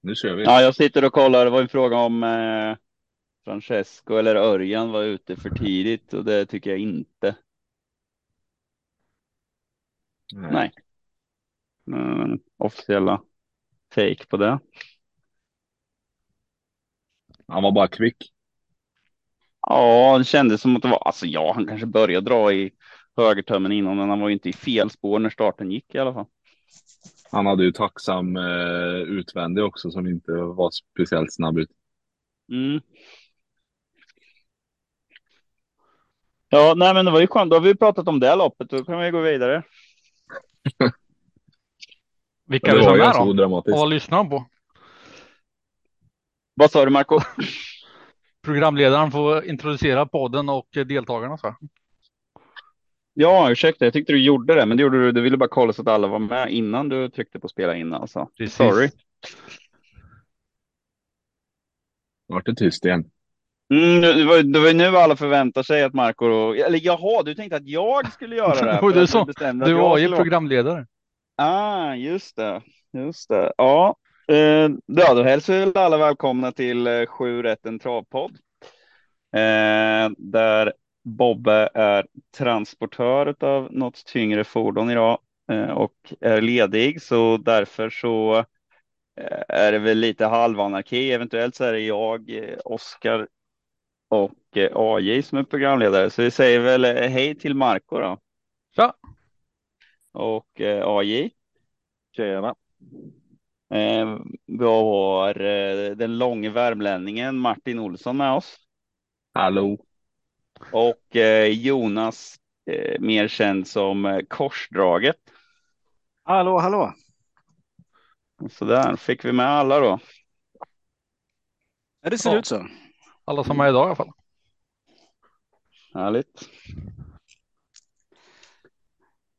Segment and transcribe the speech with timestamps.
[0.00, 0.42] Nu kör vi.
[0.44, 1.44] Ja, jag sitter och kollar.
[1.44, 2.76] Det var en fråga om eh,
[3.44, 7.36] Francesco eller Örjan var ute för tidigt och det tycker jag inte.
[10.34, 10.50] Nej.
[10.52, 10.72] Nej.
[12.00, 13.22] Mm, officiella
[13.94, 14.58] take på det.
[17.48, 18.32] Han var bara kvick.
[19.60, 22.70] Ja, det kändes som att det var, alltså ja, han kanske började dra i
[23.16, 26.14] högertömmen innan, men han var ju inte i fel spår när starten gick i alla
[26.14, 26.26] fall.
[27.30, 31.70] Han hade ju tacksam eh, utvändig också som inte var speciellt snabb ut.
[32.52, 32.80] Mm.
[36.48, 37.50] Ja, nej, men det var ju skönt.
[37.50, 38.70] Då har vi pratat om det loppet.
[38.70, 39.62] Då kan vi gå vidare.
[42.46, 43.30] Vilka det var som ju är ganska då?
[43.30, 43.74] odramatiskt.
[43.74, 44.46] Och vad lyssnar de på?
[46.54, 47.20] Vad sa du, Marco?
[48.42, 51.38] Programledaren får introducera podden och eh, deltagarna.
[51.38, 51.54] Så.
[53.20, 55.12] Ja, ursäkta, jag tyckte du gjorde det, men det gjorde du.
[55.12, 57.94] Du ville bara kolla så att alla var med innan du tryckte på spela in
[57.94, 58.28] alltså.
[58.38, 58.56] Precis.
[58.56, 58.90] Sorry.
[62.26, 63.04] Vart det tyst igen.
[63.74, 67.56] Mm, det var, det var nu alla förväntar sig att Marco, eller jaha, du tänkte
[67.56, 68.72] att jag skulle göra det.
[68.72, 70.86] här Och du att Du var ju programledare.
[71.36, 72.62] Ah, just det.
[72.92, 73.52] Just det.
[73.56, 73.96] Ja,
[74.28, 78.38] eh, ja då hälsar vi alla välkomna till eh, Sju rätten travpodd.
[79.36, 80.72] Eh, där
[81.08, 82.06] Bobbe är
[82.36, 85.18] transportör av något tyngre fordon idag
[85.52, 87.02] eh, och är ledig.
[87.02, 88.36] Så därför så
[89.16, 91.12] eh, är det väl lite halvanarki.
[91.12, 93.28] Eventuellt så är det jag, eh, Oskar
[94.08, 96.10] och AJ som är programledare.
[96.10, 98.18] Så vi säger väl hej till Marco då.
[98.76, 98.94] Ja.
[100.12, 101.30] Och AJ.
[102.16, 102.54] Tjena.
[104.46, 105.34] Vi har
[105.94, 108.58] den långe värmlänningen Martin Olsson med oss
[109.34, 109.87] Hallå.
[110.72, 112.36] Och eh, Jonas,
[112.70, 115.16] eh, mer känd som eh, Korsdraget.
[116.24, 116.94] Hallå, hallå.
[118.50, 119.98] Så där fick vi med alla då.
[122.02, 122.38] Ja, det ser Ja.
[122.38, 122.66] ut så.
[123.24, 124.12] Alla som är idag i alla fall.
[125.94, 126.48] Härligt.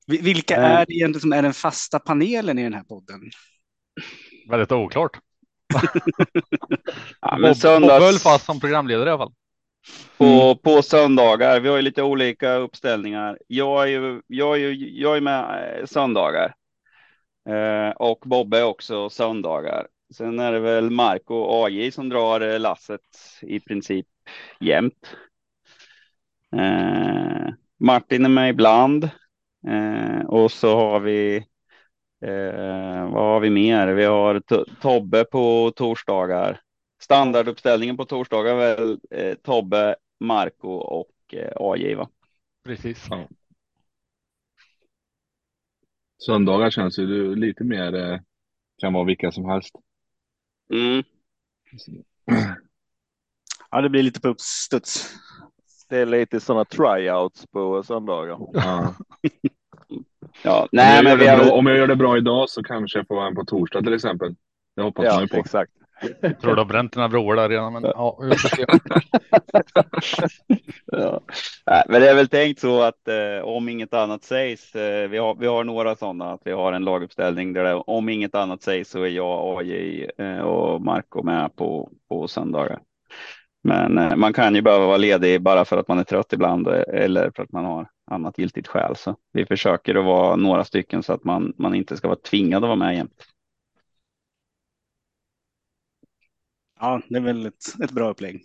[0.08, 3.22] Vi- Vilka är det egentligen som är den fasta panelen i den här podden?
[4.50, 5.20] Väldigt oklart.
[7.22, 9.34] Ja, Bob, men Bob söndags, höll fast som programledare i alla fall.
[10.18, 13.38] På, på söndagar, vi har ju lite olika uppställningar.
[13.48, 16.54] Jag är ju, jag är ju, jag är med eh, söndagar.
[17.50, 19.88] Eh, och Bobbe också söndagar.
[20.14, 23.02] Sen är det väl Marco och AJ som drar eh, lasset
[23.42, 24.08] i princip
[24.60, 25.16] jämt.
[26.56, 29.04] Eh, Martin är med ibland.
[29.68, 31.36] Eh, och så har vi,
[32.26, 33.88] eh, vad har vi mer?
[33.88, 36.62] Vi har To- Tobbe på torsdagar.
[37.00, 42.10] Standarduppställningen på torsdagar är väl eh, Tobbe, Marco och eh, AJ va?
[42.64, 43.08] Precis.
[43.10, 43.28] Ja.
[46.26, 48.20] Söndagar känns ju lite mer, eh,
[48.82, 49.76] kan vara vilka som helst.
[50.74, 51.04] Mm.
[53.72, 55.14] Ja, det blir lite på uppstuds.
[55.90, 58.38] Det är lite sådana tryouts på söndagar.
[58.54, 58.96] Ja.
[60.44, 62.18] Ja, om, nej jag men gör vi det har bra, om jag gör det bra
[62.18, 64.36] idag så kanske jag får vara en på torsdag till exempel.
[64.76, 65.36] Det hoppas man Ja, ju på.
[65.38, 65.72] exakt.
[66.22, 67.74] Jag tror du har bränt dina broar där redan.
[67.74, 68.66] Men ja, vi får se.
[70.86, 71.22] ja.
[71.88, 75.36] Men det är väl tänkt så att eh, om inget annat sägs, eh, vi, har,
[75.36, 78.90] vi har några sådana, att vi har en laguppställning där det, om inget annat sägs
[78.90, 82.80] så är jag, AJ eh, och Marco med på, på söndagar.
[83.64, 86.68] Men eh, man kan ju behöva vara ledig bara för att man är trött ibland
[86.68, 88.96] eh, eller för att man har annat giltigt skäl.
[88.96, 92.64] Så vi försöker att vara några stycken så att man, man inte ska vara tvingad
[92.64, 93.26] att vara med jämt.
[96.80, 98.44] Ja, det är väl ett, ett bra upplägg.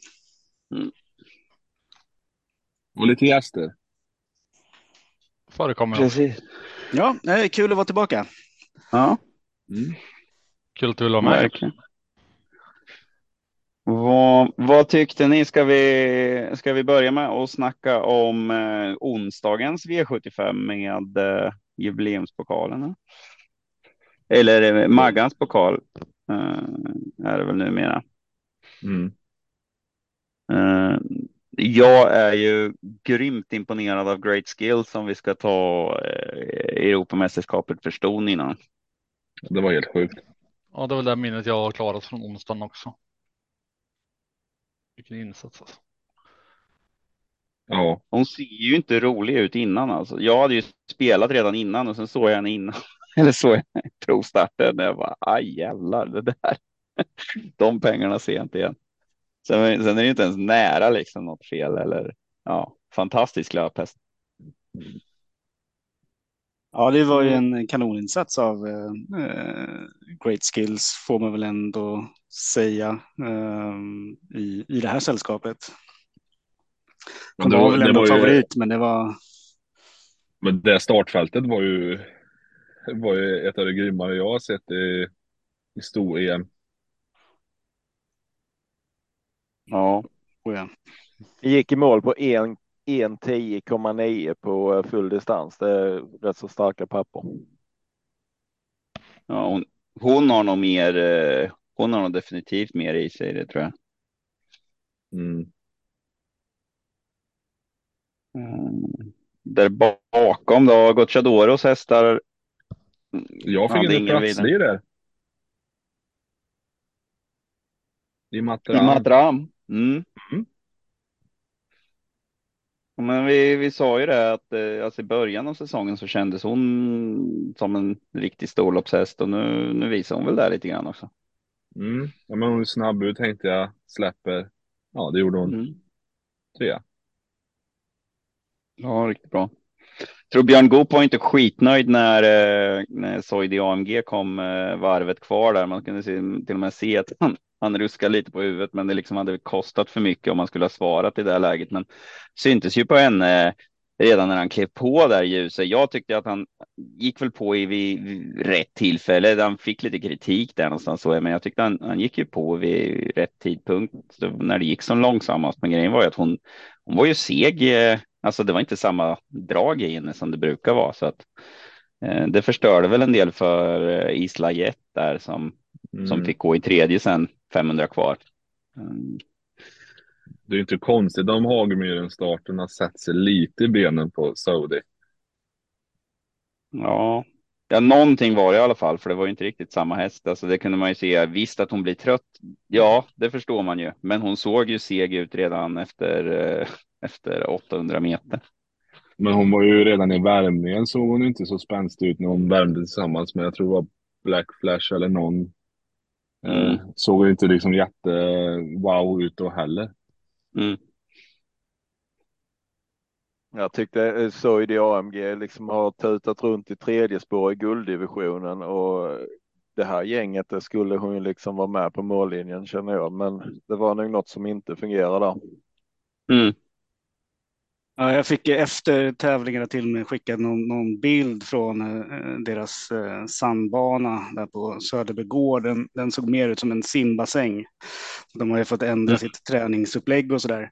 [2.97, 3.75] Och lite gäster.
[5.51, 5.97] Förekommer.
[5.97, 6.43] Precis.
[6.93, 8.27] Ja, det är kul att vara tillbaka.
[8.93, 9.19] Ja.
[9.71, 9.95] Mm.
[10.73, 11.43] Kul att du vill vara med.
[11.43, 11.75] Verkligen.
[13.85, 15.45] Vad, vad tyckte ni?
[15.45, 22.95] Ska vi, ska vi börja med att snacka om eh, onsdagens V75 med eh, jubileumspokalen?
[24.29, 25.81] Eller eh, Maggans pokal
[26.31, 28.03] eh, är det väl numera.
[28.83, 29.13] Mm.
[30.53, 30.99] Eh,
[31.57, 32.73] jag är ju
[33.05, 38.57] grymt imponerad av Great Skills som vi ska ta eh, Europamästerskapet för ston innan.
[39.43, 40.15] Det var helt sjukt.
[40.73, 42.95] Ja, det väl det minnet jag har klarat från onsdagen också.
[44.97, 45.77] Vilken insats alltså.
[47.67, 48.01] Ja.
[48.11, 50.21] Hon ser ju inte rolig ut innan alltså.
[50.21, 52.75] Jag hade ju spelat redan innan och sen såg jag henne innan.
[53.17, 53.65] Eller såg jag
[54.07, 54.79] provstarten.
[54.79, 56.57] Jag bara, aj jävlar, det där.
[57.57, 58.75] De pengarna ser jag inte igen.
[59.47, 62.15] Sen, sen är det inte ens nära liksom något fel eller
[62.45, 63.97] ja, fantastisk löphäst.
[66.73, 68.93] Ja, det var ju en kanoninsats av eh,
[70.25, 72.09] Great Skills får man väl ändå
[72.55, 73.75] säga eh,
[74.41, 75.57] i, i det här sällskapet.
[77.39, 79.15] Men De det var var- väl det ändå var ju- favorit, men det var
[80.41, 81.99] Men det startfältet var ju,
[82.95, 85.07] var ju ett av de grymmare jag har sett i,
[85.79, 86.47] i stor-EM.
[89.65, 90.03] Ja,
[90.45, 90.69] oh ja.
[91.41, 95.59] Det gick i mål på 1 1.10,9 på eh, full distans.
[95.59, 97.23] Det är rätt så starka papper.
[99.27, 99.65] ja hon,
[100.01, 100.97] hon har nog mer.
[100.97, 103.73] eh, Hon har nog definitivt mer i sig, det tror jag.
[105.13, 105.53] Mm.
[108.35, 109.13] Mm.
[109.43, 109.69] Där
[110.13, 112.21] bakom då, Gocciadoros hästar.
[113.29, 114.81] Jag fick inte plats i det.
[118.31, 119.54] I I Matram.
[119.69, 120.05] Mm.
[120.33, 120.47] Mm.
[122.97, 126.43] Men vi, vi sa ju det att eh, alltså i början av säsongen så kändes
[126.43, 131.11] hon som en riktig storloppshäst och nu, nu visar hon väl det lite grann också.
[131.77, 132.09] Mm.
[132.27, 133.71] Ja, men hon är snabb ut tänkte jag.
[133.87, 134.51] Släpper.
[134.93, 135.55] Ja, det gjorde hon.
[135.55, 135.75] Mm.
[136.59, 136.83] Trea.
[138.75, 139.51] Ja, riktigt bra.
[139.99, 145.21] Jag tror Björn Goop var inte skitnöjd när, eh, när Soidi AMG kom eh, varvet
[145.21, 145.67] kvar där.
[145.67, 146.17] Man kunde se,
[146.47, 149.39] till och med se att han, han ruskade lite på huvudet, men det liksom hade
[149.39, 151.71] kostat för mycket om man skulle ha svarat i det här läget.
[151.71, 151.85] Men
[152.41, 153.53] syntes ju på henne eh,
[153.99, 155.67] redan när han klev på där ljuset.
[155.69, 156.47] Jag tyckte att han
[156.99, 159.43] gick väl på i vid, rätt tillfälle.
[159.43, 162.57] Han fick lite kritik där någonstans, så, men jag tyckte han, han gick ju på
[162.57, 163.95] vid rätt tidpunkt
[164.39, 165.59] när det gick som långsammast.
[165.63, 166.39] Men grejen var ju att hon,
[166.85, 167.63] hon var ju seg.
[167.93, 170.93] eh, Alltså det var inte samma drag i henne som det brukar vara.
[170.93, 171.25] Så att,
[172.07, 175.53] eh, det förstörde väl en del för eh, Isla Jet där som,
[175.95, 176.07] Mm.
[176.07, 178.17] som fick gå i tredje sen 500 kvar.
[178.77, 179.19] Mm.
[180.47, 184.81] Det är inte konstigt om Hagemyren-starten har sett sig lite i benen på Saudi.
[186.71, 187.25] Ja.
[187.69, 190.27] ja, någonting var det i alla fall, för det var ju inte riktigt samma häst.
[190.27, 191.27] Alltså det kunde man ju se.
[191.27, 192.21] Visst att hon blir trött.
[192.67, 193.93] Ja, det förstår man ju.
[194.01, 196.69] Men hon såg ju seg ut redan efter, eh,
[197.03, 198.41] efter 800 meter.
[199.17, 202.49] Men hon var ju redan i värmningen såg hon inte så spänstig ut när hon
[202.49, 203.87] värmde tillsammans med, jag tror det var
[204.25, 205.53] Black Flash eller någon.
[206.45, 206.73] Mm.
[206.73, 208.11] Eh, såg inte liksom jätte
[208.79, 209.93] wow ut då heller.
[210.57, 210.77] Mm.
[213.57, 219.19] Jag tyckte eh, Soidi AMG liksom har tutat runt i tredje spår i gulddivisionen och
[219.77, 223.13] det här gänget det skulle hon ju liksom vara med på mållinjen känner jag.
[223.13, 225.35] Men det var nog något som inte fungerade där.
[226.33, 226.55] Mm.
[227.97, 233.27] Ja, jag fick efter tävlingarna till mig skickad någon, någon bild från eh, deras eh,
[233.27, 235.89] sandbana där på Söderbygård.
[235.95, 237.65] Den, såg mer ut som en simbassäng.
[238.35, 239.19] De har ju fått ändra Mm.
[239.19, 240.71] sitt träningsupplägg och sådär.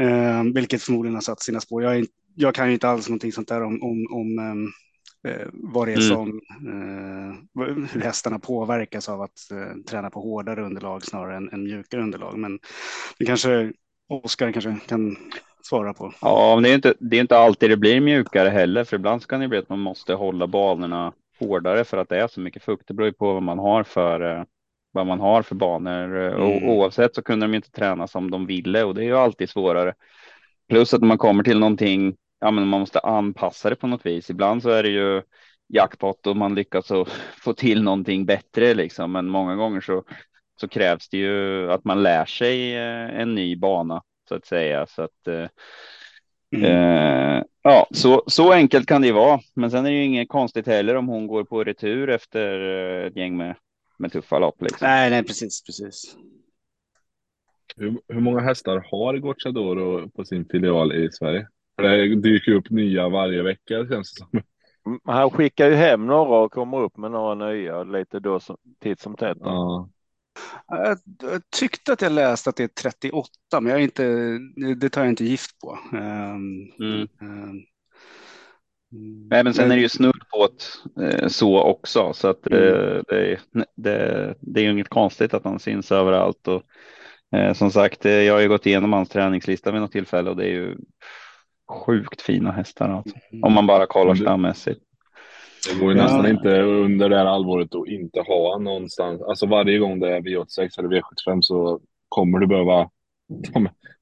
[0.00, 1.82] Eh, vilket förmodligen har satt sina spår.
[1.82, 4.66] Jag, är, jag kan ju inte alls någonting sånt där om, om, om ehm,
[5.28, 6.08] eh, vad det är Mm.
[6.08, 11.62] som, eh, hur hästarna påverkas av att eh, träna på hårdare underlag snarare än, än
[11.64, 12.38] mjukare underlag.
[12.38, 12.58] Men
[13.18, 13.72] det kanske
[14.08, 15.16] Oskar kanske kan
[15.66, 16.12] svara på.
[16.20, 19.26] Ja, men det är inte, det är inte alltid det blir mjukare heller, för ibland
[19.26, 22.62] kan det bli att man måste hålla banorna hårdare för att det är så mycket
[22.62, 22.88] fukt.
[22.88, 24.44] Det beror ju på vad man har för, eh,
[24.92, 26.16] vad man har för banor.
[26.26, 26.68] Eh, Och Mm.
[26.70, 29.94] oavsett så kunde de inte träna som de ville och det är ju alltid svårare.
[30.68, 34.06] Plus att när man kommer till någonting, ja men man måste anpassa det på något
[34.06, 34.30] vis.
[34.30, 35.22] Ibland så är det ju
[35.68, 36.88] jackpot och man lyckas
[37.44, 39.12] få till någonting bättre liksom.
[39.12, 40.04] Men många gånger så,
[40.60, 44.86] så krävs det ju att man lär sig eh, en ny bana så att säga.
[44.86, 45.46] Så att eh,
[46.56, 46.64] Mm.
[46.64, 49.40] Eh, ja, så, så enkelt kan det ju vara.
[49.54, 52.60] Men sen är det ju inget konstigt heller om hon går på retur efter
[53.00, 53.56] eh, ett gäng med,
[53.98, 54.62] med tuffa lopp.
[54.62, 54.78] Liksom.
[54.88, 56.16] Nej, nej, precis, precis.
[57.76, 61.48] Hur, hur många hästar har Gocciadoro på sin filial i Sverige?
[61.76, 64.42] För det dyker ju upp nya varje vecka känns det som.
[64.86, 68.56] Mm, Han skickar ju hem några och kommer upp med några nya lite då som,
[68.80, 69.38] titt som tätt.
[69.40, 69.88] Ja.
[70.68, 73.28] Jag, jag tyckte att jag läste att det är 38,
[73.60, 74.38] men jag är inte,
[74.80, 75.78] det tar jag inte gift på.
[75.96, 77.08] Ehm, Mm.
[77.20, 77.62] ehm,
[79.30, 80.64] Nej, men sen är det ju snudd på ett,
[81.02, 82.12] eh, så också.
[82.12, 83.38] Så att eh, det,
[83.76, 86.48] det, det är ju inget konstigt att han syns överallt.
[86.48, 86.62] Och,
[87.38, 90.36] eh, som sagt, eh, jag har ju gått igenom hans träningslista vid något tillfälle och
[90.36, 90.76] det är ju
[91.86, 92.88] sjukt fina hästar.
[92.88, 93.16] Alltså.
[93.42, 94.80] Om man bara kollar stammässigt.
[95.68, 96.04] Det går ju Ja.
[96.04, 99.22] nästan inte under det här allvaret att inte ha någonstans.
[99.22, 102.90] Alltså varje gång det är V86 eller V75 så kommer du behöva.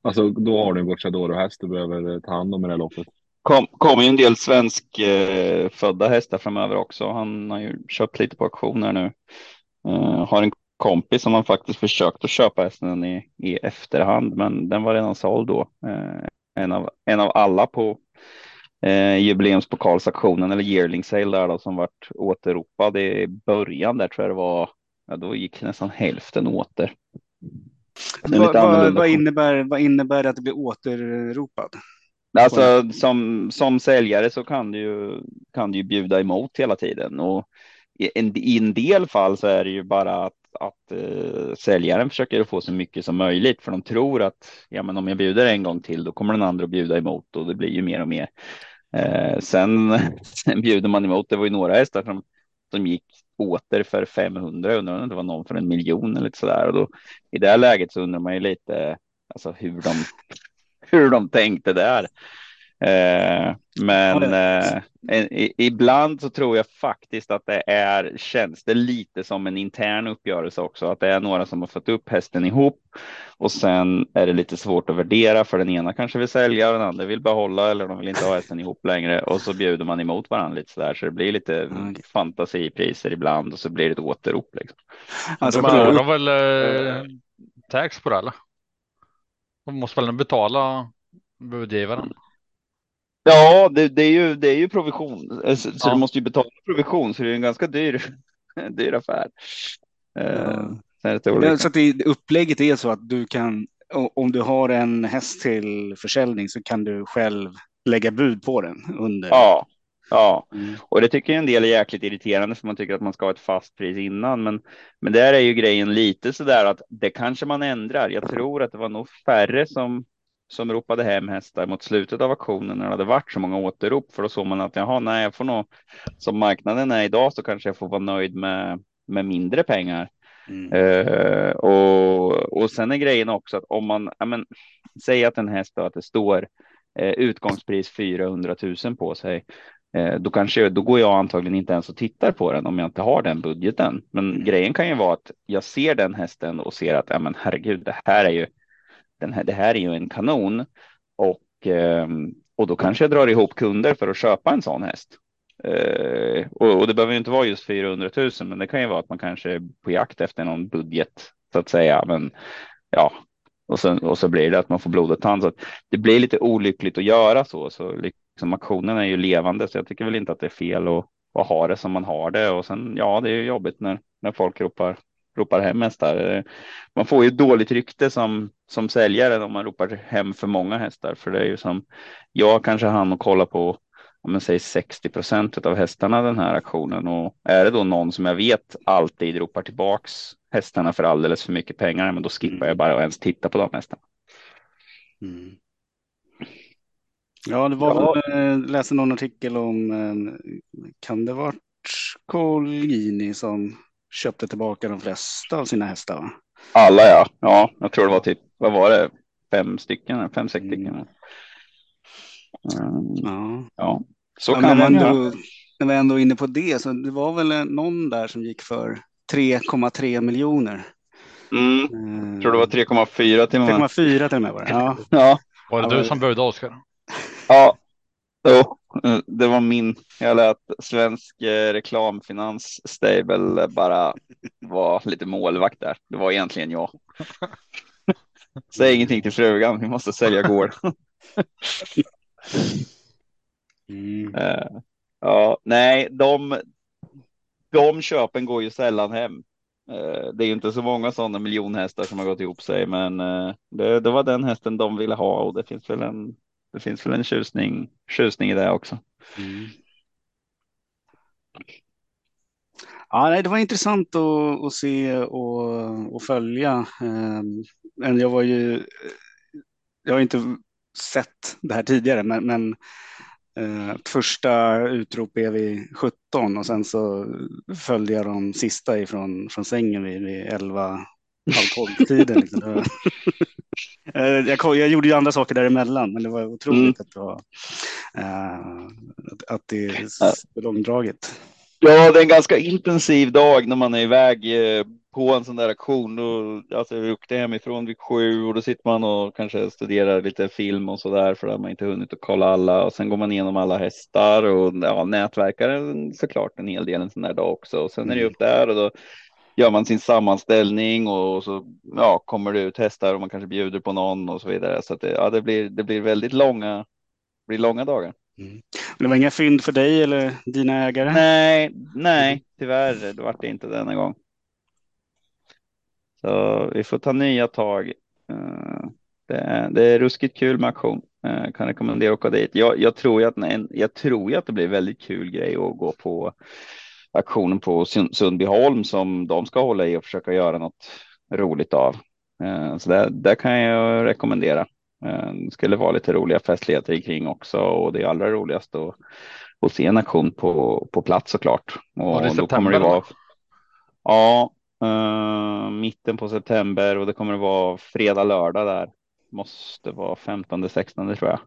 [0.03, 3.07] Alltså då har du en Gocciadoro-häst du behöver ta hand om i det här loppet.
[3.43, 7.11] kom, kommer ju en del svensk eh, födda hästar framöver också.
[7.11, 9.13] Han har ju köpt lite på auktioner nu.
[9.89, 14.69] Eh, har en kompis som han faktiskt försökt att köpa hästen i, i efterhand, men
[14.69, 15.61] den var redan såld då.
[15.87, 16.27] Eh,
[16.63, 17.99] en, av, en av alla på,
[18.83, 24.31] eh, jubileumspokalsaktionen eller yearling sale där då, som vart återropad i början där tror jag
[24.31, 24.71] det var.
[25.07, 26.95] Ja, då gick nästan hälften åter.
[28.23, 31.71] Vad, vad, vad, innebär, vad innebär det att det blir återropad?
[32.39, 35.21] Alltså som, som säljare så kan du ju,
[35.53, 37.47] kan du ju bjuda emot hela tiden och
[37.99, 42.11] i en, i en del fall så är det ju bara att, att uh, säljaren
[42.11, 45.47] försöker få så mycket som möjligt för de tror att ja, men om jag bjuder
[45.47, 48.01] en gång till då kommer den andra att bjuda emot och det blir ju mer
[48.01, 48.29] och mer.
[48.93, 51.29] Eh, sen, sen bjuder man emot.
[51.29, 52.23] Det var ju några hästar som,
[52.71, 53.05] som gick
[53.39, 54.75] åter för 500.
[54.75, 56.89] undrar om det var någon för en miljon eller så där och då
[57.31, 58.97] i det här läget så undrar man ju lite
[59.35, 59.95] alltså hur de
[60.81, 62.07] hur de tänkte där.
[62.85, 64.83] Eh, men eh,
[65.59, 70.61] ibland så tror jag faktiskt att det är, känns det lite som en intern uppgörelse
[70.61, 72.81] också, att det är några som har fått upp hästen ihop
[73.37, 76.83] och sen är det lite svårt att värdera för den ena kanske vill sälja, den
[76.83, 80.01] andra vill behålla eller de vill inte ha hästen ihop längre och så bjuder man
[80.01, 81.95] emot varandra lite så där så det blir lite mm.
[81.95, 84.51] fantasipriser ibland och så blir det ett återrop.
[84.53, 84.79] Liksom.
[85.39, 87.05] Alltså, de har väl eh,
[87.69, 88.35] tax på det eller?
[89.67, 90.91] De måste väl betala
[91.39, 92.13] budgivaren?
[93.23, 95.91] Ja, det, det, är ju, det är ju provision, eh, så ja.
[95.91, 98.03] du måste ju betala provision, så det är en ganska dyr,
[98.71, 99.29] dyr affär.
[100.19, 100.65] Eh,
[101.03, 101.57] ja.
[101.59, 103.67] Så att det, upplägget är så att du kan,
[104.15, 107.51] om du har en häst till försäljning så kan du själv
[107.85, 109.29] lägga bud på den under.
[109.29, 109.67] Ja,
[110.11, 110.75] Ja, mm.
[110.89, 113.27] och det tycker jag en del är jäkligt irriterande för man tycker att man ska
[113.27, 114.43] ha ett fast pris innan.
[114.43, 114.61] Men,
[115.01, 118.09] men där är ju grejen lite så där att det kanske man ändrar.
[118.09, 120.05] Jag tror att det var nog färre som,
[120.53, 124.13] som ropade hem hästar mot slutet av auktionen när det hade varit så många återrop.
[124.13, 125.67] För då såg man att jaha, nej, jag får nog
[126.19, 130.09] som marknaden är idag så kanske jag får vara nöjd med, med mindre pengar.
[130.49, 130.73] Mm.
[130.73, 134.47] Uh, och, och sen är grejen också att om man, ja, men,
[135.05, 136.49] säg att en häst då, att det står
[136.99, 139.45] eh, utgångspris 400 000 på sig
[139.97, 142.89] Eh, då kanske då går jag antagligen inte ens och tittar på den om jag
[142.89, 144.03] inte har den budgeten.
[144.11, 144.45] Men mm.
[144.45, 147.85] grejen kan ju vara att jag ser den hästen och ser att ja, men herregud,
[147.85, 148.47] det här är ju
[149.21, 149.45] den här.
[149.45, 150.67] Det här är ju en kanon
[151.17, 155.19] och ehm, och då kanske jag drar ihop kunder för att köpa en sån häst.
[155.65, 158.99] Eh, och, och, det behöver inte vara just 400 000, men det kan ju vara
[158.99, 162.05] att man kanske är på jakt efter någon budget så att säga.
[162.07, 162.31] Men
[162.91, 163.13] ja,
[163.69, 165.43] och, sen, och så blir det att man får blod och tand.
[165.43, 165.53] Så
[165.89, 167.71] det blir lite olyckligt att göra så.
[167.71, 170.89] Så liksom, aktionen är ju levande, så jag tycker väl inte att det är fel
[170.89, 172.51] att, att ha det som man har det.
[172.51, 174.97] Och sen, ja, det är ju jobbigt när, när folk ropar,
[175.37, 176.45] ropar hem hästar.
[176.97, 181.15] Man får ju dåligt rykte som, som säljare om man ropar hem för många hästar.
[181.15, 181.85] För det är ju som,
[182.33, 183.79] jag kanske hann och kolla på
[184.23, 188.13] om man säger 60 procent av hästarna den här aktionen och är det då någon
[188.13, 190.13] som jag vet alltid ropar tillbaks
[190.51, 193.59] hästarna för alldeles för mycket pengar, men då skippar jag bara att ens titta på
[193.59, 194.03] de hästarna.
[195.23, 195.57] Mm.
[197.49, 198.15] Ja, det var ja.
[198.15, 200.33] väl, eh, läste någon artikel om, eh,
[201.01, 201.59] kan det varit
[202.27, 203.77] Colgjini som
[204.11, 206.15] köpte tillbaka de flesta av sina hästar?
[206.15, 206.31] Va?
[206.73, 209.11] Alla ja, ja, jag tror det var typ, vad var det,
[209.51, 210.87] fem stycken, fem, sex stycken.
[210.87, 211.07] Mm.
[213.15, 213.65] ja.
[213.77, 214.01] ja,
[214.41, 215.33] så ja, kan man ändå,
[215.79, 218.63] När vi ändå är inne på det, så det var väl någon där som gick
[218.63, 218.99] för
[219.33, 220.87] 3,3 miljoner.
[221.53, 221.85] Mm.
[221.85, 223.81] Eh, tror det var 3,4 till och med.
[223.81, 224.71] 3,4 till och med var det.
[224.71, 224.97] Ja.
[225.11, 225.39] ja.
[225.71, 226.75] Var det du som började Oskar?
[227.49, 227.77] Ja,
[228.49, 228.77] jo,
[229.27, 229.97] det var min.
[230.21, 234.15] Jag lät svensk eh, reklamfinans stable bara
[234.59, 235.97] vara lite målvakt där.
[236.09, 236.91] Det var egentligen jag.
[238.77, 240.75] Säg ingenting till frugan, vi måste sälja gård.
[243.89, 244.35] Mm.
[244.35, 244.81] Uh,
[245.21, 246.61] ja, nej, de,
[247.73, 249.43] de köpen går ju sällan hem.
[250.35, 253.17] Det är inte så många sådana miljonhästar som har gått ihop sig, men
[253.71, 256.37] det, det, var den hästen de ville ha och det finns väl en
[256.73, 258.99] det finns väl en tjusning, tjusning i det också.
[259.39, 259.67] Mm.
[263.09, 266.87] Ja, nej, det var intressant att, att se och, och följa.
[267.01, 267.65] Ehm,
[267.97, 268.83] men jag var ju.
[270.03, 270.57] Jag har inte
[270.99, 272.77] sett det här tidigare, men, men
[273.59, 277.27] eh, första utrop är vid 17 och sen så
[277.87, 280.87] följde jag de sista ifrån från sängen vid, vid 11
[281.55, 282.41] halv tolv tiden.
[282.41, 282.63] Liksom.
[284.15, 286.95] Eh, jag, jag, gjorde ju andra saker däremellan, men det var otroligt mm.
[286.99, 287.41] att, det var,
[288.19, 288.89] uh,
[289.49, 291.41] att det är så långdraget.
[291.79, 294.85] Ja, det är en ganska intensiv dag när man är iväg eh,
[295.15, 296.17] på en sån där aktion.
[296.17, 300.49] Då, alltså, jag åkte hemifrån vid sju och då sitter man och kanske studerar lite
[300.49, 303.17] film och så där för att man inte hunnit att kolla alla och sen går
[303.17, 307.53] man igenom alla hästar och ja, nätverkar såklart en hel del en sån där dag
[307.53, 307.79] också.
[307.79, 308.33] Och sen är det mm.
[308.33, 308.91] upp där och då
[309.61, 311.65] gör man sin sammanställning och så
[311.97, 314.83] ja, kommer det ut hästar och man kanske bjuder på någon och så vidare.
[314.83, 316.85] Så det, ja, det, blir, det blir väldigt långa,
[317.47, 318.13] blir långa dagar.
[318.39, 318.63] Mm.
[318.99, 321.13] Det var inga fynd för dig eller dina ägare?
[321.13, 323.13] Nej, nej, tyvärr.
[323.13, 324.15] Det vart det inte denna gång.
[326.21, 327.93] Så vi får ta nya tag.
[328.29, 328.89] Eh,
[329.29, 331.03] det är, det är ruskigt kul med auktion.
[331.21, 332.51] Jag eh, kan rekommendera att åka dit.
[332.53, 333.35] Jag, jag, tror ju att,
[333.71, 336.33] jag tror att det blir väldigt kul grej att gå på
[337.13, 340.91] aktionen på Sundbyholm som de ska hålla i och försöka göra något
[341.35, 341.97] roligt av.
[342.45, 344.67] Eh, så det, det kan jag rekommendera.
[345.45, 348.95] Det skulle vara lite roliga festligheter kring också och det är allra roligast att,
[349.61, 351.75] att se en aktion på, på plats såklart.
[351.97, 353.03] Och ja, då kommer det vara.
[354.05, 354.53] Ja,
[354.85, 358.91] uh, mitten på september och det kommer att vara fredag, lördag där.
[359.33, 361.41] Måste vara 15, 16 tror jag.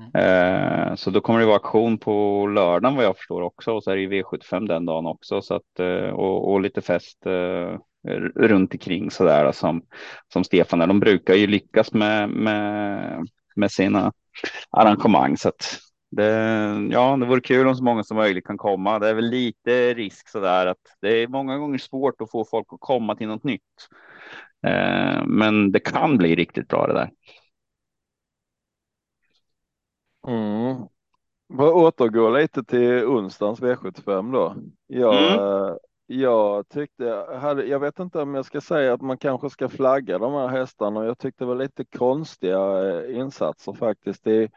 [0.00, 0.10] Mm.
[0.14, 3.90] Eh, så då kommer det vara aktion på lördagen vad jag förstår också och så
[3.90, 7.78] är det V75 den dagen också så att eh, och, och, lite fest eh,
[8.36, 9.82] runt omkring så där som
[10.32, 10.78] som Stefan.
[10.78, 13.26] De brukar ju lyckas med med
[13.56, 14.12] med sina
[14.70, 15.78] arrangemang så att
[16.10, 16.26] det,
[16.90, 18.98] ja, det vore kul om så många som möjligt kan komma.
[18.98, 22.44] Det är väl lite risk så där att det är många gånger svårt att få
[22.44, 23.88] folk att komma till något nytt.
[25.24, 27.10] Men det kan bli riktigt bra det där.
[30.26, 30.76] Mm.
[31.58, 34.56] Återgå lite till onsdagens V75 då.
[34.86, 35.78] Jag, mm.
[36.06, 37.04] jag tyckte,
[37.66, 41.04] jag vet inte om jag ska säga att man kanske ska flagga de här hästarna.
[41.04, 44.24] Jag tyckte det var lite konstiga eh, insatser faktiskt.
[44.24, 44.50] Det,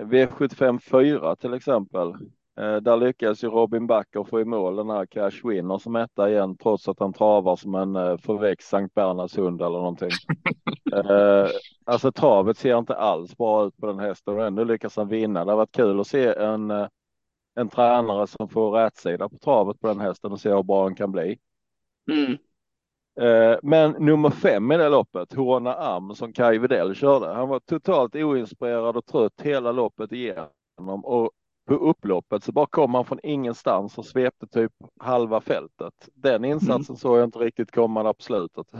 [0.00, 2.14] V75 4 till exempel.
[2.58, 6.30] Eh, där lyckades ju Robin Backer få i mål den här Cash Winner som etta
[6.30, 10.10] igen trots att han travar som en eh, förväxt Sankt Bernhards hund eller någonting.
[10.92, 11.48] eh,
[11.84, 15.44] alltså travet ser inte alls bra ut på den hästen och ändå lyckas han vinna.
[15.44, 16.70] Det har varit kul att se en,
[17.54, 20.94] en tränare som får rätsida på travet på den hästen och se hur bra den
[20.94, 21.38] kan bli.
[22.10, 22.38] Mm.
[23.20, 27.60] Eh, men nummer fem i det loppet, Horna Am som Kaj Widell körde, han var
[27.60, 31.30] totalt oinspirerad och trött hela loppet igenom och
[31.68, 36.08] på upploppet så bara kom han från ingenstans och svepte typ halva fältet.
[36.14, 36.96] Den insatsen mm.
[36.96, 38.66] såg jag inte riktigt komma där på slutet.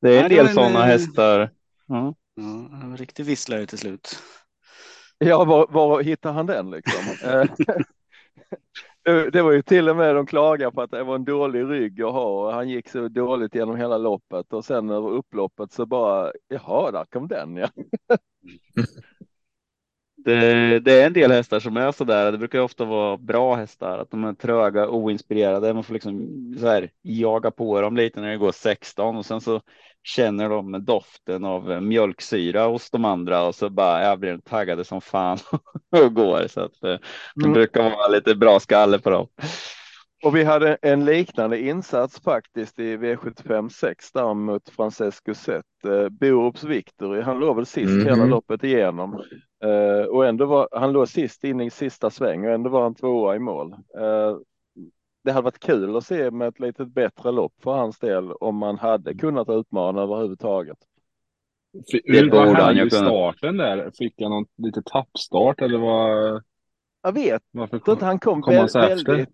[0.00, 0.88] Det är en del sådana en...
[0.88, 1.38] hästar.
[1.90, 2.14] Mm.
[2.34, 4.18] Ja, en riktig visslare till slut.
[5.18, 7.00] Ja, var, var hittar han den liksom?
[9.08, 11.64] Eh, det var ju till och med de klagade på att det var en dålig
[11.64, 15.72] rygg att ha och han gick så dåligt genom hela loppet och sen över upploppet
[15.72, 17.68] så bara jaha, där kom den ja.
[20.24, 22.32] Det, det, är en del hästar som är så där.
[22.32, 25.74] Det brukar ofta vara bra hästar, att de är tröga, oinspirerade.
[25.74, 26.28] Man får liksom
[26.60, 29.60] så här, jaga på dem lite när det går 16 och sen så
[30.02, 35.00] känner de doften av mjölksyra hos de andra och så bara jag blir taggade som
[35.00, 35.38] fan
[36.04, 36.98] och går så att eh,
[37.34, 37.52] det mm.
[37.52, 39.26] brukar vara lite bra skalle på dem.
[40.24, 45.64] Och vi hade en liknande insats faktiskt i V75 6 där mot Francesco Zet.
[45.84, 48.06] Eh, Borups Victory, han låg väl sist mm.
[48.06, 49.22] hela loppet igenom.
[49.64, 52.94] Eh, och ändå var, han låg sist in i sista sväng och ändå var han
[52.94, 53.72] tvåa i mål.
[53.72, 54.36] Eh,
[55.24, 58.56] det hade varit kul att se med ett lite bättre lopp för hans del om
[58.56, 60.78] man hade kunnat utmana överhuvudtaget.
[62.04, 63.90] Hur var han i starten där?
[63.98, 66.42] Fick han någon lite tappstart eller vad?
[67.02, 68.04] Jag vet inte.
[68.04, 69.28] Han kom, kom han väldigt,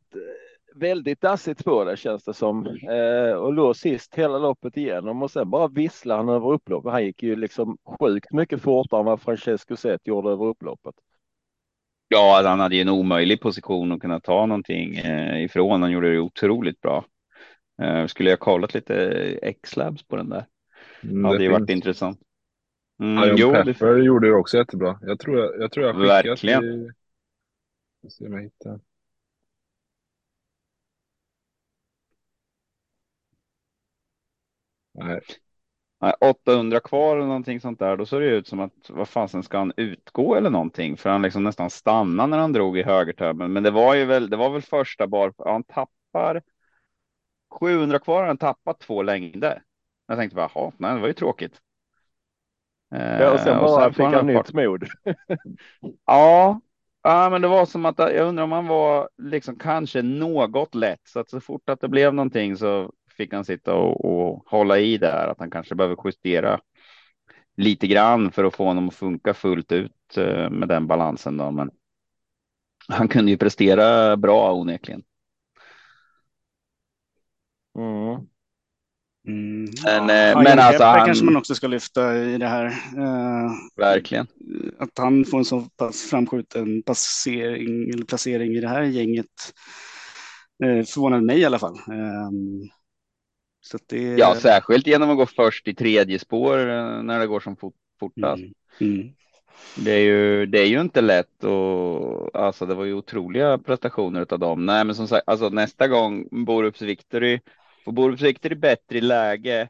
[0.74, 2.66] väldigt dassigt på det känns det som.
[2.66, 6.92] Eh, och låg sist hela loppet igenom och sen bara visslade han över upploppet.
[6.92, 10.94] Han gick ju liksom sjukt mycket fortare än vad Francesco Zet gjorde över upploppet.
[12.09, 15.83] Ja, han hade ju en omöjlig position att kunna ta någonting eh, ifrån.
[15.83, 17.04] Han gjorde det otroligt bra.
[17.83, 18.94] Eh, skulle jag kollat lite
[19.42, 20.46] X-labs på den där.
[21.02, 22.20] Mm, hade det ju varit intressant.
[23.00, 24.04] Mm, Iron jo, Pepper det...
[24.04, 24.98] gjorde det också jättebra.
[25.02, 26.64] Jag tror jag, jag, tror jag skickat Verkligen.
[26.64, 26.90] I...
[28.02, 28.80] Jag ser om jag hittar.
[34.92, 35.20] Nej.
[36.20, 37.96] 800 kvar eller någonting sånt där.
[37.96, 40.96] Då såg det ut som att vad fasen ska han utgå eller någonting?
[40.96, 43.53] För han liksom nästan stannade när han drog i högertömmen.
[43.53, 45.33] Men det var ju väl, det var väl första bar.
[45.38, 46.42] Ja, han tappar
[47.50, 48.26] 700 kvar.
[48.26, 49.62] Han tappat två längder.
[50.07, 51.61] Jag tänkte bara, jaha, nej, det var ju tråkigt.
[52.90, 54.85] Ja, och sen bara och sen fick han nytt mod.
[56.07, 56.61] ja,
[57.03, 61.09] ja, men det var som att jag undrar om han var liksom kanske något lätt
[61.09, 64.78] så att så fort att det blev någonting så fick han sitta och, och hålla
[64.78, 66.61] i där, att han kanske behöver justera
[67.56, 71.37] lite grann för att få honom att funka fullt ut eh, med den balansen.
[71.37, 71.50] Då.
[71.50, 71.70] Men
[72.88, 75.02] han kunde ju prestera bra onekligen.
[77.78, 78.26] Mm.
[79.28, 81.06] Mm, men, ja, eh, men alltså han...
[81.06, 82.66] kanske man också ska lyfta i det här.
[82.66, 84.26] Uh, Verkligen.
[84.78, 89.54] Att han får en så pass framskjuten placering, eller placering i det här gänget
[90.64, 91.78] uh, förvånade mig i alla fall.
[93.61, 94.03] Så det...
[94.03, 97.75] Ja, särskilt genom att gå först i tredje spår eh, när det går som fort,
[98.01, 98.42] fortast.
[98.42, 98.55] Mm.
[98.81, 99.12] Mm.
[99.77, 104.27] Det är ju, det är ju inte lätt och alltså det var ju otroliga prestationer
[104.31, 104.66] av dem.
[104.66, 107.40] Nej, men som sagt, alltså nästa gång Borups Victory
[107.85, 109.68] får Borups Victory bättre läge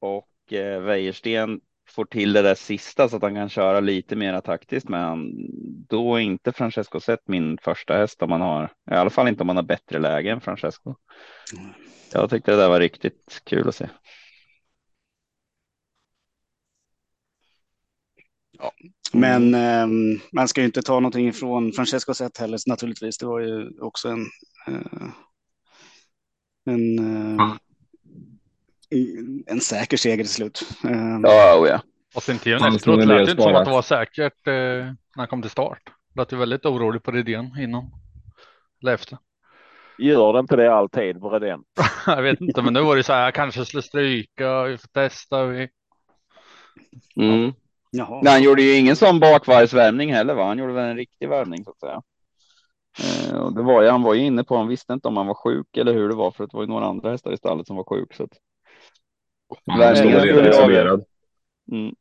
[0.00, 1.60] och eh, Wäjersten
[1.94, 5.32] får till det där sista så att han kan köra lite mer taktiskt med han.
[5.88, 9.42] Då är inte Francesco sett min första häst om man har, i alla fall inte
[9.42, 10.94] om man har bättre läge än Francesco.
[12.12, 13.88] Jag tyckte det där var riktigt kul att se.
[19.12, 19.86] Men eh,
[20.32, 23.18] man ska ju inte ta någonting ifrån Francesco sätt heller naturligtvis.
[23.18, 24.26] Det var ju också en
[24.68, 25.08] eh,
[26.64, 27.56] en, eh,
[29.46, 30.62] en säker seger till slut.
[30.84, 31.80] Eh, Ja, oh ja.
[32.14, 35.26] Och sen tiden efteråt lät det inte som att det var säkert eh, när han
[35.26, 35.82] kom till start.
[36.14, 37.90] Lät ju väldigt orolig på Redén innan.
[38.82, 39.18] Eller efter.
[39.98, 41.62] Gör det inte det alltid på Redén?
[42.06, 44.88] Jag vet inte, men nu var det så här, jag kanske skulle stryka, vi får
[44.88, 45.44] testa.
[45.44, 45.68] Vi...
[47.16, 47.52] Mm.
[47.90, 48.20] jaha.
[48.22, 50.44] Nej, han gjorde ju ingen sån bakvarvsvärmning heller, va?
[50.46, 52.02] Han gjorde väl en riktig värmning så att säga.
[53.02, 55.26] Eh, och det var ju, han var ju inne på, han visste inte om han
[55.26, 57.66] var sjuk eller hur det var, för det var ju några andra hästar i stallet
[57.66, 58.14] som var sjuk.
[58.14, 58.32] Så att,
[59.66, 61.04] Han står redan isolerad.
[61.72, 61.94] mm.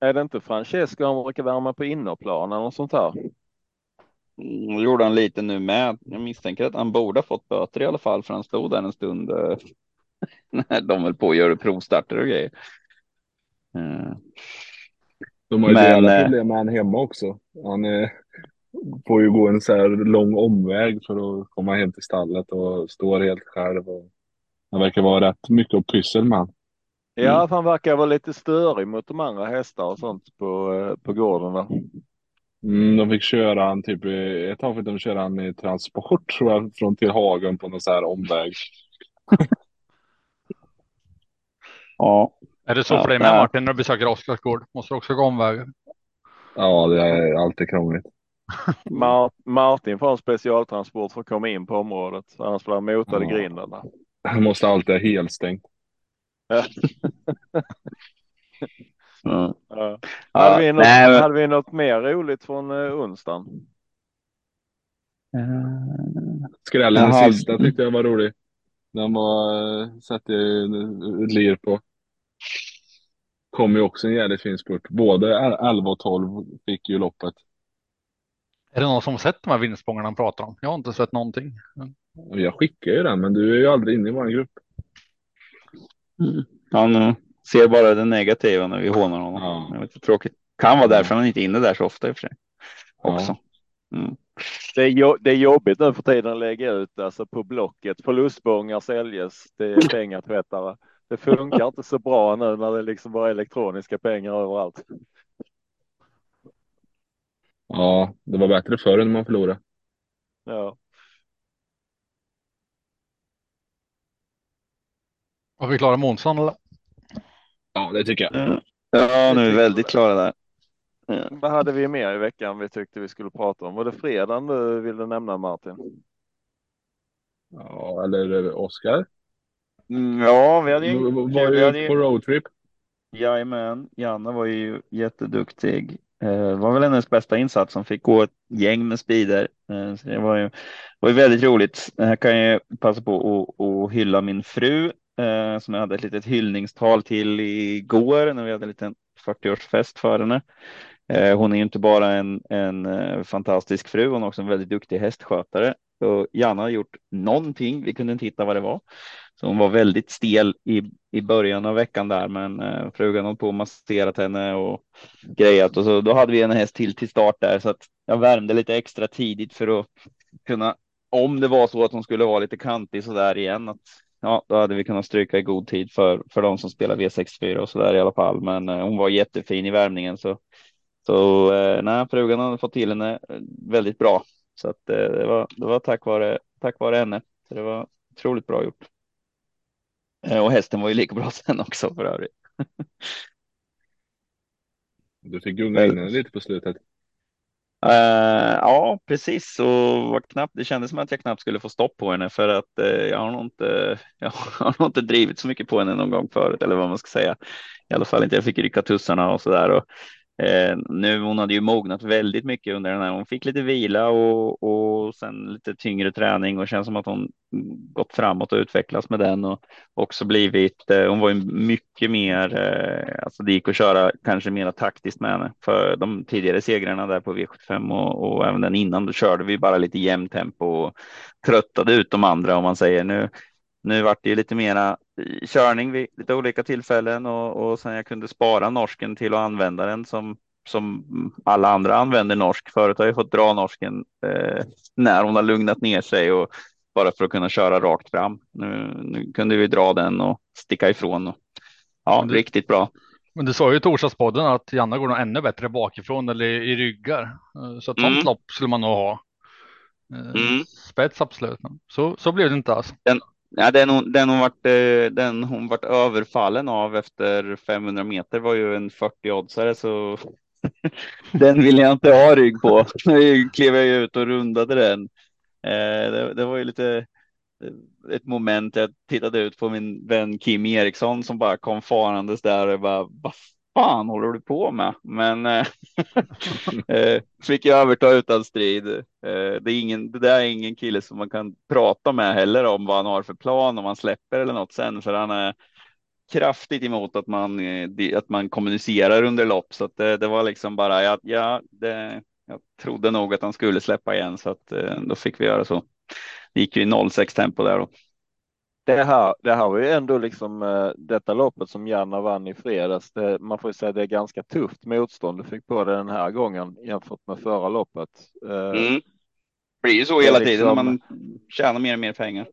[0.00, 3.12] Är det inte Francesco han brukar värma på innerplan eller något sånt här?
[4.42, 5.98] Mm, Det gjorde han lite nu med.
[6.00, 8.78] Jag misstänker att han borde ha fått böter i alla fall, för han stod där
[8.82, 9.56] en stund eh,
[10.50, 12.50] när de höll på att göra provstarter och grejer.
[13.74, 14.16] Eh,
[15.48, 17.38] De har ju Men, eh, problem med han hemma också.
[17.64, 18.08] Han eh,
[19.06, 22.90] får ju gå en så här lång omväg för att komma hem till stallet och
[22.90, 23.88] står helt själv.
[23.88, 24.10] Och
[24.70, 26.52] han verkar vara rätt mycket att pyssel med han.
[27.24, 27.48] Ja, Mm.
[27.48, 31.12] för han verkar vara lite störig mot de andra hästar och sånt på, eh, på
[31.12, 31.52] gården.
[31.52, 31.68] Va?
[32.62, 34.04] Mm, de fick köra han typ,
[34.52, 37.80] ett tag fick de köra han i transport tror jag, från till Hagen på någon
[37.80, 38.52] så här omväg.
[41.98, 42.32] ja,
[42.66, 43.30] Är det så Ja, för dig med.
[43.36, 44.64] Martin när du besöker Oskars gård?
[44.74, 45.66] Måste du också gå omvägar?
[46.56, 48.06] Ja, det är alltid krångligt.
[48.90, 52.24] Mar- Martin får en specialtransport för att komma in på området.
[52.38, 53.36] Annars blir han motad i Ja.
[53.36, 53.82] grindarna.
[54.28, 55.62] Han måste alltid ha helstängt.
[59.22, 59.54] Ja.
[59.68, 59.98] Ja.
[60.32, 63.66] Hade, vi något, nej, men- hade vi något mer roligt från uh, onsdagen?
[65.36, 67.32] Eh, Skrällen Jaha.
[67.32, 68.32] sista tyckte jag var rolig.
[68.92, 70.64] Den var, eh, satte ju
[71.24, 71.80] ett lir på.
[73.50, 74.88] Kom ju också en jävligt fin spurt.
[74.88, 77.34] Både 11 och 12 fick ju loppet.
[78.72, 80.56] Är det någon som sett de här vinstspångarna han pratar om?
[80.60, 81.52] Jag har inte sett någonting.
[82.32, 84.50] Jag skickar ju den, men du är ju aldrig inne i vår grupp.
[86.70, 87.14] Han eh,
[87.52, 89.42] ser bara det negativa när vi hånar honom.
[89.42, 89.78] Ja.
[89.78, 90.32] Det är tråkigt.
[90.58, 92.36] Kan vara därför han inte är inne där så ofta i och för sig.
[93.02, 93.14] Ja.
[93.14, 93.36] Också.
[93.94, 94.16] Mm.
[94.74, 98.04] Det är, jo- det är jobbigt nu för tiden att lägga ut alltså på Blocket.
[98.04, 99.44] Förlustbångar säljes.
[99.56, 100.76] Det är pengatvättare.
[101.08, 104.82] Det funkar inte så bra nu när det liksom bara är elektroniska pengar överallt.
[107.66, 109.60] Ja, det var bättre förr när man förlorade.
[110.44, 110.76] Ja.
[115.60, 116.54] Var vi klara med onsdagen eller?
[117.72, 118.60] Ja, det tycker jag.
[118.90, 120.32] Ja, nu är vi väldigt klara där.
[121.06, 121.28] Ja.
[121.30, 123.74] Vad hade vi mer i veckan vi tyckte vi skulle prata om?
[123.74, 126.02] Var det fredagen du ville nämna Martin?
[127.50, 129.06] Ja, eller Oskar.
[129.88, 132.44] Mm, ja, vi hade ju Du var vi hade på roadtrip.
[133.16, 135.98] Jajamän, Janna var ju jätteduktig.
[136.22, 139.48] Eh, var väl hennes bästa insats som fick gå ett gäng med speeder.
[139.72, 140.50] Eh, så det var ju,
[141.00, 141.88] var ju väldigt roligt.
[141.98, 146.24] Här kan jag passa på att hylla min fru eh, som jag hade ett litet
[146.24, 148.94] hyllningstal till igår när vi hade en liten
[149.26, 150.42] 40-årsfest för henne.
[151.12, 154.48] Eh, hon är ju inte bara en, en eh, fantastisk fru, hon är också en
[154.48, 155.74] väldigt duktig hästskötare.
[156.00, 158.80] Och Janna har gjort någonting, vi kunde inte hitta vad det var.
[159.40, 163.36] Så hon var väldigt stel i, i början av veckan där, men eh, frugan höll
[163.36, 164.80] på och masserat henne och
[165.22, 168.18] grejat och så då hade vi en häst till till start där så att jag
[168.18, 169.86] värmde lite extra tidigt för att
[170.46, 170.76] kunna,
[171.10, 173.80] om det var så att hon skulle vara lite kantig så där igen, att
[174.20, 177.56] ja, då hade vi kunnat stryka i god tid för, för de som spelar V64
[177.56, 178.40] och så där i alla fall.
[178.40, 180.38] Men eh, hon var jättefin i värmningen så
[181.06, 184.24] så eh, nej, frugan hade fått till henne eh, väldigt bra.
[184.54, 187.22] Så att eh, det var, det var tack vare, tack vare henne.
[187.48, 188.88] Så det var otroligt bra gjort.
[190.26, 192.32] Eh, och hästen var ju lika bra sen också för övrigt.
[195.20, 196.76] Du fick gunga in henne lite på slutet.
[197.86, 199.58] Uh, ja, precis.
[199.58, 199.66] Och
[200.08, 202.64] var knappt, det kändes som att jag knappt skulle få stopp på henne för att
[202.80, 206.10] uh, jag har nog inte, jag har nog inte drivit så mycket på henne någon
[206.10, 207.36] gång förut eller vad man ska säga.
[207.90, 208.36] I alla fall inte.
[208.36, 209.84] Jag fick rycka tussarna och så där och
[210.42, 213.10] Eh, nu hon hade ju mognat väldigt mycket under den här.
[213.10, 217.28] Hon fick lite vila och, och sen lite tyngre träning och känns som att hon
[217.92, 220.90] gått framåt och utvecklats med den och också blivit.
[220.90, 222.58] Eh, hon var ju mycket mer.
[222.58, 227.06] Eh, alltså det gick att köra kanske mera taktiskt med henne för de tidigare segrarna
[227.06, 229.06] där på V75 och, och även den innan.
[229.06, 230.94] Då körde vi bara lite jämnt tempo och
[231.46, 233.28] tröttade ut de andra om man säger nu.
[233.82, 234.96] Nu vart det ju lite mera
[235.46, 239.86] körning vid lite olika tillfällen och, och sen jag kunde spara norsken till att använda
[239.86, 240.36] den som
[240.68, 241.04] som
[241.44, 242.70] alla andra använder norsk.
[242.70, 244.64] Förut har jag fått dra norsken eh,
[244.96, 246.48] när hon har lugnat ner sig och
[246.94, 248.40] bara för att kunna köra rakt fram.
[248.52, 251.26] Nu, nu kunde vi dra den och sticka ifrån.
[251.26, 251.36] Och,
[252.04, 252.90] ja, du, riktigt bra.
[253.34, 256.76] Men du sa ju i torsdagspodden att Janna går nog ännu bättre bakifrån eller i
[256.76, 257.22] ryggar.
[257.22, 258.24] Eh, så ett sånt mm.
[258.24, 259.20] lopp skulle man nog ha.
[260.14, 260.64] Eh, mm.
[260.64, 261.58] Spets absolut.
[261.92, 262.94] Så, så blev det inte alls.
[263.02, 268.04] Den, Ja, den, hon, den, hon vart, eh, den hon vart överfallen av efter 500
[268.04, 270.18] meter var ju en 40-oddsare så
[271.32, 272.86] den vill jag inte ha rygg på.
[273.04, 275.08] Nu klev jag ut och rundade den.
[275.62, 277.06] Eh, det, det var ju lite
[277.64, 282.42] eh, ett moment jag tittade ut på min vän Kim Eriksson som bara kom farandes
[282.42, 283.32] där och bara vad
[283.74, 284.94] fan håller du på med?
[285.02, 285.66] Men eh,
[286.88, 288.88] eh, fick jag överta utan strid.
[288.88, 289.02] Eh,
[289.60, 292.86] det, är ingen, det där är ingen kille som man kan prata med heller om
[292.86, 295.54] vad han har för plan om han släpper eller något sen, för han är
[296.32, 299.74] kraftigt emot att man, eh, att man kommunicerar under lopp.
[299.74, 303.52] Så att det, det var liksom bara, ja, ja det, jag trodde nog att han
[303.52, 304.72] skulle släppa igen så att
[305.06, 305.84] då fick vi göra så.
[306.54, 307.88] Det gick ju i 06 tempo där då
[308.96, 312.54] det här, det här var ju ändå liksom uh, detta loppet som Janna vann i
[312.54, 313.12] fredags.
[313.12, 316.08] Det, man får ju säga det är ganska tufft motstånd du fick på det den
[316.08, 318.08] här gången jämfört med förra loppet.
[318.46, 318.94] Uh, mm.
[318.94, 321.00] Det blir ju så hela liksom, tiden man
[321.48, 322.48] tjänar mer och mer pengar.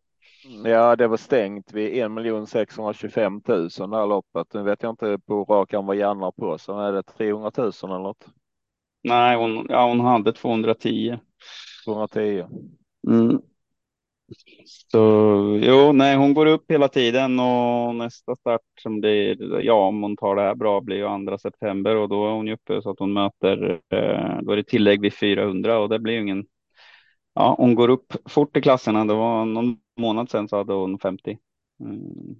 [0.63, 4.53] Ja, det var stängt vid 1 625 000 det här loppet.
[4.53, 7.71] Nu vet jag inte på rak arm vad Janna på, så är det 300 000
[7.83, 8.25] eller något?
[9.03, 11.17] Nej, hon, ja, hon hade 210.
[11.85, 12.45] 210.
[13.07, 13.41] Mm.
[14.91, 14.99] Så
[15.63, 20.17] jo, nej, hon går upp hela tiden och nästa start som blir, ja, om hon
[20.17, 22.89] tar det här bra blir ju andra september och då är hon ju uppe så
[22.89, 26.45] att hon möter, eh, då är det tillägg vid 400 och det blir ju ingen,
[27.33, 29.05] ja, hon går upp fort i klasserna.
[29.05, 31.37] Det var någon månad sedan så hade hon 50.
[31.79, 32.35] Mm.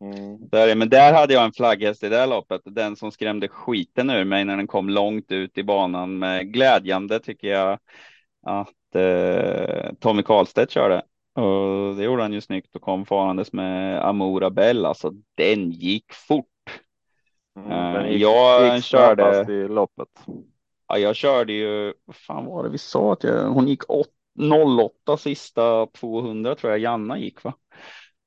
[0.00, 0.48] Mm.
[0.48, 4.10] Där, men där hade jag en flagghäst i det här loppet, den som skrämde skiten
[4.10, 7.78] ur mig när den kom långt ut i banan med glädjande tycker jag
[8.46, 11.02] att eh, Tommy Karlstedt körde.
[11.34, 14.86] Och det gjorde han ju snyggt och kom farandes med Amora Bell.
[14.86, 16.46] Alltså den gick fort.
[17.56, 20.08] Mm, den gick, jag gick körde i loppet.
[20.88, 25.16] Ja, jag körde ju, vad fan var det vi sa att jag, hon gick 08
[25.16, 27.54] sista 200 tror jag Janna gick va?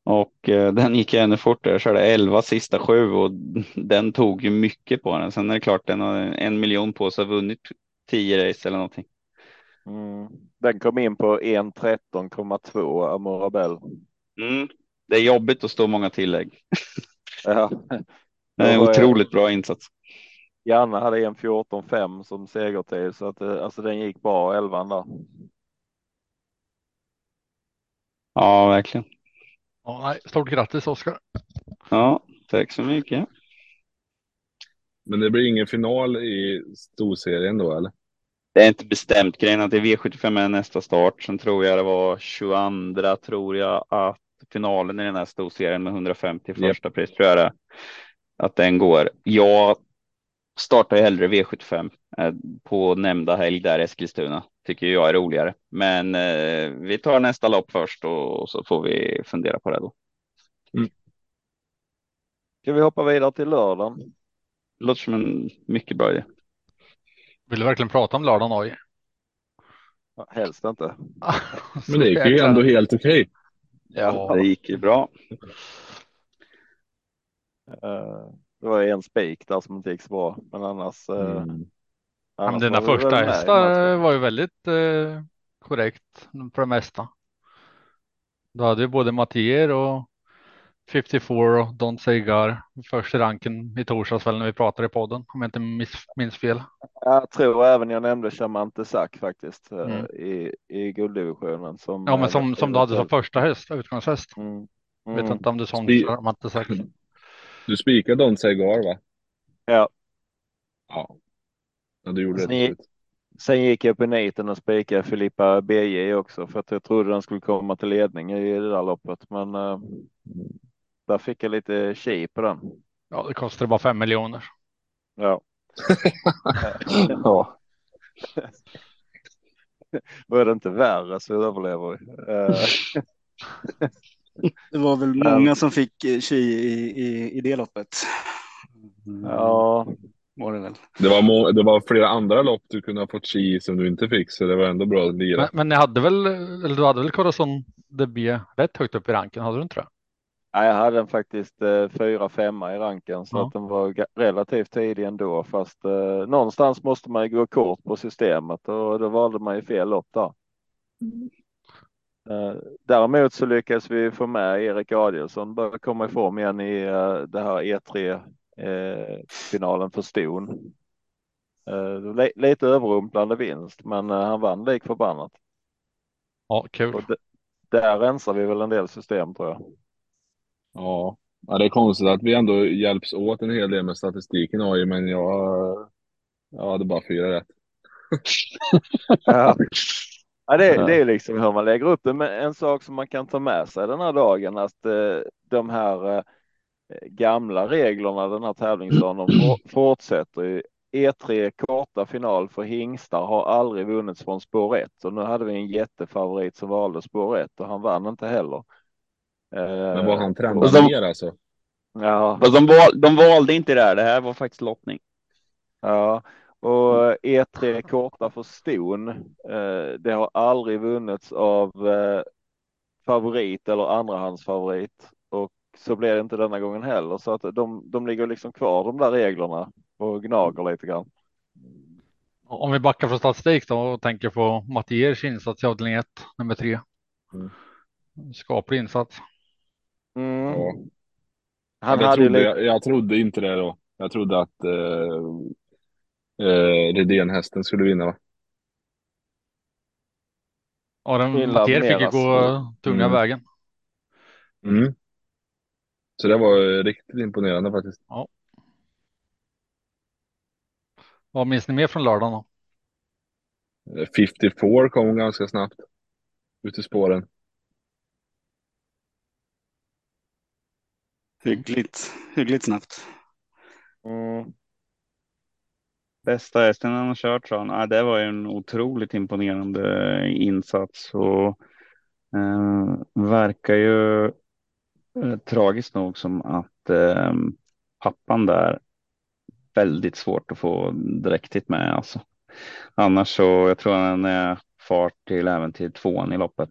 [0.04, 1.74] Och eh, den gick ännu fortare.
[1.74, 3.32] Jag körde 11 sista sju och
[3.76, 5.32] den tog ju mycket på den.
[5.32, 7.60] Sen är det klart den har en miljon på sig vunnit
[8.10, 9.06] 10 race eller någonting.
[9.90, 10.28] Mm.
[10.58, 13.78] Den kom in på 1.13,2 Amorabell.
[14.42, 14.70] Mm.
[15.08, 16.60] Det är jobbigt att stå många tillägg.
[17.44, 17.72] ja.
[18.58, 19.88] Det är en otroligt bra insats.
[20.64, 25.04] Janne hade en 14.5 som segertid så att eh, alltså den gick bra 11 där.
[28.34, 29.06] Ja, verkligen.
[29.84, 31.20] Ja, nej, stort grattis Oskar.
[31.90, 33.30] Ja, tack så mycket.
[35.06, 37.92] Men det blir ingen final i storserien då eller?
[38.54, 39.38] Det är inte bestämt.
[39.38, 41.24] Grejen att det är V75 är nästa start.
[41.24, 44.18] Sen tror jag det var 22 tror jag att
[44.52, 46.96] finalen i den här storserien med 150 första yep.
[46.96, 47.54] pris tror jag det,
[48.38, 49.10] att den går.
[49.24, 49.78] Jag
[50.60, 52.34] startar ju hellre V75 eh,
[52.64, 55.54] på nämnda helg där Eskilstuna tycker jag är roligare.
[55.70, 59.80] Men eh, vi tar nästa lopp först och, och, så får vi fundera på det
[59.80, 59.94] då.
[60.74, 60.90] Mm.
[62.62, 64.14] Ska vi hoppa vidare till lördagen?
[64.80, 66.24] Låter som en mycket bra idé.
[67.50, 68.78] Vill du verkligen prata om lördagen Oj?
[70.30, 70.96] Helst inte.
[71.88, 73.22] Men det gick ju ändå helt okej.
[73.22, 73.28] Okay.
[73.88, 75.10] Ja, det gick ju bra.
[77.84, 78.32] Uh,
[78.62, 81.10] det var en spik där som inte gick så bra, men annars.
[81.10, 81.70] Uh, mm.
[82.36, 84.68] annars men dina första hästar var ju väldigt
[85.60, 87.10] korrekt för det mesta.
[88.54, 90.09] Du hade ju både Mattier och
[90.90, 94.90] 54 och Don't Say Gar först i ranken i torsdags väl när vi pratade i
[94.90, 96.62] podden om jag inte minns, minns fel.
[97.02, 100.06] Jag tror även jag nämnde Chamante Sack faktiskt eh, mm.
[100.06, 101.78] i, i gulddivisionen.
[101.78, 104.38] Som, ja, men som, som du hade som första häst, utgångshäst.
[104.38, 104.68] Mm.
[105.08, 105.24] Mm.
[105.24, 106.68] Vet inte om du sa Chamante Sack.
[107.68, 109.00] Du spikade Don't Say Gar va?
[109.66, 109.90] Ja.
[110.88, 111.16] Ja.
[112.04, 112.76] Ja, du gjorde sen, det.
[113.40, 117.22] Sen gick jag på niten och spikade Filippa BJ också för att jag trodde den
[117.22, 119.30] skulle komma till ledning i det där loppet.
[119.30, 119.80] Men uh,
[121.10, 122.60] där fick jag lite tji på den.
[123.10, 124.44] Ja, det kostade bara fem miljoner.
[125.16, 125.42] Ja.
[127.10, 127.60] ja.
[130.28, 132.10] Var det inte värre så överlever vi.
[132.34, 132.56] Eh.
[134.72, 137.96] det var väl många som fick chi i, i, i det loppet.
[139.24, 139.88] Ja,
[140.36, 140.74] var det väl.
[141.00, 144.10] Det var, det var flera andra lopp du kunde ha fått chi som du inte
[144.10, 145.38] fick, så det var ändå bra att lira.
[145.42, 149.12] Men, men ni hade väl, eller du hade väl Corazon DB rätt högt upp i
[149.12, 149.88] ranken, hade du inte det?
[150.52, 153.48] Ja, jag hade den faktiskt eh, fyra, femma i ranken så ja.
[153.48, 155.44] att den var relativt tidig ändå.
[155.44, 159.62] Fast eh, någonstans måste man ju gå kort på systemet och då valde man ju
[159.62, 160.34] fel lopp där.
[161.02, 161.30] Mm.
[162.30, 166.82] Eh, däremot så lyckades vi få med Erik Adielsson börja komma i form igen i
[166.82, 168.22] eh, det här E3
[168.58, 169.20] eh,
[169.52, 170.74] finalen för ston.
[171.66, 175.32] Eh, lite överrumplande vinst, men eh, han vann lik förbannat.
[176.48, 176.96] Ja, kul.
[176.96, 177.04] Och
[177.70, 179.62] där rensar vi väl en del system tror jag.
[180.74, 181.18] Ja.
[181.48, 184.86] ja, det är konstigt att vi ändå hjälps åt en hel del med statistiken AI,
[184.86, 185.90] men jag,
[186.50, 187.48] jag hade bara fyra rätt.
[189.26, 189.56] ja.
[190.46, 192.14] ja, det, det är liksom hur man lägger upp det.
[192.14, 195.70] Men en sak som man kan ta med sig den här dagen, att eh, de
[195.70, 196.24] här eh,
[197.02, 200.64] gamla reglerna den här tävlingsdagen de fortsätter.
[200.92, 205.54] E3 korta final för hingstar har aldrig vunnits från spår 1 och nu hade vi
[205.54, 208.64] en jättefavorit som valde spår 1 och han vann inte heller.
[209.52, 211.34] Men var han trendade de, ner alltså?
[211.94, 212.38] Ja.
[212.42, 213.96] Fast de, val, de valde inte det här.
[213.96, 215.00] Det här var faktiskt lottning.
[215.82, 216.22] Ja,
[216.60, 219.10] och E3 korta för ston.
[219.50, 222.22] Eh, det har aldrig vunnits av eh,
[223.06, 227.18] favorit eller andrahandsfavorit och så blir det inte denna gången heller.
[227.18, 231.10] Så att de, de ligger liksom kvar de där reglerna och gnager lite grann.
[232.48, 236.06] Om vi backar från statistik då och tänker på Mattiers insats i avdelning 1,
[236.38, 236.80] nummer 3.
[237.34, 237.50] Mm.
[238.34, 239.18] Skaplig insats.
[240.16, 240.54] Mm.
[240.54, 240.74] Ja.
[241.82, 242.44] Han jag, trodde, lite...
[242.44, 243.78] jag, jag, trodde inte det då.
[243.98, 245.22] Jag trodde att eh,
[246.48, 248.06] eh, Redén-hästen skulle vinna.
[248.06, 248.16] Va?
[251.04, 253.12] Den Mattier fick ju gå tunga mm.
[253.12, 253.46] vägen.
[254.64, 254.96] Mm.
[256.22, 258.02] Så det var riktigt imponerande faktiskt.
[258.08, 258.28] Ja.
[261.32, 262.46] Vad minns ni mer från lördagen då?
[264.16, 265.80] 54 kom ganska snabbt
[266.64, 267.28] ut i spåren.
[271.44, 273.06] Hyggligt, hyggligt snabbt.
[274.06, 274.54] Mm.
[276.26, 277.70] Bästa hästen han har kört sa han.
[277.70, 281.48] Ja, det var en otroligt imponerande insats och
[282.36, 287.34] eh, verkar ju eh, tragiskt nog som att eh,
[288.04, 288.80] pappan där
[289.74, 292.22] väldigt svårt att få dräktigt med alltså.
[292.96, 296.70] Annars så jag tror han är fart till även till tvåan i loppet.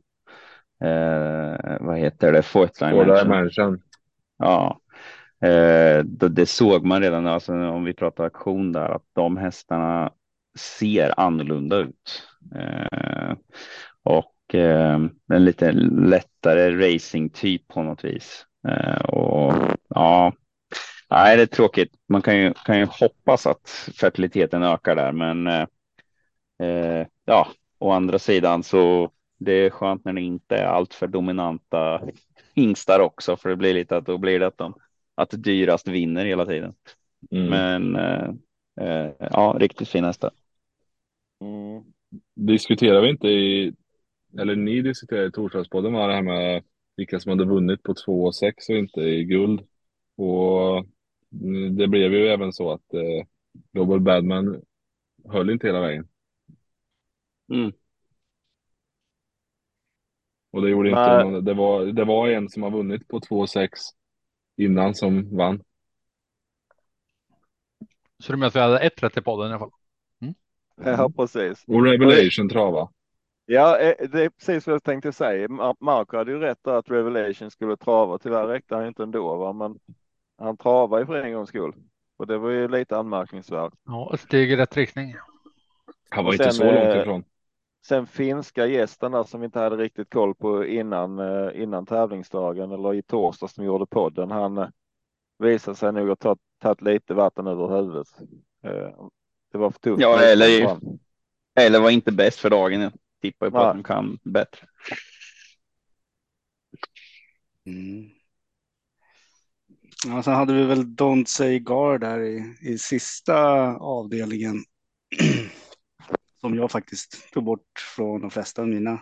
[0.80, 2.42] Eh, vad heter det?
[2.42, 2.82] Fourth
[3.28, 3.82] Mansion.
[4.38, 4.80] Ja,
[5.42, 10.12] eh, det, det, såg man redan alltså, om vi pratar aktion där att de hästarna
[10.58, 12.22] ser annorlunda ut.
[12.54, 13.36] Eh,
[14.02, 14.98] och eh,
[15.32, 18.46] en lite lättare racingtyp på något vis.
[18.68, 19.54] Eh, och
[19.88, 20.32] ja,
[21.10, 21.92] nej, det är tråkigt.
[22.08, 25.66] Man kan ju, kan ju hoppas att fertiliteten ökar där, men eh,
[26.62, 27.48] eh ja,
[27.78, 32.00] å andra sidan så det är skönt när det inte är alltför dominanta
[32.58, 34.74] hingstar också, för det blir lite att då blir det att de
[35.14, 36.74] att dyrast vinner hela tiden.
[37.30, 37.46] Mm.
[37.48, 38.28] Men eh,
[38.80, 40.30] eh, ja, riktigt fin hästar.
[41.40, 41.84] Mm.
[42.34, 43.74] Diskuterar vi inte i,
[44.38, 46.62] eller ni diskuterade i torsdagspodden var det här med
[46.96, 49.60] vilka som hade vunnit på 2 och 6 och inte i guld.
[50.16, 50.86] Och
[51.76, 53.26] det blev ju även så att eh,
[53.72, 54.62] Global Badman
[55.28, 56.08] höll inte hela vägen.
[57.52, 57.72] Mm.
[60.50, 63.68] Och det gjorde inte någon, det var, det var en som har vunnit på 2,6
[64.56, 65.62] innan som vann.
[68.18, 69.70] Så du menar att vi hade ett rätt i podden i alla fall?
[70.20, 70.34] Mm.
[70.84, 71.64] Ja, precis.
[71.66, 72.88] Och Revelation trava.
[73.46, 75.48] Ja, eh, det är precis vad jag tänkte säga.
[75.80, 78.18] Marco hade ju rätt att Revelation skulle trava.
[78.18, 79.52] Tyvärr räckte han inte ändå, va?
[79.52, 79.78] men
[80.38, 81.72] han travade för en gångs skull.
[82.16, 83.72] Och det var ju lite anmärkningsvärt.
[83.86, 85.14] Ja, ett steg i rätt riktning.
[86.08, 87.24] Han var sen, inte så långt eh, ifrån.
[87.88, 92.72] Sen finska gästen där som vi inte hade riktigt koll på innan, eh, innan tävlingsdagen
[92.72, 94.30] eller i torsdags som gjorde podden.
[94.30, 94.68] Han eh,
[95.38, 98.08] visade sig nog ha tagit, tagit lite vatten över huvudet.
[98.64, 99.08] Eh,
[99.52, 100.00] det var för tufft.
[100.00, 100.78] Ja, eller,
[101.54, 102.80] eller var inte bäst för dagen.
[102.80, 103.68] Jag tippar ju på ja.
[103.68, 104.66] att de kan bättre.
[107.66, 108.10] Mm.
[110.06, 113.36] Ja, sen hade vi väl Don't Say Gar där i, i sista
[113.76, 114.56] avdelningen.
[116.40, 119.00] som jag faktiskt tog bort från de flesta av mina,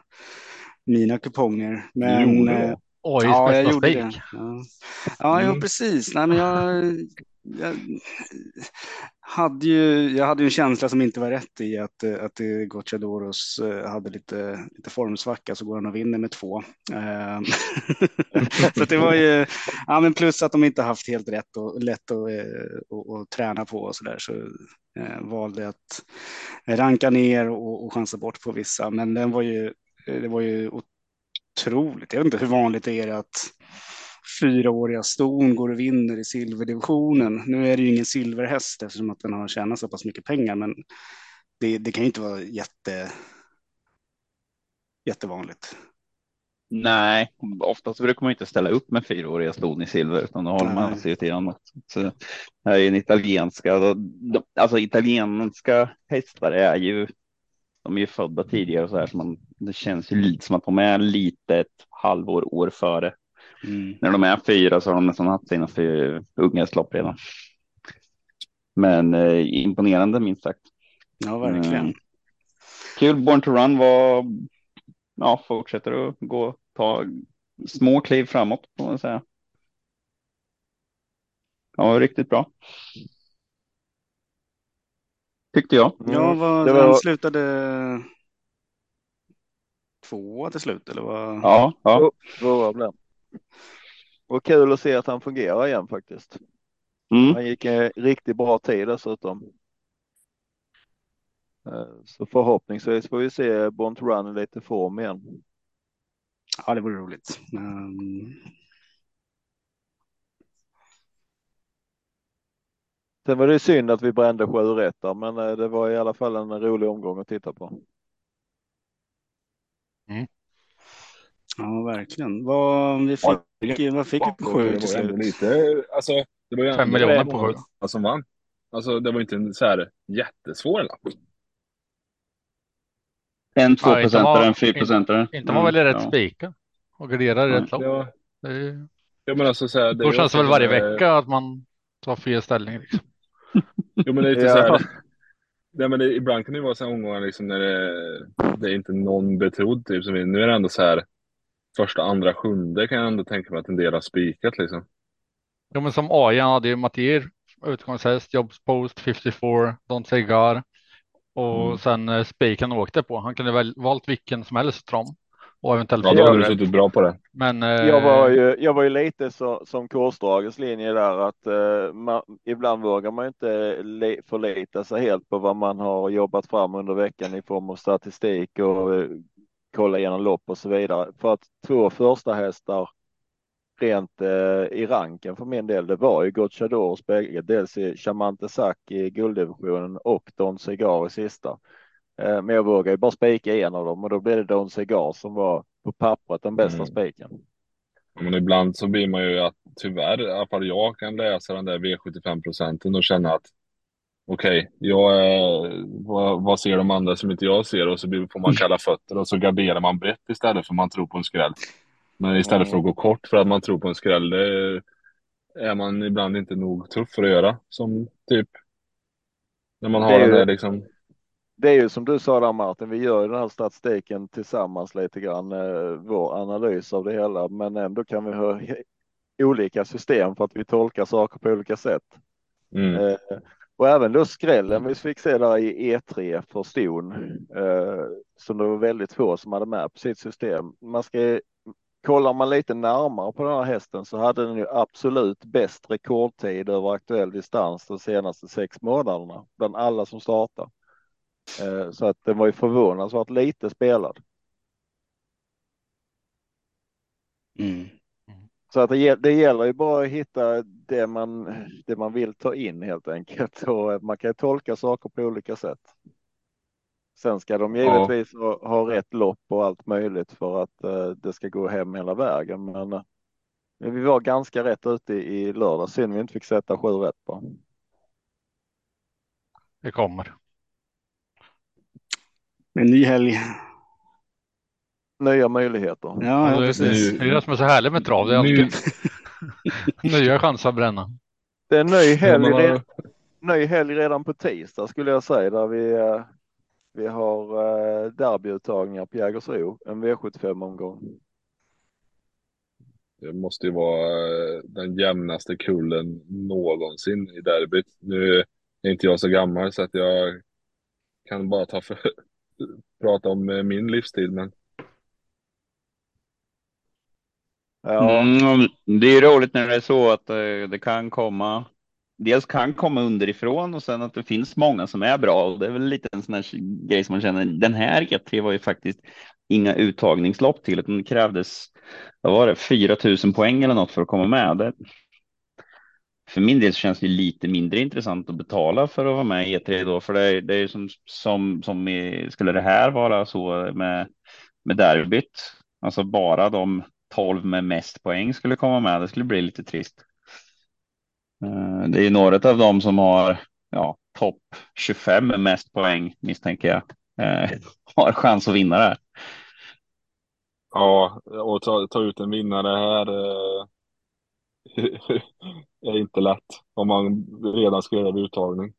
[0.86, 1.90] mina kuponger.
[1.94, 2.76] Men, eh,
[3.08, 4.22] Oj, ja, jag gjorde det.
[4.32, 4.64] Ja,
[5.18, 5.54] ja mm.
[5.54, 6.14] jo, precis.
[6.14, 6.84] Nej, men jag,
[7.42, 7.76] jag,
[9.20, 13.58] hade ju, jag hade ju en känsla som inte var rätt i att, att Gocciadoros
[13.62, 16.62] eh, hade lite, lite formsvacka så går han och vinner med två.
[16.92, 17.44] Ehm,
[18.74, 19.46] så det var ju,
[19.86, 23.30] ja men plus att de inte haft helt rätt och lätt att, eh, och, och
[23.30, 24.38] träna på och så där så eh,
[24.96, 26.04] Eh, valde att
[26.66, 28.90] ranka ner och, och chansa bort på vissa.
[28.90, 29.66] Men den var ju,
[30.06, 30.70] eh, det var ju
[31.60, 32.12] otroligt.
[32.12, 33.50] Jag vet inte hur vanligt det är att
[34.40, 37.42] fyraåriga ston går och vinner i silverdivisionen.
[37.46, 40.54] Nu är det ju ingen silverhäst eftersom att den har tjänat så pass mycket pengar,
[40.54, 40.74] men
[41.60, 43.12] det, det kan ju inte vara jätte,
[45.04, 45.76] jättevanligt.
[46.68, 47.28] Nej,
[47.60, 50.96] oftast brukar man inte ställa upp med fyraåriga ston i silver, utan då håller man
[50.96, 51.60] sig till annat.
[51.86, 52.12] Så det
[52.64, 53.96] här är en italienska,
[54.60, 57.06] alltså italienska hästar är ju,
[57.82, 60.64] de är ju födda tidigare så här, så man, det känns ju lite som att
[60.64, 63.14] de är lite ett halvår, år före
[63.64, 63.94] Mm.
[64.00, 65.68] När de är fyra så har de nästan haft sina
[66.36, 67.16] unghästlopp redan.
[68.76, 70.60] Men eh, imponerande minst sagt.
[71.18, 71.80] Ja, verkligen.
[71.80, 71.94] Mm.
[72.98, 73.16] Kul.
[73.16, 74.24] Born to Run var,
[75.16, 77.04] ja, fortsätter att gå, ta
[77.66, 79.22] små kliv framåt får man säga.
[81.76, 82.50] Ja, riktigt bra.
[85.54, 85.92] Tyckte jag.
[86.06, 86.82] Ja, vad, det var...
[86.82, 88.02] han slutade
[90.04, 91.36] två till slut eller vad?
[91.42, 92.10] Ja, ja.
[92.38, 92.92] Tvåa blev
[94.26, 96.38] och kul att se att han fungerar igen faktiskt.
[97.10, 97.34] Mm.
[97.34, 99.52] Han gick en riktigt bra tid dessutom.
[101.66, 105.42] Eh, så förhoppningsvis får vi se Bont Run i lite form igen.
[106.66, 107.40] Ja, det vore roligt.
[107.52, 108.34] Um...
[113.26, 116.14] Sen var det synd att vi brände sju rätt men eh, det var i alla
[116.14, 117.80] fall en rolig omgång att titta på.
[120.08, 120.26] Mm.
[121.56, 122.44] Ja, verkligen.
[122.44, 125.18] Vad, vi fick, ja, vad fick vi på sju till slut?
[125.18, 126.12] Lite, alltså,
[126.50, 127.54] det var ju Fem miljoner på sju.
[127.86, 128.24] Som vann.
[128.70, 131.00] Alltså, det var inte en så här jättesvår lapp.
[133.58, 135.28] En tvåprocentare, ja, en fyrprocentare.
[135.32, 136.08] Inte man väljer rätt ja.
[136.08, 136.54] spika
[136.98, 137.82] och garderar rätt lopp.
[137.82, 138.08] Ja.
[138.42, 138.88] Det, är...
[139.24, 141.66] ja, men alltså, så här, det Då känns det väl varje vecka att man
[142.04, 142.78] tar fel ställning.
[142.78, 143.00] Liksom.
[143.94, 144.80] jo, men det är lite så här.
[145.72, 148.26] Nej, men det, ibland kan det vara så här omgångar liksom när det,
[148.56, 149.86] det är inte någon betrodd.
[149.86, 151.04] Typ, som nu är det ändå så här
[151.76, 154.84] första, andra, sjunde kan jag ändå tänka mig att en del har spikat liksom.
[155.74, 157.28] Jo, men som AI hade ju Mattier,
[157.66, 160.62] utgångshäst, Jobs Post, 54, Don't Say God
[161.36, 161.78] och mm.
[161.78, 163.18] sen eh, spiken åkte på.
[163.18, 165.06] Han kunde väl valt vilken som helst trom
[165.62, 166.04] och eventuellt.
[166.04, 167.18] Ja, då hade du suttit bra på det.
[167.32, 167.68] Men eh...
[167.68, 172.22] jag var ju, jag var ju lite så, som kursdragets linje där att eh, man,
[172.44, 176.94] ibland vågar man inte le, förlita sig helt på vad man har jobbat fram under
[176.94, 179.08] veckan i form av statistik och eh,
[179.76, 181.12] kolla igenom lopp och så vidare.
[181.20, 182.88] För att två första hästar
[183.82, 188.48] rent eh, i ranken för min del, det var ju Gocciadors bägge, dels i Chamante
[188.48, 191.58] Sack i gulddivisionen och Don Cigar i sista.
[192.22, 194.70] Eh, men jag vågar ju bara spika en av dem och då blev det Don
[194.70, 196.86] Cigar som var på pappret den bästa mm.
[196.86, 197.30] spiken.
[198.20, 201.64] Men ibland så blir man ju att tyvärr, i alla fall jag kan läsa den
[201.64, 203.46] där V75 procenten och känna att
[204.26, 205.12] okej, okay, jag,
[205.86, 209.18] vad, vad, ser de andra som inte jag ser och så får man kalla fötter
[209.18, 211.52] och så garderar man brett istället för man tror på en skräll.
[212.18, 214.82] Men istället för att gå kort för att man tror på en skräll, det
[215.58, 217.58] är man ibland inte nog tuff för att göra.
[217.68, 218.48] Som typ
[219.80, 220.84] när man har den där liksom.
[221.56, 225.20] Det är ju som du sa där Martin, vi gör den här statistiken tillsammans lite
[225.20, 228.60] grann, eh, vår analys av det hela, men ändå kan vi ha
[229.42, 232.02] olika system för att vi tolkar saker på olika sätt.
[232.74, 232.94] Mm.
[232.94, 233.16] Eh,
[233.76, 237.12] och även då skrällen vi fick se där i E3 för ston,
[237.56, 238.04] eh,
[238.36, 240.72] som det var väldigt få som hade med på sitt system.
[240.80, 241.40] Man ska,
[242.06, 246.68] kollar man lite närmare på den här hästen så hade den ju absolut bäst rekordtid
[246.68, 250.70] över aktuell distans de senaste sex månaderna bland alla som startar.
[251.60, 254.18] Eh, så att den var ju förvånansvärt lite spelad.
[257.58, 257.88] Mm.
[258.72, 261.54] Så att det, det gäller ju bara att hitta det man,
[261.86, 263.62] det man vill ta in helt enkelt.
[263.68, 265.80] Och man kan tolka saker på olika sätt.
[267.16, 268.58] Sen ska de givetvis ja.
[268.62, 272.64] ha, rätt lopp och allt möjligt för att uh, det ska gå hem hela vägen.
[272.64, 273.02] Men uh,
[273.78, 275.88] vi var ganska rätt ute i, i lördag.
[275.88, 277.42] Synd vi inte fick sätta sju rätt på.
[279.82, 280.34] Det kommer.
[282.74, 283.38] En ny helg
[285.18, 286.18] nya möjligheter.
[286.20, 287.18] Ja, ja precis.
[287.18, 288.26] Det är det som är så härligt med trav.
[288.26, 288.74] Det är alltid
[290.22, 291.10] nya chanser att bränna.
[291.68, 292.80] Det är en ny helg, redan,
[293.40, 296.20] ny helg redan på tisdag skulle jag säga där vi, eh,
[296.96, 301.20] vi har eh, derbyuttagningar på Jägersro, en V75 omgång.
[303.20, 307.86] Det måste ju vara eh, den jämnaste kullen någonsin i derbyt.
[308.00, 308.44] Nu
[308.82, 310.42] är inte jag så gammal så att jag
[311.24, 311.98] kan bara ta för,
[313.00, 314.32] prata om min livstid.
[314.32, 314.52] Men
[317.88, 318.20] Ja.
[318.20, 318.68] Mm,
[319.00, 321.64] det är roligt när det är så att eh, det kan komma.
[322.18, 325.66] Dels kan komma underifrån och sen att det finns många som är bra och det
[325.66, 326.46] är väl lite en sån här
[326.88, 327.44] grej som man känner.
[327.44, 329.00] Den här E3 var ju faktiskt
[329.48, 331.66] inga uttagningslopp till utan det krävdes.
[332.20, 334.58] Vad var det 4000 poäng eller något för att komma med?
[334.58, 334.72] Det,
[336.28, 339.58] för min del känns det lite mindre intressant att betala för att vara med i
[339.58, 343.26] E3 då, för det är, det är som som som i, skulle det här vara
[343.26, 344.08] så med
[344.64, 346.82] med derbyt, alltså bara de
[347.14, 349.00] 12 med mest poäng skulle komma med.
[349.00, 350.04] Det skulle bli lite trist.
[351.44, 354.42] Eh, det är några av dem som har ja, topp
[354.74, 356.82] 25 med mest poäng misstänker jag
[357.26, 357.50] eh,
[357.96, 358.98] har chans att vinna det här.
[360.70, 363.66] Ja, och ta, ta ut en vinnare här eh,
[365.92, 368.74] är inte lätt om man redan ska göra uttagning.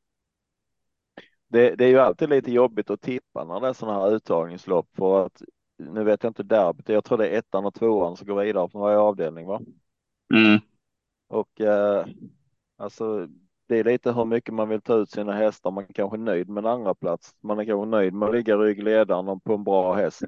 [1.49, 4.89] Det, det, är ju alltid lite jobbigt att tippa när det är sådana här uttagningslopp
[4.97, 5.41] för att
[5.78, 8.70] nu vet jag inte derbyt, jag tror det är ettan och tvåan som går vidare
[8.70, 9.62] från varje avdelning va?
[10.34, 10.60] Mm.
[11.28, 12.05] Och eh,
[12.78, 13.28] alltså
[13.67, 15.71] det är lite hur mycket man vill ta ut sina hästar.
[15.71, 17.32] Man kanske är nöjd med en andra plats.
[17.43, 20.23] Man är kanske nöjd med att ligga ryggledaren på en bra häst.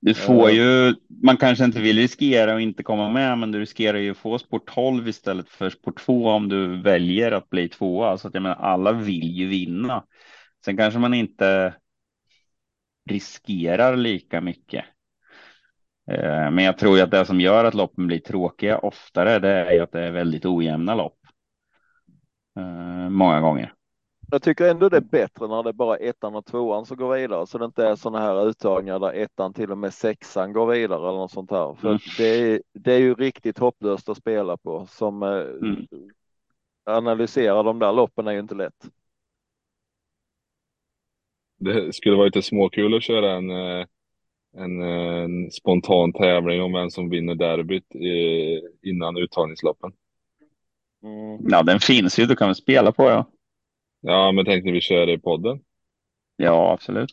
[0.00, 3.98] Du får ju, man kanske inte vill riskera att inte komma med, men du riskerar
[3.98, 8.18] ju att få sport 12 istället för sport 2 om du väljer att bli tvåa.
[8.18, 10.04] Så att jag menar, alla vill ju vinna.
[10.64, 11.74] Sen kanske man inte
[13.10, 14.84] riskerar lika mycket.
[16.10, 19.48] Eh, men jag tror ju att det som gör att loppen blir tråkiga oftare, det
[19.48, 21.17] är ju att det är väldigt ojämna lopp.
[22.58, 23.74] Eh, många gånger.
[24.30, 27.14] Jag tycker ändå det är bättre när det är bara ettan och tvåan som går
[27.14, 30.66] vidare så det inte är sådana här uttagningar där ettan till och med sexan går
[30.66, 31.74] vidare eller något sånt här.
[31.74, 32.00] För mm.
[32.18, 35.86] det, är, det är ju riktigt hopplöst att spela på som eh, mm.
[36.84, 38.90] analyserar de där loppen är ju inte lätt.
[41.58, 43.86] Det skulle vara lite småkul att köra en, eh,
[44.56, 47.94] en, en spontan tävling om vem som vinner derbyt
[48.82, 49.92] innan uttagningsloppen.
[51.02, 51.38] Mm.
[51.48, 52.26] Ja, den finns ju.
[52.26, 53.30] Du kan väl spela på ja.
[54.00, 55.60] Ja, men tänk när vi kör det i podden.
[56.36, 57.12] Ja, absolut.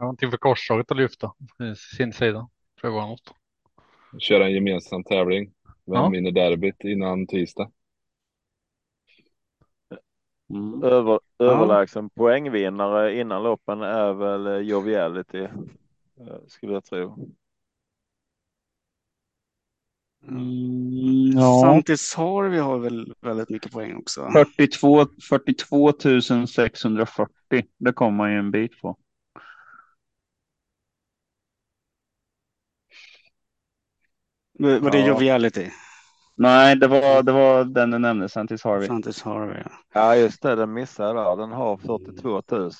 [0.00, 1.32] Någonting för korståget att lyfta
[1.76, 2.48] sin sida.
[2.80, 3.34] Pröva något.
[4.18, 5.52] Köra en gemensam tävling.
[5.86, 6.08] Vem ja.
[6.08, 7.70] vinner derbyt innan tisdag?
[10.50, 10.82] Mm.
[10.82, 12.22] Över, överlägsen ja.
[12.22, 15.48] poängvinnare innan loppen är väl Joviality, eh,
[16.46, 17.28] skulle jag tro.
[20.28, 21.60] Mm, ja.
[21.60, 24.30] Santis Harvey har väl väldigt mycket poäng också.
[24.32, 25.92] 42, 42
[26.46, 27.26] 640.
[27.78, 28.96] Det kommer man ju en bit på.
[34.58, 35.06] Var det ja.
[35.06, 35.70] Joviality?
[36.36, 38.86] Nej, det var, det var den du nämnde, Santis Harvey.
[38.86, 39.70] Santis Harvey, ja.
[39.94, 42.70] Ja, just det, den missade jag Den har 42 000.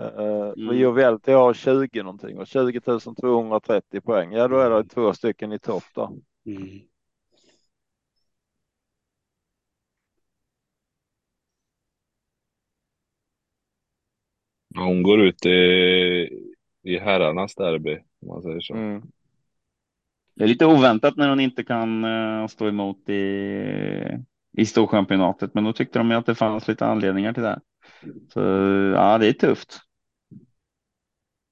[0.00, 0.78] Uh, mm.
[0.78, 4.32] Joviality har 20 någonting och 20 230 poäng.
[4.32, 6.12] Ja, då är det två stycken i topp då.
[6.48, 6.80] Mm.
[14.74, 15.50] Hon går ut i,
[16.82, 18.74] i herrarnas derby, om man säger så.
[18.74, 19.02] Mm.
[20.34, 23.22] Det är lite oväntat när hon inte kan uh, stå emot i,
[24.52, 27.60] i storchampionatet, men då tyckte de ju att det fanns lite anledningar till det.
[28.32, 28.40] Så
[28.94, 29.80] ja, det är tufft.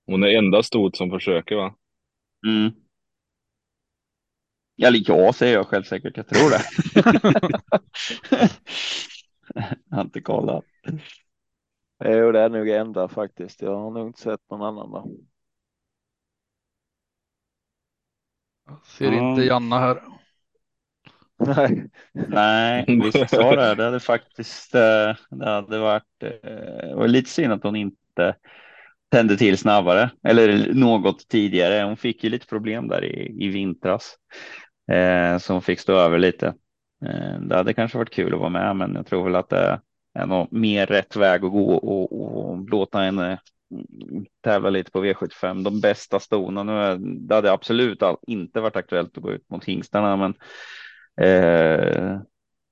[0.07, 1.75] Hon är enda stort som försöker, va?
[2.47, 2.86] Mm.
[4.83, 6.17] Eller ja, säger jag självsäkert.
[6.17, 6.63] Jag tror det.
[9.89, 10.65] jag har inte kollat.
[12.05, 13.63] Jo, det är nog enda faktiskt.
[13.63, 15.03] Jag har nog inte sett någon annan där.
[18.85, 19.25] ser mm.
[19.25, 20.03] inte Janna här.
[21.39, 23.75] Nej, nej, visst var det.
[23.75, 24.75] Det hade faktiskt.
[24.75, 26.23] Eh, det hade varit.
[26.23, 28.37] Eh, det var lite synd att hon inte
[29.09, 31.85] tände till snabbare eller något tidigare.
[31.85, 34.17] Hon fick ju lite problem där i, i vintras
[34.93, 36.47] eh, som fick stå över lite.
[37.07, 39.81] Eh, det hade kanske varit kul att vara med, men jag tror väl att det
[40.15, 43.39] är nog mer rätt väg att gå och, och låta henne eh,
[44.45, 45.65] tävla lite på V75.
[45.65, 46.63] De bästa stona.
[46.63, 50.35] Nu det hade absolut inte varit aktuellt att gå ut mot hingstarna, men
[51.21, 52.19] eh,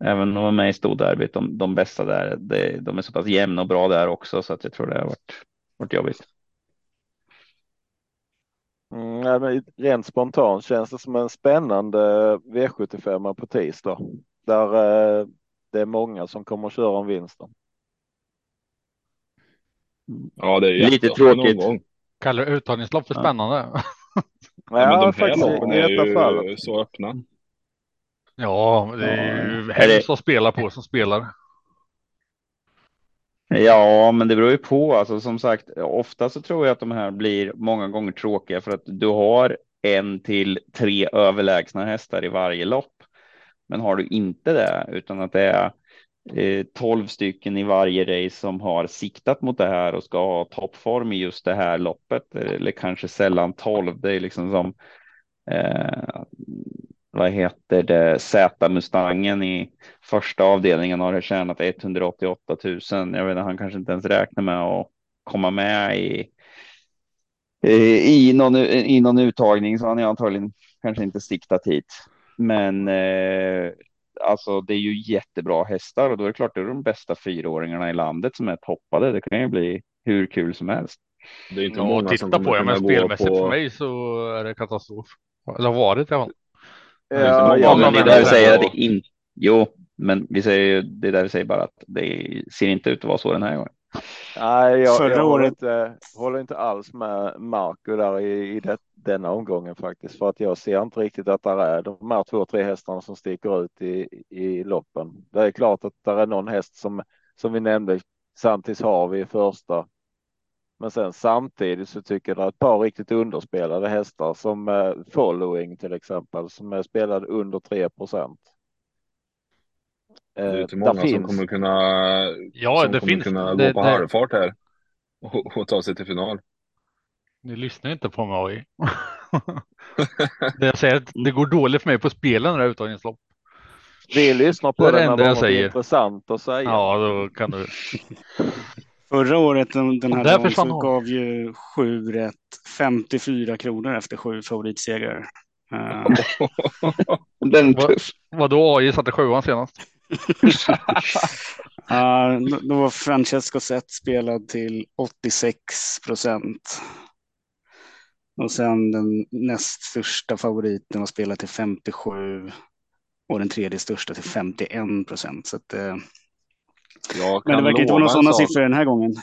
[0.05, 3.27] även om de med i storderbyt, de, de bästa där, det, de är så pass
[3.27, 5.33] jämna och bra där också så att jag tror det har varit,
[5.77, 6.34] varit jobbigt.
[8.95, 11.99] Mm, rent spontant känns det som en spännande
[12.37, 13.99] V75 på tisdag
[14.47, 14.67] där
[15.21, 15.27] eh,
[15.73, 17.49] det är många som kommer att köra om vinsten.
[20.35, 21.83] Ja, det är lite tråkigt.
[22.21, 23.57] Kallar du uttagningslopp för spännande?
[24.71, 26.61] Ja, ja men de faktiskt loppen är ju fallet.
[26.61, 27.15] så öppna.
[28.35, 29.75] Ja, det är ju ja.
[29.75, 31.27] hemskt att spela på som spelar.
[33.49, 34.95] Ja, men det beror ju på.
[34.97, 38.71] Alltså, som sagt, ofta så tror jag att de här blir många gånger tråkiga för
[38.71, 42.93] att du har en till tre överlägsna hästar i varje lopp.
[43.69, 45.73] Men har du inte det, utan att det är
[46.35, 50.45] eh, 12 stycken i varje race som har siktat mot det här och ska ha
[50.45, 54.01] toppform i just det här loppet, eh, eller kanske sällan 12.
[54.01, 54.75] Det är liksom som
[55.51, 56.23] eh,
[57.15, 59.71] vad heter det, Z-Mustangen i
[60.03, 62.81] första avdelningen har tjänat 188 000.
[62.91, 64.89] Jag vet inte, han kanske inte ens räknar med att
[65.25, 66.31] komma med i,
[68.03, 70.53] i, någon, i någon uttagning, så han är antagligen
[70.83, 71.93] kanske inte siktat hit.
[72.39, 73.73] Men eh,
[74.21, 77.15] alltså, det är ju jättebra hästar och då är det klart det är de bästa
[77.15, 79.13] fyraåringarna i landet som är toppade.
[79.13, 81.01] Det kan ju bli hur kul som helst.
[81.51, 83.37] Det är inte ja, många titta på det, men spelmässigt på...
[83.37, 85.07] för mig så är det katastrof.
[85.59, 86.33] Eller har varit i alla fall.
[87.09, 89.09] Ja, ja, men det är där vi säger att det inte.
[89.35, 92.99] Jo, men vi säger det är där vi säger bara att det ser inte ut
[92.99, 93.73] att vara så den här gången.
[94.37, 98.79] Nej, jag, Förra jag håller, inte, håller inte alls med Marco där i, i det,
[98.95, 102.47] denna omgången faktiskt, för att jag ser inte riktigt att det är de här två,
[102.47, 105.11] tre hästarna som sticker ut i, i loppen.
[105.31, 107.03] Det är klart att det är någon häst som,
[107.41, 108.01] som vi nämnde,
[108.39, 109.87] Santis har vi i första
[110.79, 115.77] men sen samtidigt så tycker jag är ett par riktigt underspelade hästar som eh, following
[115.77, 118.41] till exempel som är spelade under 3 procent.
[120.35, 121.27] Det är inte många som finns...
[121.27, 121.79] kommer kunna,
[122.53, 123.91] ja, som det finns, kunna det, gå på det...
[123.91, 124.55] halvfart här
[125.21, 126.41] och, och, ta sig till final.
[127.43, 128.65] Ni lyssnar inte på mig.
[130.59, 133.19] det jag säger att det går dåligt för mig på spelen när uttagningslopp.
[134.15, 136.63] Vi lyssnar på det, det när det är intressant att säga.
[136.63, 137.67] Ja, då kan du.
[139.09, 142.35] Förra året den här dagen så gav ju sju rätt
[142.79, 145.29] 54 kronor efter sju favoritsegrar.
[145.73, 146.07] Uh.
[147.51, 148.01] den vad,
[148.37, 149.77] vadå AI satte sjuan senast?
[151.91, 155.65] uh, då var Francesco Zet spelad till 86
[156.07, 156.81] procent.
[158.43, 162.51] Och sen den näst största favoriten var spelad till 57
[163.29, 165.47] och den tredje största till 51 procent.
[165.47, 165.97] Så att, uh,
[167.45, 169.15] men det verkar inte vara några sådana siffror den här gången.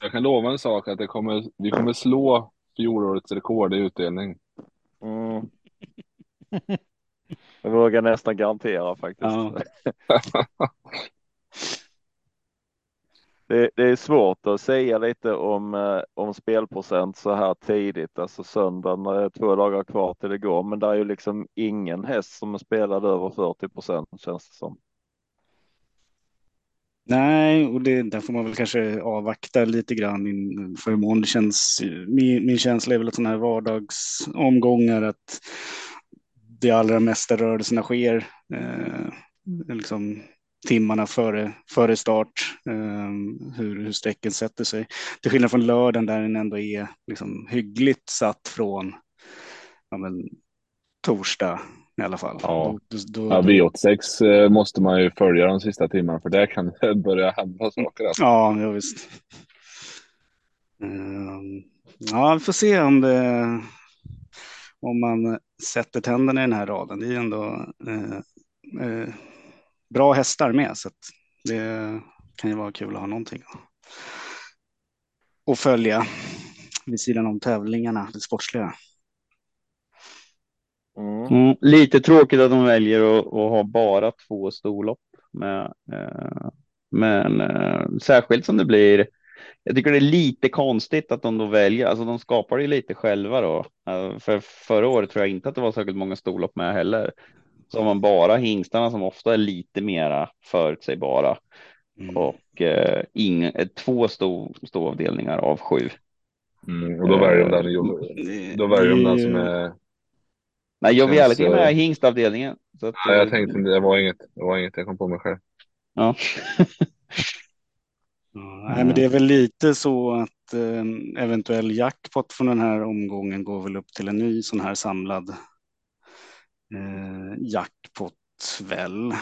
[0.00, 4.38] Jag kan lova en sak att det kommer, vi kommer slå fjolårets rekord i utdelning.
[5.02, 5.50] Mm.
[7.62, 9.36] Jag vågar nästan garantera faktiskt.
[9.36, 9.52] Ja.
[13.46, 18.44] det, det, är svårt att säga lite om, eh, om spelprocent så här tidigt, alltså
[18.44, 20.62] söndagen när det är två dagar kvar till det går.
[20.62, 24.54] Men det är ju liksom ingen häst som är spelad över 40 procent känns det
[24.56, 24.78] som.
[27.08, 31.20] Nej, och det, där får man väl kanske avvakta lite grann inför imorgon.
[31.20, 35.40] Det känns, min, min känsla är väl att sådana här vardagsomgångar, att
[36.60, 39.12] det allra mesta rörelserna sker eh,
[39.74, 40.22] liksom
[40.68, 43.10] timmarna före, före start, eh,
[43.56, 44.86] hur, hur strecken sätter sig.
[45.22, 48.94] Till skillnad från lördagen där den ändå är liksom hyggligt satt från
[49.90, 50.28] ja, men,
[51.06, 51.60] torsdag
[51.96, 52.38] i alla fall.
[52.42, 56.46] Ja, då, då, ja V86 eh, måste man ju följa de sista timmarna för där
[56.46, 58.04] kan det börja hända saker.
[58.04, 58.22] Alltså.
[58.22, 59.08] Ja, ja visst.
[60.82, 61.62] Um,
[61.98, 63.60] ja, vi får se om det
[64.80, 67.00] om man sätter tänderna i den här raden.
[67.00, 68.16] Det är ju ändå eh,
[68.86, 69.08] eh,
[69.94, 70.90] bra hästar med så
[71.44, 72.00] det
[72.36, 73.42] kan ju vara kul att ha någonting
[75.50, 76.06] att följa
[76.86, 78.74] vid sidan om tävlingarna, det sportsliga.
[80.96, 81.26] Mm.
[81.26, 84.98] Mm, lite tråkigt att de väljer att, att ha bara två storlopp.
[85.32, 86.48] Med, eh,
[86.90, 89.06] men eh, särskilt som det blir.
[89.62, 92.94] Jag tycker det är lite konstigt att de då väljer, alltså de skapar ju lite
[92.94, 93.64] själva då.
[93.88, 97.12] Eh, för förra året tror jag inte att det var särskilt många storlopp med heller.
[97.68, 101.36] Så har man bara hingstarna som ofta är lite mera förutsägbara.
[102.00, 102.16] Mm.
[102.16, 105.88] Och eh, ing, eh, två stor, avdelningar av sju.
[106.68, 109.72] Mm, och då väljer de den, då väljer de den som är
[110.80, 112.56] Nej, Joviality är med i hingstavdelningen.
[112.80, 114.18] Så att, nej, jag tänkte det var inget.
[114.18, 115.38] Det var inget jag kom på mig själv.
[115.98, 116.14] Ja.
[118.68, 123.44] nej, men det är väl lite så att eh, eventuell jackpot från den här omgången
[123.44, 125.28] går väl upp till en ny sån här samlad
[126.74, 128.14] eh, jackpot
[128.62, 129.12] väl.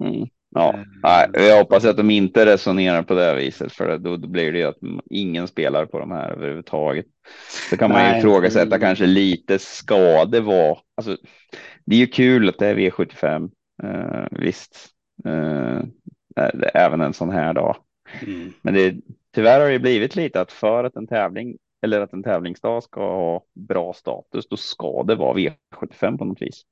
[0.00, 0.28] Mm.
[0.54, 4.58] Ja, nej, jag hoppas att de inte resonerar på det viset för då, blir det
[4.58, 4.78] ju att
[5.10, 7.06] ingen spelar på de här överhuvudtaget.
[7.70, 10.78] Så kan man ju ifrågasätta kanske lite ska det vara.
[10.96, 11.16] Alltså,
[11.84, 13.50] det är ju kul att det är V75.
[13.82, 14.88] Eh, visst,
[15.24, 15.80] eh,
[16.74, 17.76] även en sån här dag.
[18.26, 18.52] Mm.
[18.62, 18.94] Men det,
[19.34, 23.00] tyvärr har det blivit lite att för att en tävling eller att en tävlingsdag ska
[23.00, 26.62] ha bra status, då ska det vara V75 på något vis.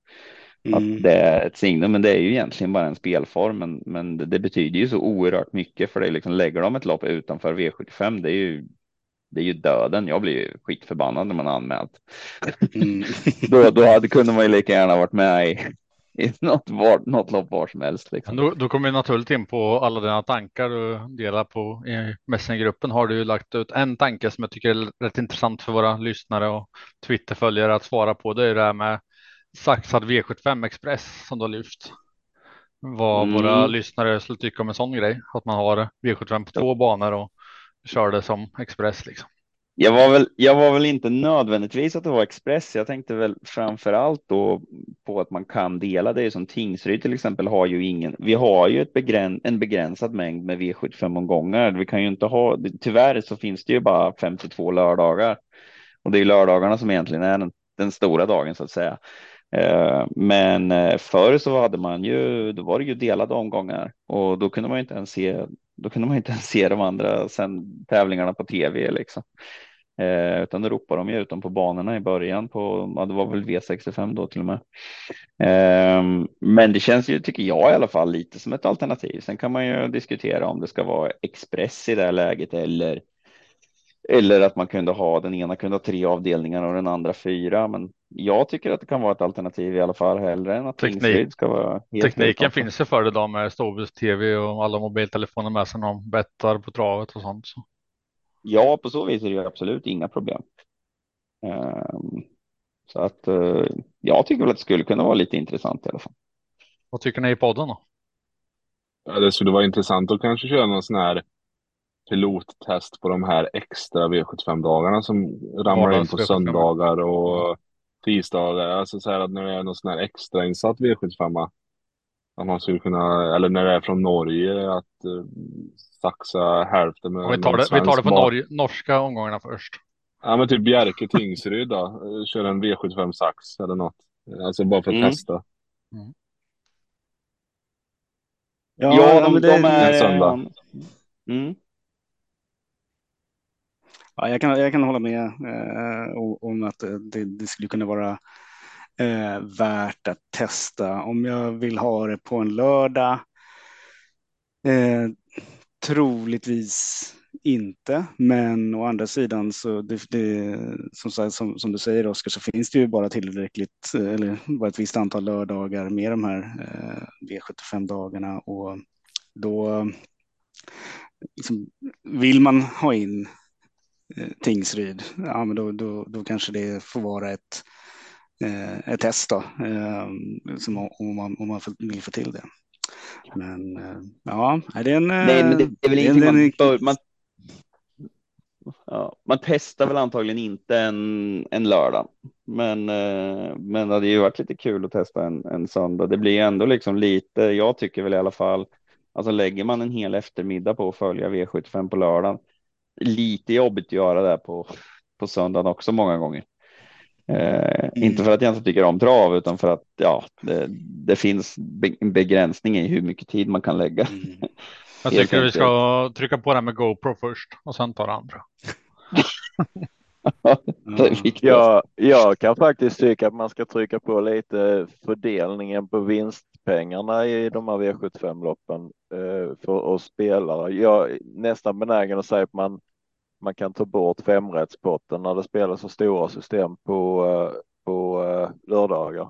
[0.66, 0.96] Mm.
[0.96, 3.58] Att det är ett signum, men det är ju egentligen bara en spelform.
[3.58, 6.10] Men, men det, det, betyder ju så oerhört mycket för det.
[6.10, 8.64] Liksom, lägger de ett lopp utanför V75, det är ju
[9.30, 10.08] det är ju döden.
[10.08, 11.90] Jag blir ju skitförbannad när man har anmält.
[12.74, 13.04] Mm.
[13.50, 15.52] då, då hade, kunde man ju lika gärna varit med i,
[16.24, 18.12] i något, var, något lopp var som helst.
[18.12, 18.36] Liksom.
[18.36, 22.90] Då, då kommer vi naturligt in på alla dina tankar du delar på i Messengergruppen.
[22.90, 26.48] Har du lagt ut en tanke som jag tycker är rätt intressant för våra lyssnare
[26.48, 26.68] och
[27.06, 28.34] Twitterföljare att svara på.
[28.34, 29.00] Det är det här med
[29.57, 31.92] saxad V75 Express som du har lyft.
[32.80, 33.34] Vad mm.
[33.34, 35.20] våra lyssnare skulle tycka om en sån grej.
[35.34, 37.32] Att man har V75 på två banor och
[37.84, 39.28] kör det som Express liksom.
[39.78, 42.76] Jag var, väl, jag var väl inte nödvändigtvis att det var Express.
[42.76, 44.62] Jag tänkte väl framför allt då
[45.07, 48.16] på att man kan dela det som Tingsryd till exempel har ju ingen.
[48.18, 51.72] Vi har ju ett begräns, en begränsad mängd med V75 omgångar.
[51.72, 52.59] Vi kan ju inte ha.
[52.80, 55.38] Tyvärr så finns det ju bara 52 lördagar
[56.02, 58.98] och det är lördagarna som egentligen är den, den stora dagen så att säga.
[59.53, 64.38] Eh, men eh, förr så hade man ju, då var det ju delade omgångar och
[64.38, 65.44] då kunde man inte ens se,
[65.76, 69.22] då kunde man inte ens se de andra sen tävlingarna på tv liksom.
[69.99, 73.14] Eh, utan då ropade de ju ut dem på banorna i början på, ja, det
[73.14, 74.61] var väl V65 då till och med.
[75.42, 76.03] Eh,
[76.40, 79.20] men det känns ju, tycker jag i alla fall, lite som ett alternativ.
[79.20, 83.01] Sen kan man ju diskutera om det ska vara Express i det här läget eller
[84.09, 87.68] eller att man kunde ha den ena kunde ha tre avdelningar och den andra fyra.
[87.68, 90.78] Men jag tycker att det kan vara ett alternativ i alla fall hellre än att
[90.78, 91.32] Teknik.
[91.32, 91.80] ska vara.
[92.02, 95.88] Tekniken finns ju för det idag med Ståbus tv och alla mobiltelefoner med sig när
[95.88, 97.46] de bettar på travet och sånt.
[97.46, 97.64] Så.
[98.42, 100.42] Ja, på så vis är det absolut inga problem.
[101.46, 102.24] Um,
[102.92, 103.66] så att uh,
[104.00, 106.12] jag tycker väl att det skulle kunna vara lite intressant i alla fall.
[106.90, 107.82] Vad tycker ni i podden då?
[109.04, 111.22] Ja, det skulle vara intressant att kanske köra någon sån här
[112.11, 117.57] pilottest på de här extra V75-dagarna som ramlar in på söndagar och
[118.04, 118.68] tisdagar.
[118.68, 121.48] Alltså så här att när det är någon sån här extrainsatt V75.
[122.36, 125.24] Att man skulle kunna, eller när det är från Norge, att uh,
[126.00, 129.74] saxa hälften med vi tar, det, vi tar det på Norge, norska omgångarna först.
[130.22, 133.96] Ja men typ Bjerke Tingsryd då, kör en V75 sax eller något.
[134.44, 135.11] Alltså bara för att mm.
[135.11, 135.42] testa.
[135.92, 136.14] Mm.
[138.76, 139.92] Ja, ja de, de, är...
[139.92, 140.50] En söndag.
[141.28, 141.54] Mm.
[144.16, 147.84] Ja, jag, kan, jag kan hålla med eh, om att eh, det, det, skulle kunna
[147.84, 148.18] vara
[148.98, 151.02] eh, värt att testa.
[151.02, 153.18] Om jag vill ha det på en lördag,
[154.66, 155.08] eh,
[155.86, 160.58] troligtvis inte, men å andra sidan så det, det
[160.92, 164.68] som, som, som, du säger Oskar så finns det ju bara tillräckligt eh, eller bara
[164.68, 168.78] ett visst antal lördagar med de här eh, V75 dagarna och
[169.34, 169.86] då
[171.36, 171.66] liksom,
[172.04, 173.28] vill man ha in
[174.40, 177.64] Tingsryd, ja, men då, då, då kanske det får vara ett,
[178.44, 180.09] eh, ett test då, eh,
[180.59, 182.42] som om, man, om man vill få till det.
[183.34, 183.78] Men
[184.22, 185.07] ja, är det en...
[185.07, 186.96] Nej, men det är väl ingenting man, bör, man,
[188.86, 192.09] ja, man testar väl antagligen inte en, en lördag,
[192.44, 192.84] men,
[193.57, 196.07] men det hade ju varit lite kul att testa en, en söndag.
[196.07, 198.66] Det blir ändå liksom lite, jag tycker väl i alla fall,
[199.12, 202.38] alltså lägger man en hel eftermiddag på att följa V75 på lördagen,
[202.97, 204.66] lite jobbigt att göra det på,
[205.18, 206.44] på söndagen också många gånger.
[207.28, 207.90] Eh, mm.
[207.94, 210.66] Inte för att jag inte tycker om trav utan för att ja, det,
[211.07, 211.57] det finns
[212.01, 214.07] en begränsning i hur mycket tid man kan lägga.
[214.07, 214.36] Mm.
[215.05, 218.42] Jag tycker vi ska trycka på det med GoPro först och sen ta det andra.
[221.40, 227.50] ja, jag kan faktiskt tycka att man ska trycka på lite fördelningen på vinstpengarna i
[227.50, 230.72] de här V75 loppen eh, för oss spelare.
[230.72, 232.80] Jag är nästan benägen att säga att man
[233.40, 238.50] man kan ta bort femrättspotten när det spelas så stora system på, eh, på eh,
[238.70, 239.28] lördagar.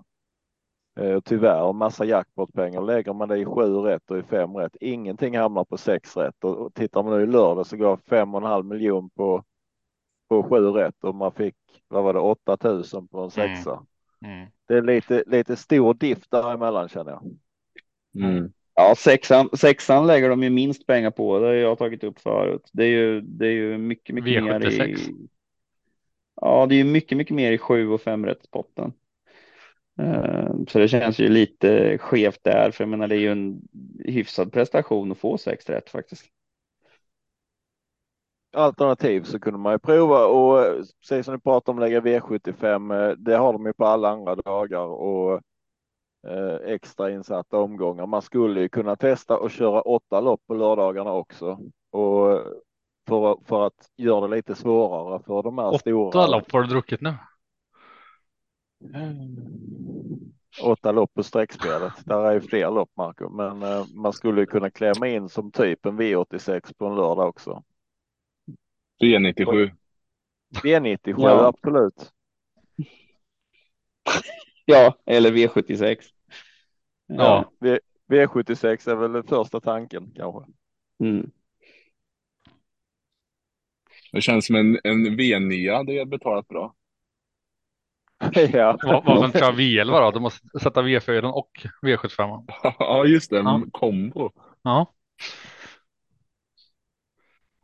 [1.24, 4.76] Tyvärr massa jackpotpengar lägger man det i sju rätt och i fem rätt.
[4.80, 8.40] Ingenting hamnar på sex rätt och tittar man nu i lördag så går fem och
[8.40, 9.44] en halv miljon på
[10.28, 11.54] på sju rätt och man fick
[11.88, 13.70] vad var det 8000 på en sexa.
[14.24, 14.38] Mm.
[14.38, 14.48] Mm.
[14.68, 17.22] Det är lite lite stor diff däremellan känner jag.
[18.24, 18.52] Mm.
[18.74, 21.38] Ja, sexan, sexan lägger de ju minst pengar på.
[21.38, 22.70] Det har jag tagit upp förut.
[22.72, 24.78] Det är ju, det är ju mycket, mycket V76.
[24.78, 24.96] mer i.
[26.40, 28.92] Ja, det är ju mycket, mycket mer i sju och fem rättspotten.
[30.00, 33.60] Uh, så det känns ju lite skevt där, för jag menar, det är ju en
[34.04, 36.24] hyfsad prestation att få sex rätt faktiskt.
[38.56, 43.08] Alternativ så kunde man ju prova och säg som du pratar om lägga V75.
[43.08, 45.40] Eh, det har de ju på alla andra dagar och
[46.28, 48.06] Eh, extra insatta omgångar.
[48.06, 51.58] Man skulle ju kunna testa och köra åtta lopp på lördagarna också
[51.90, 52.40] och
[53.08, 56.08] för, för att göra det lite svårare för de här åtta stora.
[56.08, 57.14] Åtta lopp har du druckit nu?
[60.62, 61.92] åtta lopp på sträckspelet.
[62.04, 63.58] Där är ju fler lopp Marco, men
[63.94, 67.62] man skulle kunna klämma in som typ en V86 på en lördag också.
[69.02, 69.70] V97.
[70.62, 71.46] V97, ja.
[71.46, 72.12] absolut.
[74.64, 75.96] ja, eller V76.
[77.06, 77.78] Ja, v
[78.08, 80.52] V76 är väl den första tanken kanske.
[81.00, 81.30] Mm.
[84.12, 86.74] Det känns som en, en V9 hade betalat bra.
[88.52, 88.78] ja.
[88.82, 90.10] Vad, vad som kör V11 då?
[90.10, 91.50] Du måste sätta V4 och
[91.82, 92.44] V75.
[92.78, 93.36] ja, just det.
[93.36, 93.62] Ja.
[93.72, 94.30] Kombo.
[94.62, 94.92] Ja.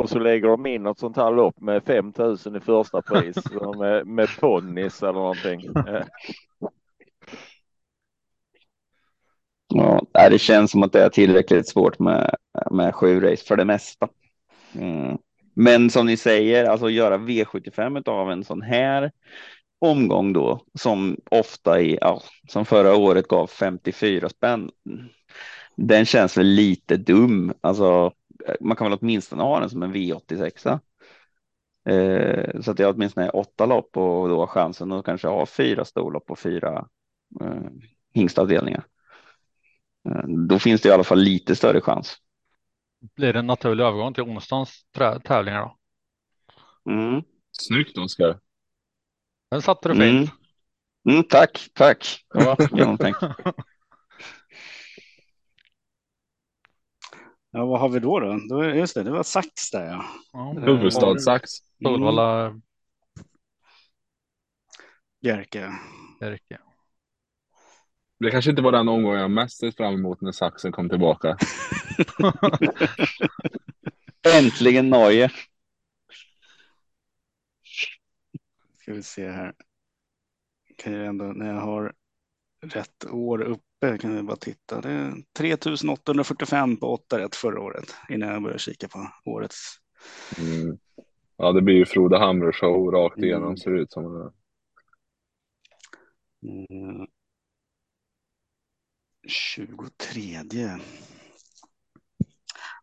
[0.02, 3.36] Och så lägger de in något sånt här lopp med 5000 i första pris
[3.78, 5.60] med, med ponnys eller någonting.
[9.74, 12.34] Ja, det känns som att det är tillräckligt svårt med,
[12.70, 14.08] med sju race för det mesta.
[14.74, 15.18] Mm.
[15.54, 19.10] Men som ni säger, alltså göra V75 av en sån här
[19.78, 24.70] omgång då, som ofta i, ja, som förra året gav 54 spänn.
[25.76, 27.52] Den känns väl lite dum.
[27.60, 28.12] Alltså,
[28.60, 30.80] man kan väl åtminstone ha den som en V86.
[31.88, 35.46] Eh, så att jag åtminstone är åtta lopp och då har chansen att kanske ha
[35.46, 36.88] fyra storlopp och fyra
[37.40, 37.70] eh,
[38.14, 38.84] hingstavdelningar.
[40.08, 42.16] Eh, då finns det i alla fall lite större chans.
[43.16, 44.86] Blir det en naturlig övergång till onsdagens
[45.24, 45.76] tävlingar då?
[46.92, 47.22] Mm.
[47.52, 48.38] Snyggt Oskar.
[49.50, 50.30] Den satte du fint.
[51.06, 51.16] Mm.
[51.16, 52.24] Mm, tack, tack.
[52.34, 53.18] Det var genomtänkt.
[57.54, 58.20] Ja, vad har vi då?
[58.20, 58.38] då?
[58.48, 60.04] då just det, det var sax där ja.
[60.32, 61.50] ja Huvudstadssax.
[61.82, 62.46] Solvalla.
[62.46, 62.62] Mm.
[65.20, 65.72] Bjerke.
[66.20, 66.58] Bjerke.
[68.18, 71.36] Det kanske inte var den omgången jag mest sett fram emot när saxen kom tillbaka.
[74.38, 75.30] Äntligen Norge.
[78.80, 79.54] Ska vi se här.
[80.76, 81.94] Kan jag ändå, när jag har
[82.60, 84.80] rätt år uppe kan vi bara titta.
[84.80, 89.76] Det är 3845 på 8 rätt förra året innan jag börjar kika på årets.
[90.38, 90.78] Mm.
[91.36, 93.56] Ja, det blir ju Frode Hamre show rakt igenom mm.
[93.56, 94.32] ser det ut som.
[96.42, 97.06] Mm.
[99.28, 100.40] 23.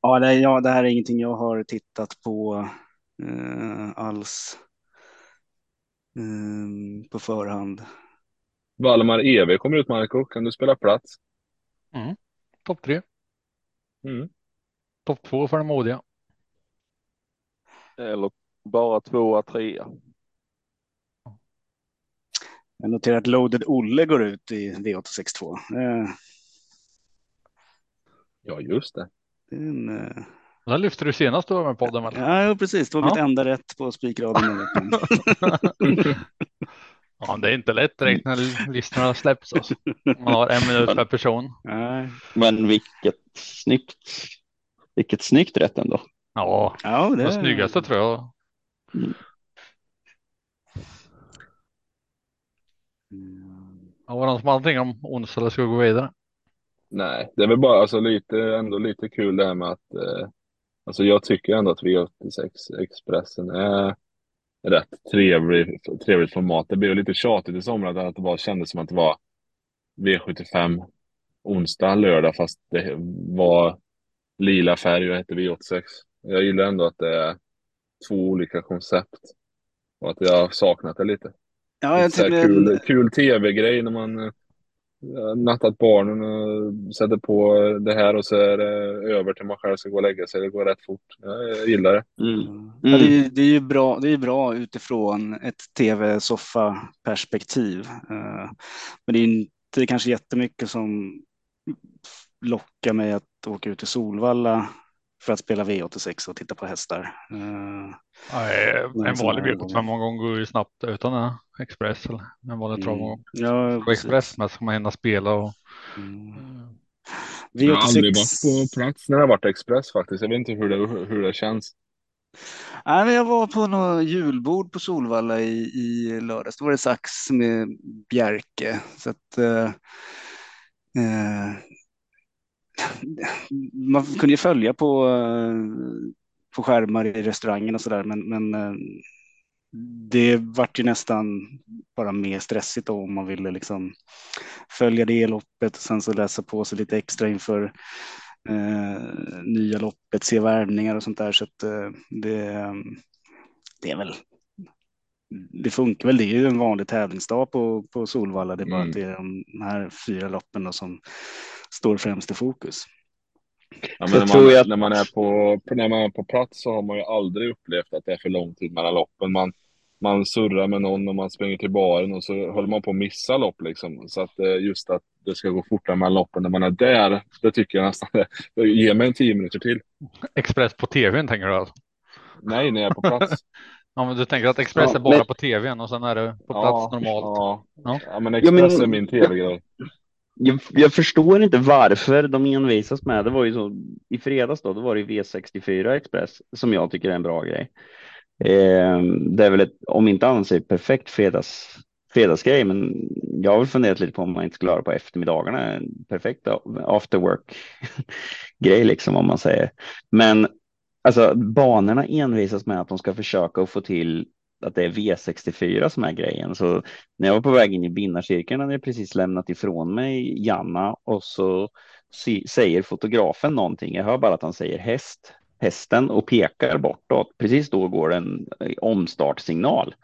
[0.01, 2.67] Ja det, ja, det här är ingenting jag har tittat på
[3.23, 4.57] eh, alls
[6.15, 7.81] eh, på förhand.
[8.79, 10.25] Valdemar EV kommer ut, Marco.
[10.25, 11.15] Kan du spela plats?
[11.93, 12.15] Mm.
[12.63, 13.01] Topp tre.
[14.03, 14.29] Mm.
[15.03, 16.01] Topp två för de modiga.
[17.97, 18.31] Eller
[18.63, 19.87] bara tvåa, trea.
[22.77, 25.53] Jag noterar att Loaded Olle går ut i V862.
[25.53, 26.09] Eh.
[28.41, 29.09] Ja, just det.
[29.49, 30.23] Den, uh...
[30.65, 32.13] Den lyfte du senast du var med podden väl?
[32.15, 32.89] Ja, precis.
[32.89, 33.13] Det var ja.
[33.13, 34.59] mitt enda rätt på spikraden.
[37.19, 39.53] ja, det är inte lätt direkt när listorna släpps.
[39.53, 39.73] Alltså.
[40.05, 41.53] Man har en minut per person.
[42.33, 44.27] Men vilket snyggt.
[44.95, 46.01] Vilket snyggt rätt ändå.
[46.33, 48.31] Ja, ja det, det snyggaste tror jag.
[48.93, 49.13] Mm.
[54.07, 56.11] Ja, var det någon som hade någonting om onsdag eller ska vi gå vidare?
[56.89, 60.29] Nej, det är väl bara alltså, lite, ändå lite kul det här med att eh,
[60.85, 63.95] alltså jag tycker ändå att V86 Expressen är
[64.67, 66.65] rätt trevlig, trevligt format.
[66.69, 69.17] Det blev lite tjatigt i somras att det bara kändes som att det var
[70.01, 70.85] V75
[71.43, 72.95] onsdag, lördag fast det
[73.27, 73.79] var
[74.37, 75.83] lila färg och hette V86.
[76.21, 77.37] Jag gillar ändå att det är
[78.07, 79.19] två olika koncept
[79.99, 81.33] och att jag har saknat det lite.
[81.79, 82.41] Ja, jag tycker...
[82.41, 84.31] Kul, kul tv-grej när man eh,
[85.35, 88.65] nattat barnen och sätter på det här och så är det
[89.13, 90.41] över till man själv ska gå och lägga sig.
[90.41, 91.01] Det går rätt fort.
[91.21, 92.03] Jag gillar det.
[92.21, 92.39] Mm.
[92.39, 92.71] Mm.
[92.81, 97.79] Ja, det, är, det är ju bra, det är bra utifrån ett tv-soffa-perspektiv.
[98.11, 98.51] Uh,
[99.05, 101.21] men det är inte kanske jättemycket som
[102.45, 104.69] lockar mig att åka ut till Solvalla
[105.21, 107.15] för att spela V86 och titta på hästar.
[107.31, 107.95] Uh,
[108.33, 113.23] Nej, en vanlig V75-omgång går ju snabbt utan en Express eller en vanlig mm.
[113.31, 115.53] Ja, på Express med ska man hinna spela och.
[115.97, 116.33] Mm.
[117.53, 117.63] V86...
[117.63, 120.21] Jag har aldrig varit på plats när det har varit Express faktiskt.
[120.21, 121.75] Jag vet inte hur det, hur det känns.
[122.85, 126.57] Nej, men jag var på något julbord på Solvalla i, i lördags.
[126.57, 127.67] Då var det sax med
[128.09, 128.79] Bjerke.
[128.97, 129.65] Så att, eh,
[131.03, 131.53] eh,
[133.73, 135.55] man kunde ju följa på, eh,
[136.55, 138.73] på skärmar i restaurangen och sådär, men, men eh,
[140.11, 141.25] det vart ju nästan
[141.95, 143.93] bara mer stressigt då, om man ville liksom
[144.71, 147.73] följa det loppet och sen så läsa på sig lite extra inför
[148.49, 151.31] eh, nya loppet, se värvningar och sånt där.
[151.31, 152.73] Så att, eh, det,
[153.81, 154.13] det är väl
[155.63, 156.17] det funkar väl.
[156.17, 158.55] Det är ju en vanlig tävlingsdag på, på Solvalla.
[158.55, 158.89] Det är bara mm.
[158.89, 160.99] att det är de här fyra loppen då som
[161.73, 162.85] står främst i fokus.
[163.99, 164.67] Ja, men när, man, jag...
[164.67, 167.93] när, man är på, när man är på plats så har man ju aldrig upplevt
[167.93, 169.31] att det är för lång tid mellan loppen.
[169.31, 169.53] Man,
[170.01, 172.95] man surrar med någon och man springer till baren och så håller man på att
[172.95, 174.09] missa lopp liksom.
[174.09, 177.23] Så att eh, just att det ska gå fortare mellan loppen när man är där,
[177.41, 178.09] det tycker jag nästan.
[178.55, 179.79] Ge mig en tio minuter till.
[180.35, 181.73] Express på tvn tänker du alltså?
[182.41, 183.43] Nej, när jag är på plats.
[183.95, 185.25] ja, men du tänker att Express ja, är bara men...
[185.25, 187.37] på tvn och sen är det på plats ja, normalt?
[187.37, 187.65] Ja.
[187.83, 187.99] ja.
[188.05, 188.81] ja, men Express ja, men...
[188.81, 189.61] är min tv-grej.
[190.41, 193.25] Jag, jag, förstår inte varför de envisas med.
[193.25, 193.71] Det var ju så
[194.09, 197.71] i fredags då, då var det V64 Express som jag tycker är en bra grej.
[198.45, 201.77] Eh, det är väl ett, om inte annat, ett perfekt fredags,
[202.13, 204.91] fredagsgrej, men jag har väl funderat lite på om man inte skulle ha det på
[204.91, 205.73] eftermiddagarna.
[205.73, 206.47] En perfekt
[206.85, 207.55] after work
[208.59, 209.71] grej liksom om man säger.
[210.11, 210.47] Men
[211.01, 214.27] alltså banorna envisas med att de ska försöka att få till
[214.61, 216.55] att det är V64 som är grejen.
[216.55, 216.83] Så
[217.17, 220.95] när jag var på väg in i vinnarcirkeln hade jag precis lämnat ifrån mig Janna
[221.03, 221.69] och så
[222.49, 223.95] säger fotografen någonting.
[223.95, 227.37] Jag hör bara att han säger häst hästen och pekar bortåt.
[227.37, 229.95] Precis då går en eh, omstartsignal.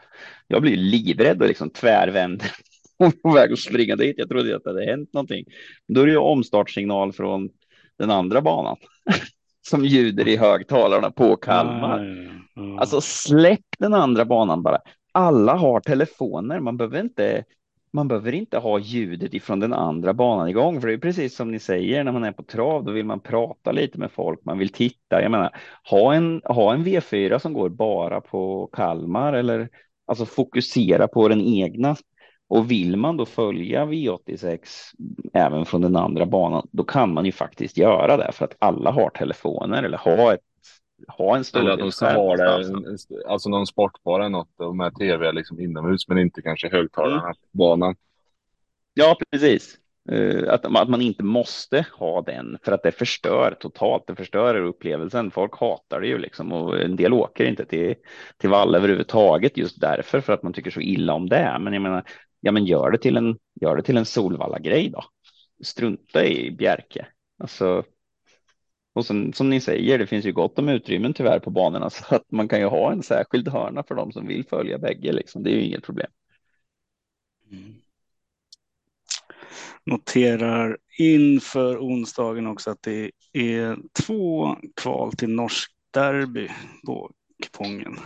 [0.47, 2.51] Jag blir livrädd och liksom tvärvänder
[3.23, 4.15] på väg att springa dit.
[4.17, 5.45] Jag trodde att det hade hänt någonting.
[5.87, 7.49] Då är det ju omstartsignal från
[7.97, 8.77] den andra banan
[9.69, 11.99] som ljuder i högtalarna på Kalmar.
[11.99, 12.79] Ah, Mm.
[12.79, 14.77] Alltså släpp den andra banan bara.
[15.11, 16.59] Alla har telefoner.
[16.59, 17.43] Man behöver inte
[17.95, 21.51] man behöver inte ha ljudet ifrån den andra banan igång, för det är precis som
[21.51, 24.57] ni säger, när man är på trav, då vill man prata lite med folk, man
[24.57, 25.21] vill titta.
[25.21, 25.55] Jag menar,
[25.89, 29.69] ha en, ha en V4 som går bara på Kalmar eller
[30.05, 31.95] alltså fokusera på den egna.
[32.47, 34.59] Och vill man då följa V86
[35.33, 38.91] även från den andra banan, då kan man ju faktiskt göra det för att alla
[38.91, 40.33] har telefoner eller har.
[40.33, 40.41] ett
[41.07, 43.15] ha en stor Eller att de ska ha det, alltså.
[43.27, 47.33] alltså någon sportbar eller något med tv liksom inomhus men inte kanske högtalarna mm.
[47.33, 47.95] på banan.
[48.93, 49.77] Ja, precis.
[50.11, 54.03] Uh, att, att man inte måste ha den för att det förstör totalt.
[54.07, 55.31] Det förstör upplevelsen.
[55.31, 57.95] Folk hatar det ju liksom och en del åker inte till,
[58.37, 61.57] till Valla överhuvudtaget just därför för att man tycker så illa om det.
[61.59, 62.03] Men jag menar,
[62.39, 65.03] ja, men gör det till en, gör det till en Solvalla grej då.
[65.63, 67.07] Strunta i Bjerke.
[67.39, 67.83] Alltså,
[68.95, 72.15] och sen, som ni säger, det finns ju gott om utrymmen tyvärr på banorna så
[72.15, 75.11] att man kan ju ha en särskild hörna för de som vill följa bägge.
[75.11, 75.43] Liksom.
[75.43, 76.11] Det är ju inget problem.
[77.51, 77.73] Mm.
[79.83, 86.47] Noterar inför onsdagen också att det är två kval till norsk derby
[86.85, 87.11] på
[87.43, 87.97] kupongen.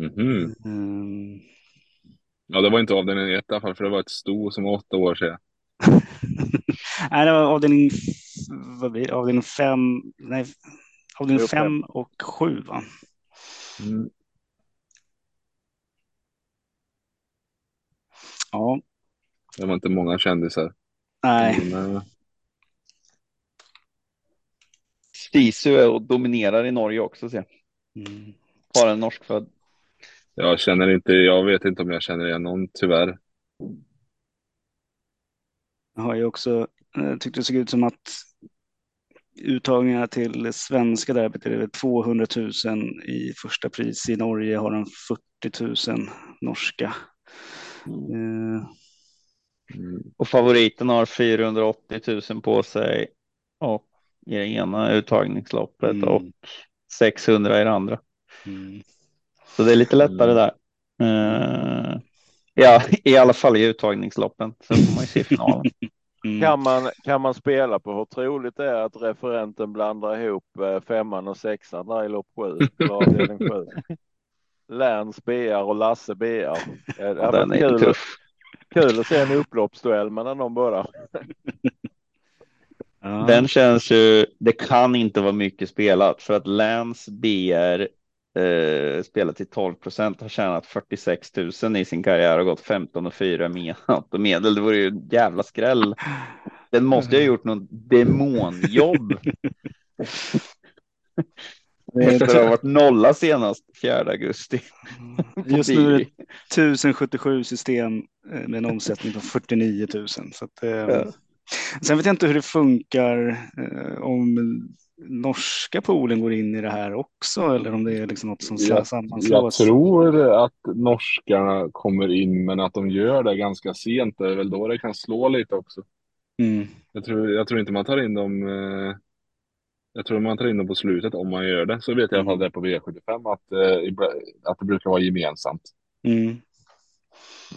[0.00, 0.64] Mm -hmm.
[0.64, 1.40] mm.
[2.46, 4.64] Ja, det var inte avdelning ett i alla fall, för det var ett sto som
[4.64, 5.38] var åtta år sedan.
[7.10, 7.90] nej, det var avdelning,
[8.80, 9.14] vad blir det?
[9.14, 10.46] avdelning fem, nej,
[11.18, 12.82] avdelning fem och sju va?
[13.80, 14.10] Mm.
[18.52, 18.80] Ja.
[19.58, 20.74] Det var inte många kändisar.
[21.22, 21.70] Nej.
[21.70, 22.00] Men.
[25.12, 27.30] Stisu är och dominerar i Norge också.
[27.30, 27.44] Se.
[27.94, 28.32] Mm.
[28.78, 29.50] Har en norskfödd.
[30.34, 33.18] Jag känner inte, jag vet inte om jag känner igen någon tyvärr.
[35.94, 36.68] Jag har ju också
[36.98, 38.10] eh, tyckt det såg ut som att
[39.42, 42.50] uttagningarna till svenska derbyt är det 200 000
[43.04, 44.08] i första pris.
[44.08, 44.86] I Norge har de
[45.46, 46.08] 40 000
[46.40, 46.94] norska.
[47.86, 48.56] Mm.
[48.56, 48.62] Eh.
[50.16, 53.06] Och favoriten har 480 000 på sig
[53.60, 53.86] och
[54.26, 56.08] i det ena uttagningsloppet mm.
[56.08, 56.22] och
[56.92, 58.00] 600 i det andra.
[58.46, 58.82] Mm.
[59.56, 60.36] Så det är lite lättare mm.
[60.36, 60.52] där.
[61.02, 62.00] Uh,
[62.54, 64.54] Ja, i alla fall i uttagningsloppen.
[64.60, 65.64] Så får man ju se finalen.
[66.24, 66.40] Mm.
[66.40, 70.80] Kan, man, kan man spela på hur troligt det är att referenten blandar ihop eh,
[70.80, 72.58] femman och sexan där i lopp sju?
[73.38, 73.66] sju.
[74.68, 76.24] Läns BR och Lasse BR.
[76.24, 76.56] Det
[76.96, 78.16] ja, den är kul, tuff.
[78.68, 80.86] kul att se en upploppsduell mellan de båda.
[83.26, 87.86] Den känns ju, det kan inte vara mycket spelat för att Läns BR
[88.34, 93.06] eh, spelat till 12 procent, har tjänat 46 000 i sin karriär och gått 15
[93.06, 93.74] och 4 med
[94.10, 94.54] medel.
[94.54, 95.94] Det vore ju en jävla skräll.
[96.70, 99.12] Den måste ha gjort något demonjobb.
[102.00, 104.60] Efter att ha varit nolla senast 4 augusti.
[105.46, 106.06] Just nu är det
[106.50, 110.08] 1077 system eh, med en omsättning på 49 000.
[110.08, 111.04] Så att, eh, ja.
[111.82, 113.28] Sen vet jag inte hur det funkar
[113.58, 114.38] eh, om
[115.08, 118.56] norska poolen går in i det här också eller om det är liksom något som
[118.60, 119.60] jag, sammanslås?
[119.60, 124.14] Jag tror att norskarna kommer in men att de gör det ganska sent.
[124.18, 125.82] Det är väl då det kan slå lite också.
[126.42, 126.66] Mm.
[126.92, 128.48] Jag, tror, jag tror inte man tar in dem.
[128.48, 128.96] Eh,
[129.96, 131.80] Jag tror man tar in dem på slutet om man gör det.
[131.80, 133.92] Så vet jag i alla fall det på V75 att, eh,
[134.44, 135.62] att det brukar vara gemensamt.
[136.06, 136.36] Mm.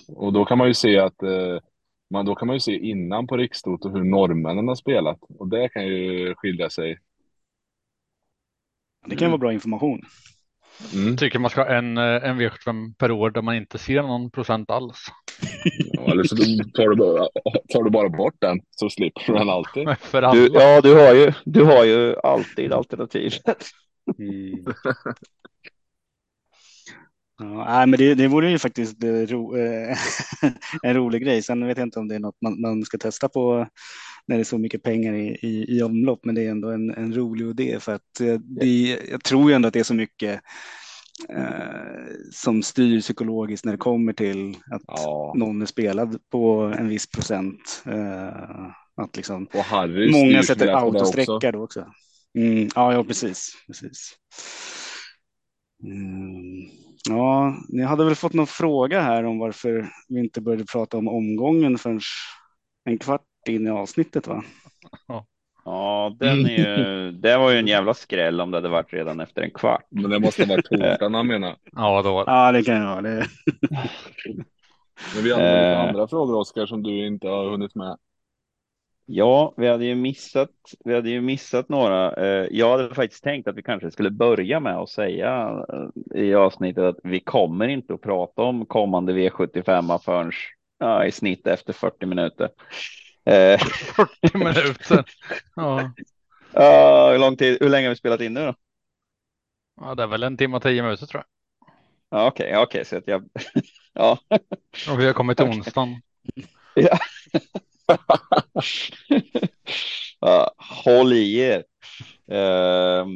[0.07, 1.59] Och då kan man ju se att eh,
[2.09, 5.19] man, då kan man ju se innan på Rikstoto hur norrmännen har spelat.
[5.39, 6.99] Och det kan ju skilja sig.
[9.07, 10.01] Det kan vara bra information.
[10.93, 11.17] Mm.
[11.17, 14.31] Tycker man ska ha en, eh, en V75 per år där man inte ser någon
[14.31, 15.05] procent alls.
[15.93, 16.35] Ja, eller så
[16.73, 17.27] tar du, bara,
[17.69, 19.87] tar du bara bort den så slipper du den alltid.
[20.11, 23.41] Du, ja, du har, ju, du har ju alltid alternativet.
[24.19, 24.65] Mm.
[27.39, 29.97] Ja, men det, det vore ju faktiskt eh, ro, eh,
[30.83, 31.41] en rolig grej.
[31.41, 33.67] Sen vet jag inte om det är något man, man ska testa på
[34.27, 36.89] när det är så mycket pengar i, i, i omlopp, men det är ändå en,
[36.89, 39.93] en rolig idé för att eh, det, jag tror ju ändå att det är så
[39.93, 40.41] mycket
[41.29, 45.33] eh, som styr psykologiskt när det kommer till att ja.
[45.37, 47.83] någon är spelad på en viss procent.
[47.85, 48.67] Eh,
[49.01, 49.47] att liksom
[50.11, 51.85] många sätter autosträckar då också.
[52.37, 53.51] Mm, ja, ja, precis.
[53.67, 54.13] precis.
[55.83, 56.69] Mm.
[57.09, 61.07] Ja, ni hade väl fått någon fråga här om varför vi inte började prata om
[61.07, 62.01] omgången förrän
[62.85, 64.43] en kvart in i avsnittet va?
[65.67, 69.19] Ja, den är ju, det var ju en jävla skräll om det hade varit redan
[69.19, 69.85] efter en kvart.
[69.89, 71.55] Men det måste varit torsdagen han menar.
[71.71, 72.23] Ja, då.
[72.27, 73.01] ja, det kan det vara.
[73.01, 73.09] Det.
[75.15, 75.87] Men vi hade lite eh.
[75.87, 77.97] andra frågor, Oskar, som du inte har hunnit med.
[79.05, 80.51] Ja, vi hade ju missat.
[80.85, 82.13] Vi hade ju missat några.
[82.13, 85.63] Eh, jag hade faktiskt tänkt att vi kanske skulle börja med att säga
[86.13, 90.31] eh, i avsnittet att vi kommer inte att prata om kommande V75 förrän
[90.79, 92.49] ja, i snitt efter 40 minuter.
[93.27, 95.05] 40 minuter.
[95.55, 95.91] Ja.
[96.57, 97.57] Uh, hur lång tid?
[97.61, 98.55] Hur länge har vi spelat in nu då?
[99.81, 101.27] Ja, det är väl en timme och tio minuter tror jag.
[102.19, 103.29] Ja, okej, okay, okej, okay, så att jag.
[103.93, 104.19] ja.
[104.89, 106.01] Och vi har kommit till onsdagen.
[106.75, 106.97] ja.
[110.19, 110.51] ja.
[110.57, 111.63] Håll i er.
[112.31, 113.07] Uh,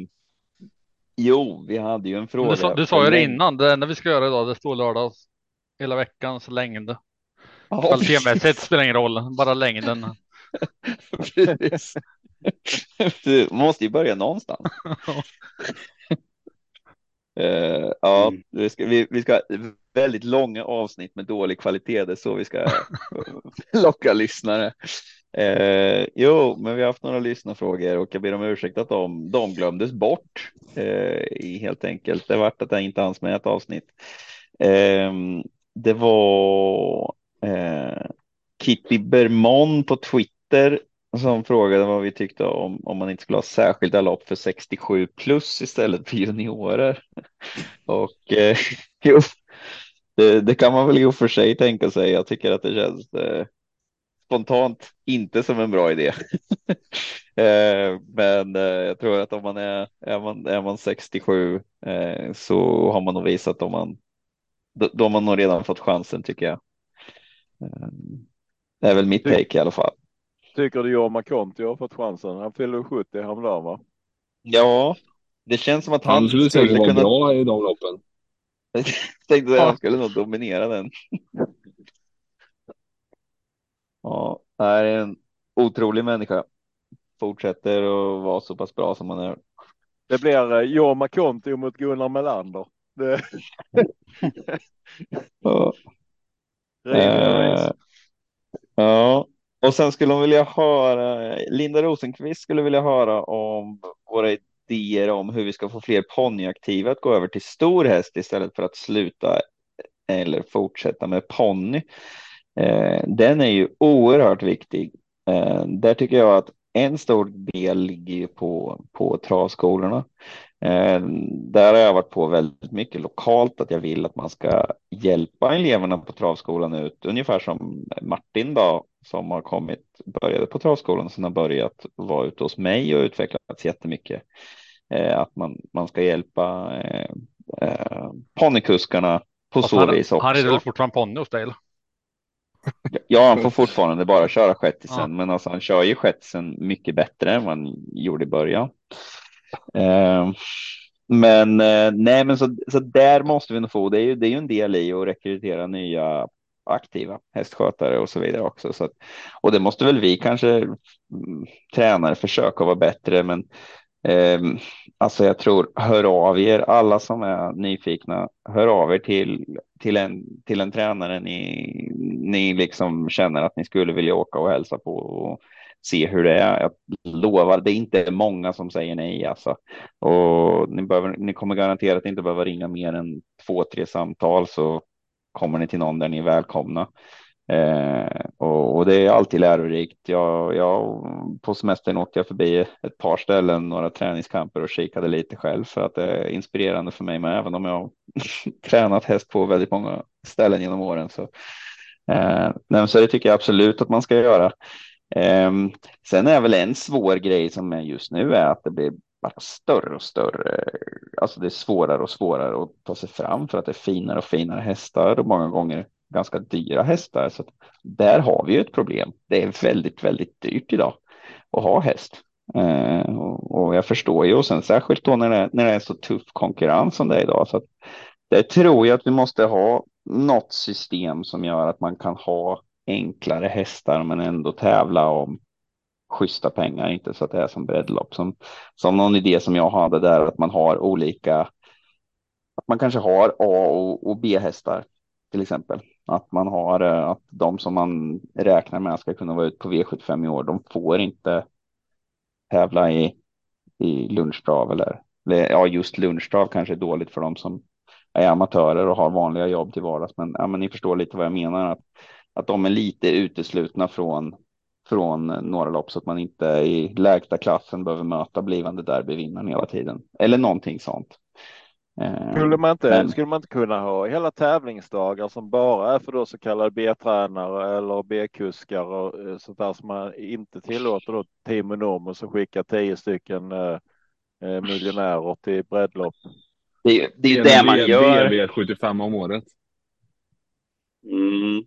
[1.16, 2.50] jo, vi hade ju en fråga.
[2.50, 3.56] Du sa, du sa ju det innan.
[3.56, 5.28] Det enda vi ska göra idag, det står lördags
[5.78, 6.96] hela veckans längd.
[7.80, 10.06] Kvalitetsmässigt spelar ingen roll, bara längden.
[11.34, 11.94] Precis.
[13.24, 14.60] Du måste ju börja någonstans.
[17.40, 18.42] uh, ja, mm.
[18.50, 19.40] vi ska, vi, vi ska
[19.94, 22.04] väldigt långa avsnitt med dålig kvalitet.
[22.04, 22.66] Det är så vi ska
[23.72, 24.72] locka lyssnare.
[25.36, 29.30] Eh, jo, men vi har haft några lyssnarfrågor och jag ber om ursäkt att de,
[29.30, 32.28] de glömdes bort eh, i helt enkelt.
[32.28, 33.84] Det vart att det inte hanns med ett avsnitt.
[34.58, 35.12] Eh,
[35.74, 38.06] det var eh,
[38.62, 40.80] Kitty Bermon på Twitter
[41.16, 45.06] som frågade vad vi tyckte om om man inte skulle ha särskilda lopp för 67
[45.06, 47.02] plus istället för juniorer.
[47.86, 48.56] Och eh,
[49.04, 49.20] jo,
[50.16, 52.10] det, det, kan man väl i och för sig tänka sig.
[52.10, 53.46] Jag tycker att det känns eh,
[54.24, 56.06] spontant inte som en bra idé.
[57.36, 62.32] eh, men eh, jag tror att om man är, är man, är man 67 eh,
[62.32, 63.98] så har man nog visat om man
[64.74, 66.60] då, då har man nog redan fått chansen tycker jag.
[67.62, 67.88] Eh,
[68.80, 69.94] det är väl mitt take i alla fall.
[70.54, 72.36] Tycker du Jorma Conti har fått chansen?
[72.36, 73.80] Han fyllde 70 häromdagen va?
[74.42, 74.96] Ja,
[75.44, 77.00] det känns som att han, han skulle, skulle vara kunna...
[77.00, 78.00] bra i de loppen.
[78.72, 78.84] Jag
[79.28, 80.90] tänkte att han skulle nog dominera den.
[84.02, 85.16] ja, det är en
[85.56, 86.44] otrolig människa.
[87.20, 89.38] Fortsätter att vara så pass bra som han är.
[90.08, 92.66] Det blir eh, Jorma Conti mot Gunnar Melander.
[92.94, 93.20] Det...
[95.40, 95.72] ja.
[96.86, 97.70] Eh,
[98.74, 99.26] ja,
[99.66, 103.80] och sen skulle hon vilja höra, Linda Rosenqvist skulle vilja höra om
[104.10, 104.30] våra
[104.68, 108.56] idéer om hur vi ska få fler ponnyaktiva att gå över till stor häst istället
[108.56, 109.40] för att sluta
[110.08, 111.82] eller fortsätta med ponny.
[112.60, 114.92] Eh, den är ju oerhört viktig.
[115.30, 120.04] Eh, där tycker jag att en stor del ligger på, på travskolorna.
[120.62, 121.00] Eh,
[121.32, 125.54] där har jag varit på väldigt mycket lokalt att jag vill att man ska hjälpa
[125.54, 131.12] eleverna på travskolan ut, ungefär som Martin då, som har kommit, började på travskolan och
[131.12, 134.22] sen har börjat vara ute hos mig och utvecklats jättemycket.
[134.94, 137.10] Eh, att man, man ska hjälpa eh,
[137.62, 139.22] eh, ponnykuskarna
[139.52, 140.26] på alltså så han, vis också.
[140.26, 141.42] Han är väl fortfarande ponny hos dig?
[141.42, 141.54] Eller?
[143.06, 145.06] Ja, han får fortfarande bara köra shetisen, ja.
[145.06, 148.70] men alltså han kör ju shetisen mycket bättre än vad han gjorde i början.
[149.74, 150.34] Ehm,
[151.08, 153.88] men eh, nej, men så, så där måste vi nog få.
[153.88, 156.28] Det är ju, det är ju en del i att rekrytera nya
[156.64, 158.72] aktiva hästskötare och så vidare också.
[158.72, 158.92] Så att,
[159.42, 160.76] och det måste väl vi kanske mm,
[161.74, 163.44] tränare försöka vara bättre, men
[164.08, 164.40] eh,
[164.98, 168.28] alltså jag tror hör av er alla som är nyfikna.
[168.48, 169.44] Hör av er till
[169.80, 171.68] till en till en tränare ni
[172.20, 174.96] ni liksom känner att ni skulle vilja åka och hälsa på.
[174.96, 175.40] Och
[175.82, 176.60] se hur det är.
[176.60, 176.72] Jag
[177.04, 179.56] lovar, det är inte många som säger nej alltså.
[179.98, 184.82] Och ni, behöver, ni kommer garanterat inte behöva ringa mer än två, tre samtal så
[185.32, 186.88] kommer ni till någon där ni är välkomna.
[187.48, 190.08] Eh, och, och, det är alltid lärorikt.
[190.08, 191.04] Jag, jag,
[191.42, 195.80] på semestern åkte jag förbi ett par ställen, några träningskamper och kikade lite själv för
[195.80, 197.90] att det är inspirerande för mig med, även om jag har
[198.68, 201.08] tränat häst på väldigt många ställen genom åren.
[201.08, 201.28] Så,
[202.12, 204.52] eh, så det tycker jag absolut att man ska göra.
[205.16, 205.72] Ehm,
[206.10, 209.40] sen är väl en svår grej som är just nu är att det blir bara
[209.40, 210.64] större och större.
[211.20, 214.18] Alltså det är svårare och svårare att ta sig fram för att det är finare
[214.18, 217.28] och finare hästar och många gånger ganska dyra hästar.
[217.28, 217.44] Så
[217.82, 219.12] där har vi ju ett problem.
[219.28, 220.94] Det är väldigt, väldigt dyrt idag
[221.50, 222.20] att ha häst.
[222.54, 225.94] Eh, och jag förstår ju och sen särskilt då när det, när det är så
[225.94, 227.48] tuff konkurrens som det är idag.
[227.48, 227.64] Så att
[228.30, 232.60] det tror jag att vi måste ha något system som gör att man kan ha
[232.86, 235.38] enklare hästar men ändå tävla om
[236.08, 238.14] schyssta pengar, inte så att det är som breddlopp.
[238.14, 238.36] Som,
[238.74, 241.40] som någon idé som jag hade där att man har olika,
[242.54, 244.84] att man kanske har A och, och B-hästar
[245.30, 245.80] till exempel.
[246.06, 249.72] Att man har eh, att de som man räknar med ska kunna vara ute på
[249.72, 251.44] V75 i år, de får inte
[252.50, 253.16] tävla i,
[253.78, 257.62] i lunchdrav eller, ja, just lunchdrav kanske är dåligt för de som
[258.12, 260.16] är amatörer och har vanliga jobb till vardags.
[260.16, 261.70] Men, ja, men ni förstår lite vad jag menar.
[261.70, 261.78] Att,
[262.34, 264.34] att de är lite uteslutna från,
[264.88, 269.66] från några lopp så att man inte i lägsta klassen behöver möta blivande derbyvinnaren hela
[269.66, 270.02] tiden.
[270.18, 271.18] Eller någonting sånt.
[272.00, 273.08] Eh, skulle man, inte, Men...
[273.08, 277.78] skulle man inte kunna ha hela tävlingsdagar som bara är för då så kallade B-tränare
[277.78, 282.62] eller B-kuskar och eh, sånt där som man inte tillåter då Team Enormous som skickar
[282.62, 283.78] tio stycken eh,
[284.42, 286.14] eh, miljonärer till breddlopp?
[286.84, 288.28] Det, det är det man gör.
[288.28, 289.44] V75 om året.
[291.04, 291.64] Mm.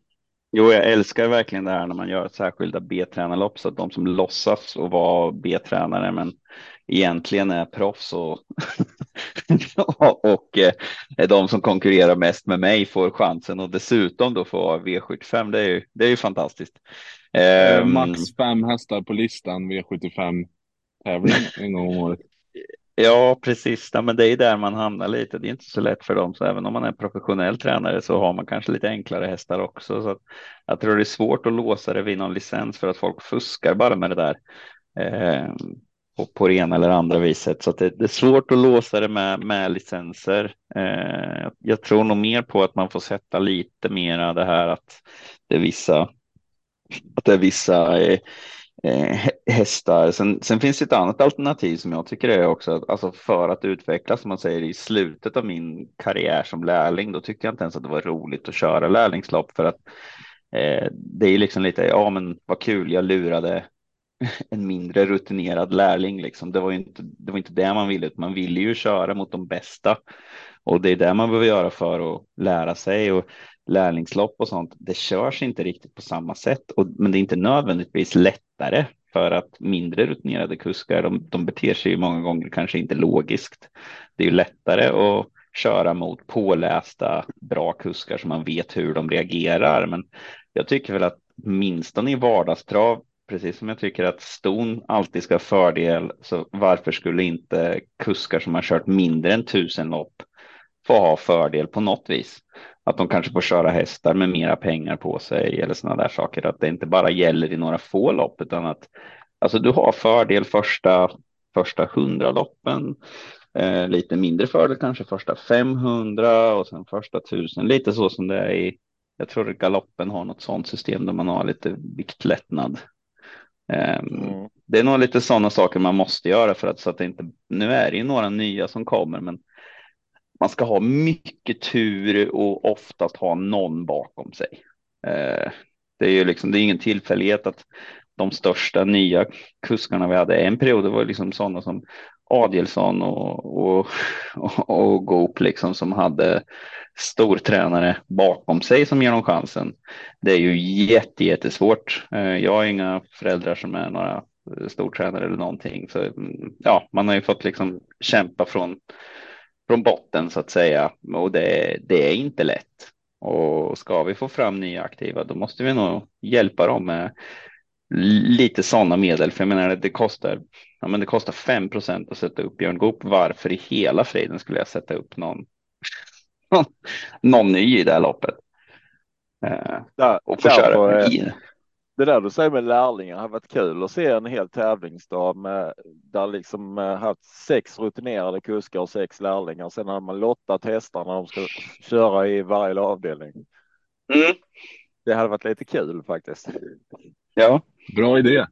[0.57, 4.07] Jo, jag älskar verkligen det här när man gör särskilda B-tränarlopp så att de som
[4.07, 6.33] låtsas och vara B-tränare men
[6.87, 8.39] egentligen är proffs och,
[10.23, 15.51] och eh, de som konkurrerar mest med mig får chansen och dessutom då få V75.
[15.51, 16.75] Det är ju, det är ju fantastiskt.
[17.81, 20.47] Um, Max fem hästar på listan V75
[21.03, 22.19] tävling en gång om året.
[22.95, 23.89] Ja, precis.
[23.93, 25.37] Ja, men det är där man hamnar lite.
[25.37, 28.19] Det är inte så lätt för dem, så även om man är professionell tränare så
[28.19, 30.01] har man kanske lite enklare hästar också.
[30.01, 30.19] Så
[30.65, 33.75] jag tror det är svårt att låsa det vid någon licens för att folk fuskar
[33.75, 34.35] bara med det där.
[34.99, 35.53] Eh,
[36.17, 37.63] på, på det ena eller andra viset.
[37.63, 40.55] Så det, det, är svårt att låsa det med, med licenser.
[40.75, 45.01] Eh, jag tror nog mer på att man får sätta lite mera det här att
[45.47, 46.01] det är vissa,
[47.15, 48.19] att det är vissa eh,
[48.83, 50.11] Eh, hästar.
[50.11, 53.65] Sen, sen, finns det ett annat alternativ som jag tycker är också, alltså för att
[53.65, 57.63] utvecklas, som man säger i slutet av min karriär som lärling, då tyckte jag inte
[57.63, 59.77] ens att det var roligt att köra lärlingslopp för att
[60.55, 63.65] eh, det är liksom lite, ja men vad kul, jag lurade
[64.49, 66.21] en mindre rutinerad lärling.
[66.21, 66.51] Liksom.
[66.51, 69.47] Det, var inte, det var inte det man ville, man ville ju köra mot de
[69.47, 69.97] bästa.
[70.63, 73.11] Och det är det man behöver göra för att lära sig.
[73.11, 73.25] Och
[73.67, 76.71] lärlingslopp och sånt, det körs inte riktigt på samma sätt.
[76.71, 81.73] Och, men det är inte nödvändigtvis lättare för att mindre rutinerade kuskar, de, de beter
[81.73, 83.69] sig ju många gånger kanske inte logiskt.
[84.15, 85.27] Det är ju lättare att
[85.57, 89.87] köra mot pålästa bra kuskar som man vet hur de reagerar.
[89.87, 90.03] Men
[90.53, 95.33] jag tycker väl att minst i vardagstrav precis som jag tycker att ston alltid ska
[95.33, 100.13] ha fördel, så varför skulle inte kuskar som har kört mindre än tusen lopp
[100.87, 102.39] få ha fördel på något vis?
[102.85, 106.45] Att de kanske får köra hästar med mera pengar på sig eller sådana där saker.
[106.45, 108.89] Att det inte bara gäller i några få lopp utan att
[109.39, 111.11] alltså du har fördel första
[111.53, 112.95] första hundra loppen.
[113.57, 117.67] Eh, lite mindre fördel kanske första 500 och sen första tusen.
[117.67, 118.77] Lite så som det är i
[119.17, 122.79] jag tror att galoppen har något sådant system där man har lite viktlättnad
[123.73, 124.49] Ehm, mm.
[124.65, 127.29] Det är nog lite sådana saker man måste göra för att så att det inte.
[127.49, 129.39] Nu är det ju några nya som kommer, men
[130.39, 134.47] man ska ha mycket tur och oftast ha någon bakom sig.
[135.07, 135.51] Eh,
[135.99, 137.65] det är ju liksom, det är ingen tillfällighet att
[138.17, 139.25] de största nya
[139.67, 141.83] kuskarna vi hade en period, det var liksom sådana som
[142.29, 143.87] Adielsson och, och,
[144.35, 146.43] och, och Goop liksom som hade
[146.97, 149.73] stortränare bakom sig som ger dem chansen.
[150.21, 152.07] Det är ju jätte, jättesvårt.
[152.11, 154.23] Eh, jag har inga föräldrar som är några
[154.67, 155.89] stortränare eller någonting.
[155.89, 158.75] Så mm, ja, man har ju fått liksom kämpa från,
[159.67, 162.91] från botten så att säga och det, det är inte lätt.
[163.19, 167.11] Och ska vi få fram nya aktiva, då måste vi nog hjälpa dem med
[168.27, 169.31] lite sådana medel.
[169.31, 170.41] För jag menar, det kostar,
[170.81, 173.03] ja, men det kostar 5% att sätta upp Björn Goop.
[173.03, 175.45] Varför i hela friden skulle jag sätta upp någon
[177.21, 178.35] någon ny i det här loppet.
[179.45, 179.79] Eh,
[180.23, 181.07] och få köra.
[181.97, 185.73] Det där du säger med lärlingar har varit kul att se en hel tävlingsdag med
[185.85, 189.69] där liksom eh, haft sex rutinerade kuskar och sex lärlingar.
[189.69, 191.41] Sen har man lottat hästarna de ska
[191.81, 193.33] köra i varje avdelning.
[194.13, 194.35] Mm.
[195.05, 196.49] Det hade varit lite kul faktiskt.
[197.33, 197.61] Ja,
[197.95, 198.45] Bra idé.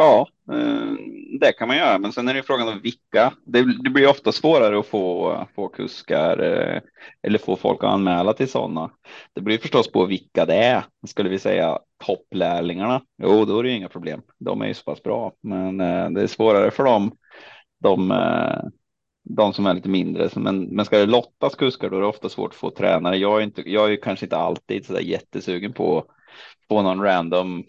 [0.00, 0.92] Ja, eh,
[1.40, 3.32] det kan man göra, men sen är det frågan om vilka.
[3.44, 6.80] Det, det blir ofta svårare att få, få kuskar eh,
[7.22, 8.90] eller få folk att anmäla till sådana.
[9.32, 10.84] Det blir förstås på vilka det är.
[11.06, 13.02] Skulle vi säga topplärlingarna?
[13.22, 14.22] Jo, då är det inga problem.
[14.38, 17.12] De är ju så pass bra, men eh, det är svårare för dem.
[17.82, 18.14] De,
[19.24, 22.28] de som är lite mindre, men, men ska det lottas kuskar då är det ofta
[22.28, 23.16] svårt att få tränare.
[23.16, 26.06] Jag är, inte, jag är kanske inte alltid så där jättesugen på att
[26.68, 27.64] få någon random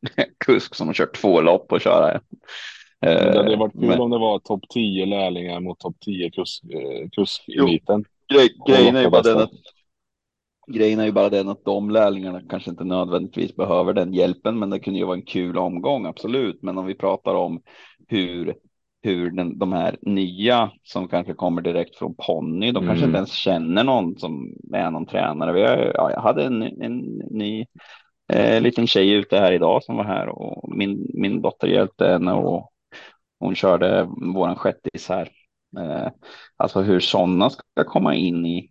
[0.44, 2.20] kusk som har kört två lopp och köra
[3.00, 6.64] det hade varit kul Men- om det var topp 10 lärlingar mot topp 10 kusk,
[6.64, 7.08] eh.
[8.32, 9.50] Grej, grejen är ju bara den att
[10.68, 14.70] Grejen är ju bara den att de lärlingarna kanske inte nödvändigtvis behöver den hjälpen, men
[14.70, 16.62] det kunde ju vara en kul omgång, absolut.
[16.62, 17.62] Men om vi pratar om
[18.08, 18.54] hur,
[19.02, 23.08] hur den, de här nya som kanske kommer direkt från ponny, de kanske Mm.
[23.08, 25.52] inte ens känner någon som är någon tränare.
[25.52, 26.98] Vi har, ja, jag hade en, en
[27.30, 27.66] ny
[28.32, 32.32] eh, liten tjej ute här idag som var här och min, min dotter hjälpte henne
[32.32, 32.72] och
[33.38, 35.30] hon körde våran sjättis här.
[35.78, 36.08] Eh,
[36.56, 38.70] alltså hur sådana ska komma in i,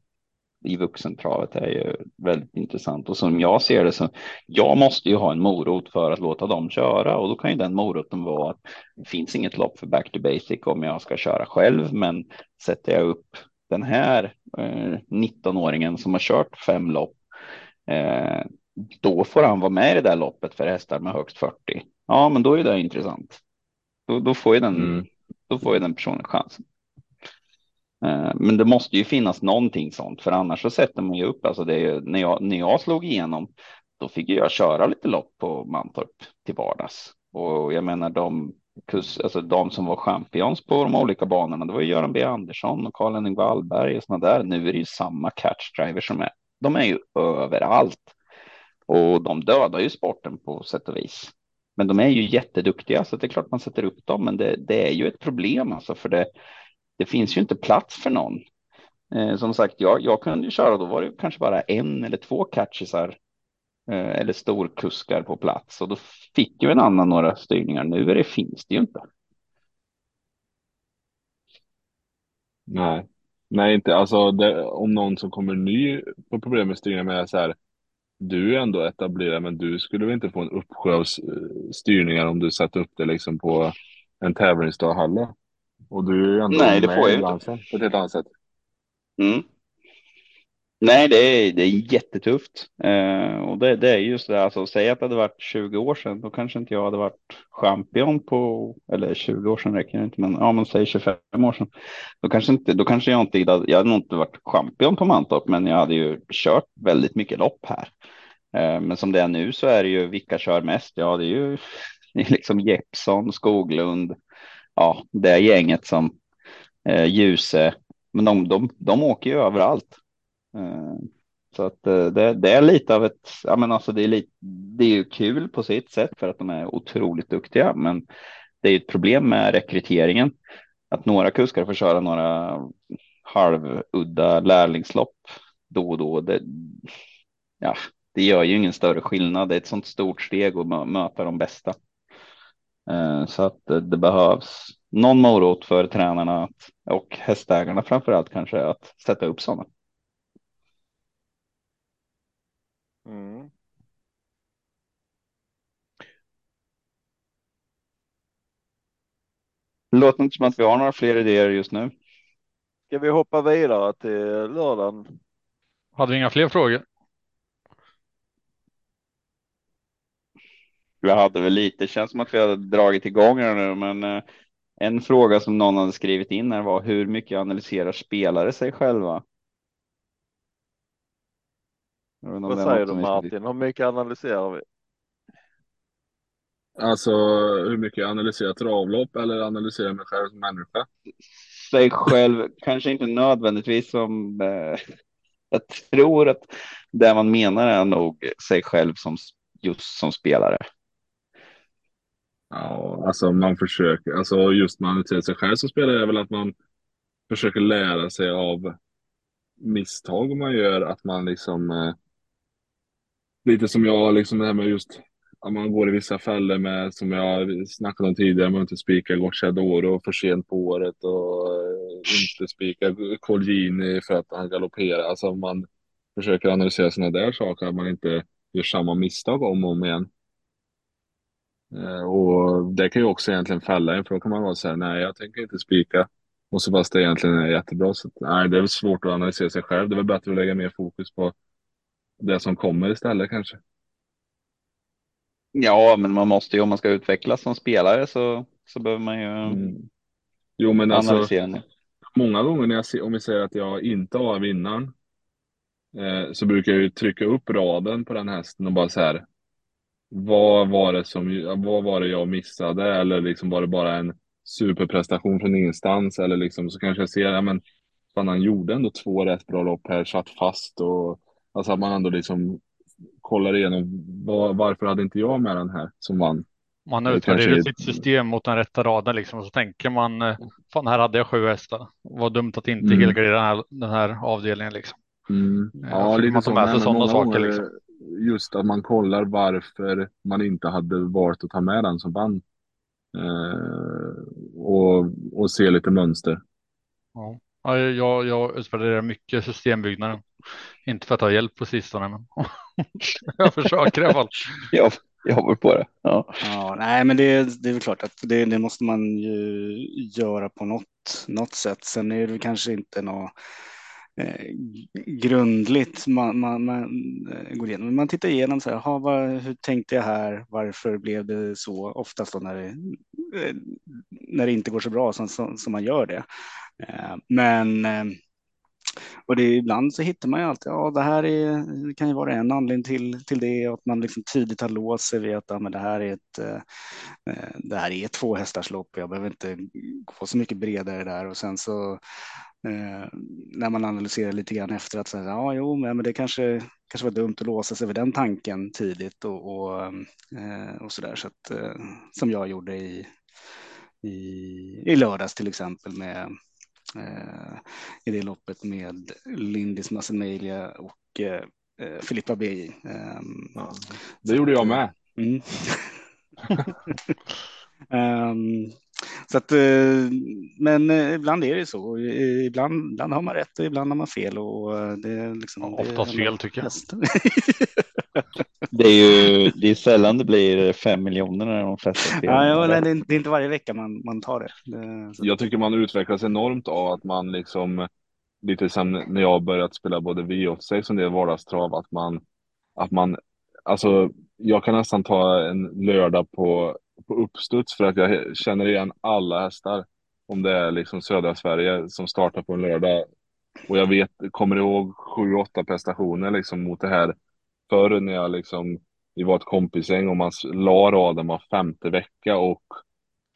[0.66, 3.10] i vuxentravet är ju väldigt intressant.
[3.10, 4.10] Och som jag ser det så,
[4.46, 7.58] jag måste ju ha en morot för att låta dem köra och då kan ju
[7.58, 8.60] den moroten vara att
[8.96, 12.24] det finns inget lopp för back to basic om jag ska köra själv, men
[12.66, 13.38] sätter jag upp
[13.70, 17.16] den här eh, 19-åringen som har kört fem lopp,
[17.88, 18.44] eh,
[19.02, 21.56] då får han vara med i det där loppet för hästar med högst 40.
[22.08, 23.40] Ja, men då är det intressant.
[24.08, 25.06] Då, då får ju den Mm.
[25.50, 26.66] då får ju den personen chansen.
[28.06, 31.46] Eh, Men det måste ju finnas någonting sånt, för annars så sätter man ju upp,
[31.46, 33.48] alltså det ju- när, jag, när jag slog igenom,
[34.00, 36.10] då fick jag köra lite lopp på Mantorp
[36.46, 37.12] till vardags.
[37.34, 38.54] Och jag menar de,
[38.88, 42.24] kus, alltså de som var champions på de olika banorna, det var ju Göran B
[42.24, 44.44] Andersson och Karl-Henrik Wallberg och sådana där.
[44.44, 46.30] Nu är det ju samma catchdriver som är,
[46.60, 48.00] de är ju överallt.
[48.86, 51.32] Och de dödar ju sporten på sätt och vis.
[51.78, 54.26] Men de är ju jätteduktiga så det är klart man sätter upp dem.
[54.26, 56.26] Men det, det är ju ett problem alltså för det,
[56.98, 58.40] det finns ju inte plats för någon.
[59.16, 62.18] Eh, som sagt, jag, jag kunde ju köra, då var det kanske bara en eller
[62.18, 63.18] två catchisar
[63.92, 65.96] eh, eller storkuskar på plats och då
[66.36, 67.84] fick ju en annan några styrningar.
[67.84, 69.00] Nu är det, finns det ju inte.
[72.66, 73.08] Nej.
[73.48, 73.96] Nej, inte.
[73.96, 77.56] Alltså, det, om någon som kommer ny på problem med styrningar med så här.
[78.20, 81.20] Du är ändå etablerad, men du skulle väl inte få en uppsjö av s-
[81.74, 83.72] styrningar om du satte upp det liksom på
[84.26, 85.28] en tävlingsdag heller.
[85.90, 87.46] Och du är ju ändå Nej, det med får jag inte.
[87.72, 88.26] på ett helt annat sätt.
[89.22, 89.44] Mm.
[90.82, 92.66] Nej, det är, det är jättetufft.
[92.84, 95.96] Eh, och det, det är just det, alltså säg att det hade varit 20 år
[95.96, 100.04] sedan, då kanske inte jag hade varit champion på, eller 20 år sedan räcker det
[100.04, 101.16] inte, men ja, men säg 25
[101.46, 101.68] år sedan.
[102.22, 105.48] Då kanske inte, då kanske jag inte, jag hade nog inte varit champion på Mantorp,
[105.48, 107.88] men jag hade ju kört väldigt mycket lopp här.
[108.56, 110.94] Eh, men som det är nu så är det ju, vilka kör mest?
[110.98, 111.58] Ja, det är ju
[112.14, 114.16] liksom Jeppsson, Skoglund,
[114.76, 116.12] ja, det är gänget som
[116.90, 117.76] eh, Ljuse,
[118.14, 119.98] men de, de, de åker ju överallt.
[120.58, 120.96] Eh,
[121.56, 124.32] Så att eh, det, det är lite av ett, ja men alltså det är lite,
[124.78, 128.06] det är ju kul på sitt sätt för att de är otroligt duktiga, men
[128.62, 130.32] det är ju ett problem med rekryteringen.
[130.90, 132.60] Att några kuskar får köra några
[133.24, 135.16] halvudda lärlingslopp
[135.70, 136.22] då och då.
[136.22, 136.42] Det,
[137.60, 137.76] ja,
[138.16, 139.50] det gör ju ingen större skillnad.
[139.50, 141.74] Det är ett sånt stort steg att mö- möta de bästa.
[142.92, 148.62] Eh, Så att det behövs någon morot för tränarna att, och hästägarna framför allt kanske
[148.66, 149.66] att sätta upp sådana.
[153.06, 153.50] Mm.
[159.92, 161.92] Det låter inte som att vi har några fler idéer just nu.
[162.88, 165.20] Ska vi hoppa vidare till lördagen?
[165.92, 166.86] Hade vi inga fler frågor?
[171.06, 174.24] Vi hade väl lite, känns som att vi hade dragit igång här nu, men eh,
[174.82, 179.24] en fråga som någon hade skrivit in här var hur mycket analyserar spelare sig själva?
[182.20, 183.44] Vad det säger du Martin?
[183.44, 184.62] Hur mycket analyserar vi?
[186.80, 187.12] Alltså
[187.56, 190.86] hur mycket jag analyserar travlopp eller analyserar mig själv som människa.
[191.72, 194.80] Sig själv, kanske inte nödvändigtvis som eh,
[195.50, 196.42] jag tror att
[196.92, 199.18] det man menar är nog sig själv som
[199.62, 200.58] just som spelare.
[202.58, 206.30] Ja, alltså man försöker, alltså just man till sig själv som spelare är väl att
[206.30, 206.54] man
[207.30, 208.76] försöker lära sig av
[209.56, 211.94] misstag man gör, att man liksom eh,
[213.46, 215.02] lite som jag, liksom det här med just
[215.40, 219.16] att man går i vissa fällor med, som jag snackade om tidigare, man inte spikar
[219.16, 225.04] Gocciadoro för sent på året och eh, inte spikar Colgjini för att han galopperar.
[225.04, 225.66] Alltså man
[226.16, 228.24] försöker analysera sådana där saker, att man inte
[228.54, 230.10] gör samma misstag om och om igen.
[231.76, 234.68] Eh, och det kan ju också egentligen fälla en, för då kan man vara så
[234.68, 236.08] här, nej jag tänker inte spika.
[236.50, 237.94] Och så fast det egentligen är jättebra.
[237.94, 239.90] Så nej, det är svårt att analysera sig själv.
[239.90, 241.34] Det är väl bättre att lägga mer fokus på
[242.22, 243.58] det som kommer istället kanske.
[245.52, 249.20] Ja, men man måste ju om man ska utvecklas som spelare så, så behöver man
[249.20, 249.90] ju mm.
[250.58, 251.28] Jo, men alltså,
[252.16, 254.94] många gånger när jag ser, om vi säger att jag inte har vinnaren
[255.98, 259.26] eh, så brukar jag ju trycka upp raden på den hästen och bara så här.
[260.18, 264.14] Vad var det som, vad var det jag missade eller liksom var det bara en
[264.44, 267.62] superprestation från ingenstans eller liksom så kanske jag ser, ja men
[268.14, 271.20] fan han gjorde ändå två rätt bra lopp här, satt fast och
[271.54, 272.60] alltså att man ändå liksom
[273.22, 276.46] kollar igenom var, varför hade inte jag med den här som vann.
[276.90, 280.38] Man utvärderar sitt system mot den rätta raden liksom och så tänker man eh,
[280.74, 281.88] fan här hade jag sju hästar.
[282.02, 283.00] Vad dumt att inte mm.
[283.00, 285.00] helgardera den här, den här avdelningen liksom.
[285.30, 285.72] Mm.
[285.74, 286.54] Ja, lite så.
[286.54, 287.70] Med sådana saker liksom.
[288.28, 292.42] Just att man kollar varför man inte hade valt att ta med den som vann.
[293.18, 294.24] Eh,
[294.56, 296.42] och, och se lite mönster.
[297.14, 297.40] Ja.
[297.66, 300.20] Ja, jag, jag utvärderar mycket systembyggnaden.
[300.86, 302.26] Inte för att ha hjälp på sistone, men
[303.38, 304.30] jag försöker i alla fall.
[304.72, 304.92] jag,
[305.24, 305.86] jag jobbar på det.
[306.02, 306.34] Ja.
[306.44, 309.78] ja, nej, men det, det är väl klart att det, det, måste man ju
[310.16, 311.84] göra på något, något sätt.
[311.84, 313.32] Sen är det kanske inte något
[314.22, 314.46] eh,
[315.06, 316.84] grundligt man, man, man
[317.32, 317.96] eh, går igenom.
[317.96, 320.46] Man tittar igenom så här, vad, hur tänkte jag här?
[320.50, 321.92] Varför blev det så?
[321.92, 322.68] Oftast då när det,
[323.40, 323.56] eh,
[324.10, 326.24] när det inte går så bra som, som, som man gör det.
[326.84, 328.04] Eh, men eh,
[329.26, 332.08] och det är, ibland så hittar man ju alltid, ja det här är, det kan
[332.08, 335.36] ju vara en anledning till, till det, att man liksom tidigt har låst sig vid
[335.36, 336.62] att ja, men det, här är ett, eh,
[337.30, 339.58] eh, det här är två hästars lopp, jag behöver inte
[340.06, 341.26] gå så mycket bredare där.
[341.26, 341.94] Och sen så
[342.68, 343.10] eh,
[343.56, 347.12] när man analyserar lite grann efter att säga, ja jo, men det kanske, kanske var
[347.12, 349.84] dumt att låsa sig vid den tanken tidigt och, och,
[350.40, 351.76] eh, och så där, så att, eh,
[352.12, 353.08] som jag gjorde i,
[354.04, 354.12] i,
[354.86, 356.30] i lördags till exempel med
[356.96, 357.58] Eh,
[358.06, 361.44] i det loppet med Lindis Massemelia och eh,
[362.02, 362.68] Filippa BJ.
[362.68, 363.74] Ehm, ja,
[364.22, 364.94] det gjorde jag med.
[365.18, 365.42] Mm.
[367.90, 368.72] um,
[369.32, 369.52] så att,
[370.60, 372.00] men ibland är det så.
[372.48, 374.38] Ibland, ibland har man rätt och ibland har man fel.
[374.38, 376.72] Och det är liksom, Oftast fel tycker jag.
[378.72, 382.68] Det är ju det är sällan det blir fem miljoner när de flesta Ja, ja
[382.68, 384.78] nej, det, är, inte varje vecka man, man tar det.
[384.78, 387.88] det jag tycker man utvecklas enormt av att man liksom
[388.42, 392.22] lite som när jag börjat spela både V86 som det är vardagstrav att man
[392.76, 393.18] att man
[393.64, 396.78] alltså jag kan nästan ta en lördag på,
[397.08, 399.86] på uppstuds för att jag känner igen alla hästar
[400.28, 403.06] om det är liksom södra Sverige som startar på en lördag
[403.70, 407.16] och jag vet, kommer ihåg sju, åtta prestationer liksom mot det här
[407.70, 408.80] förr när jag liksom,
[409.16, 412.64] vi var ett kompisgäng och man la raden var femte vecka och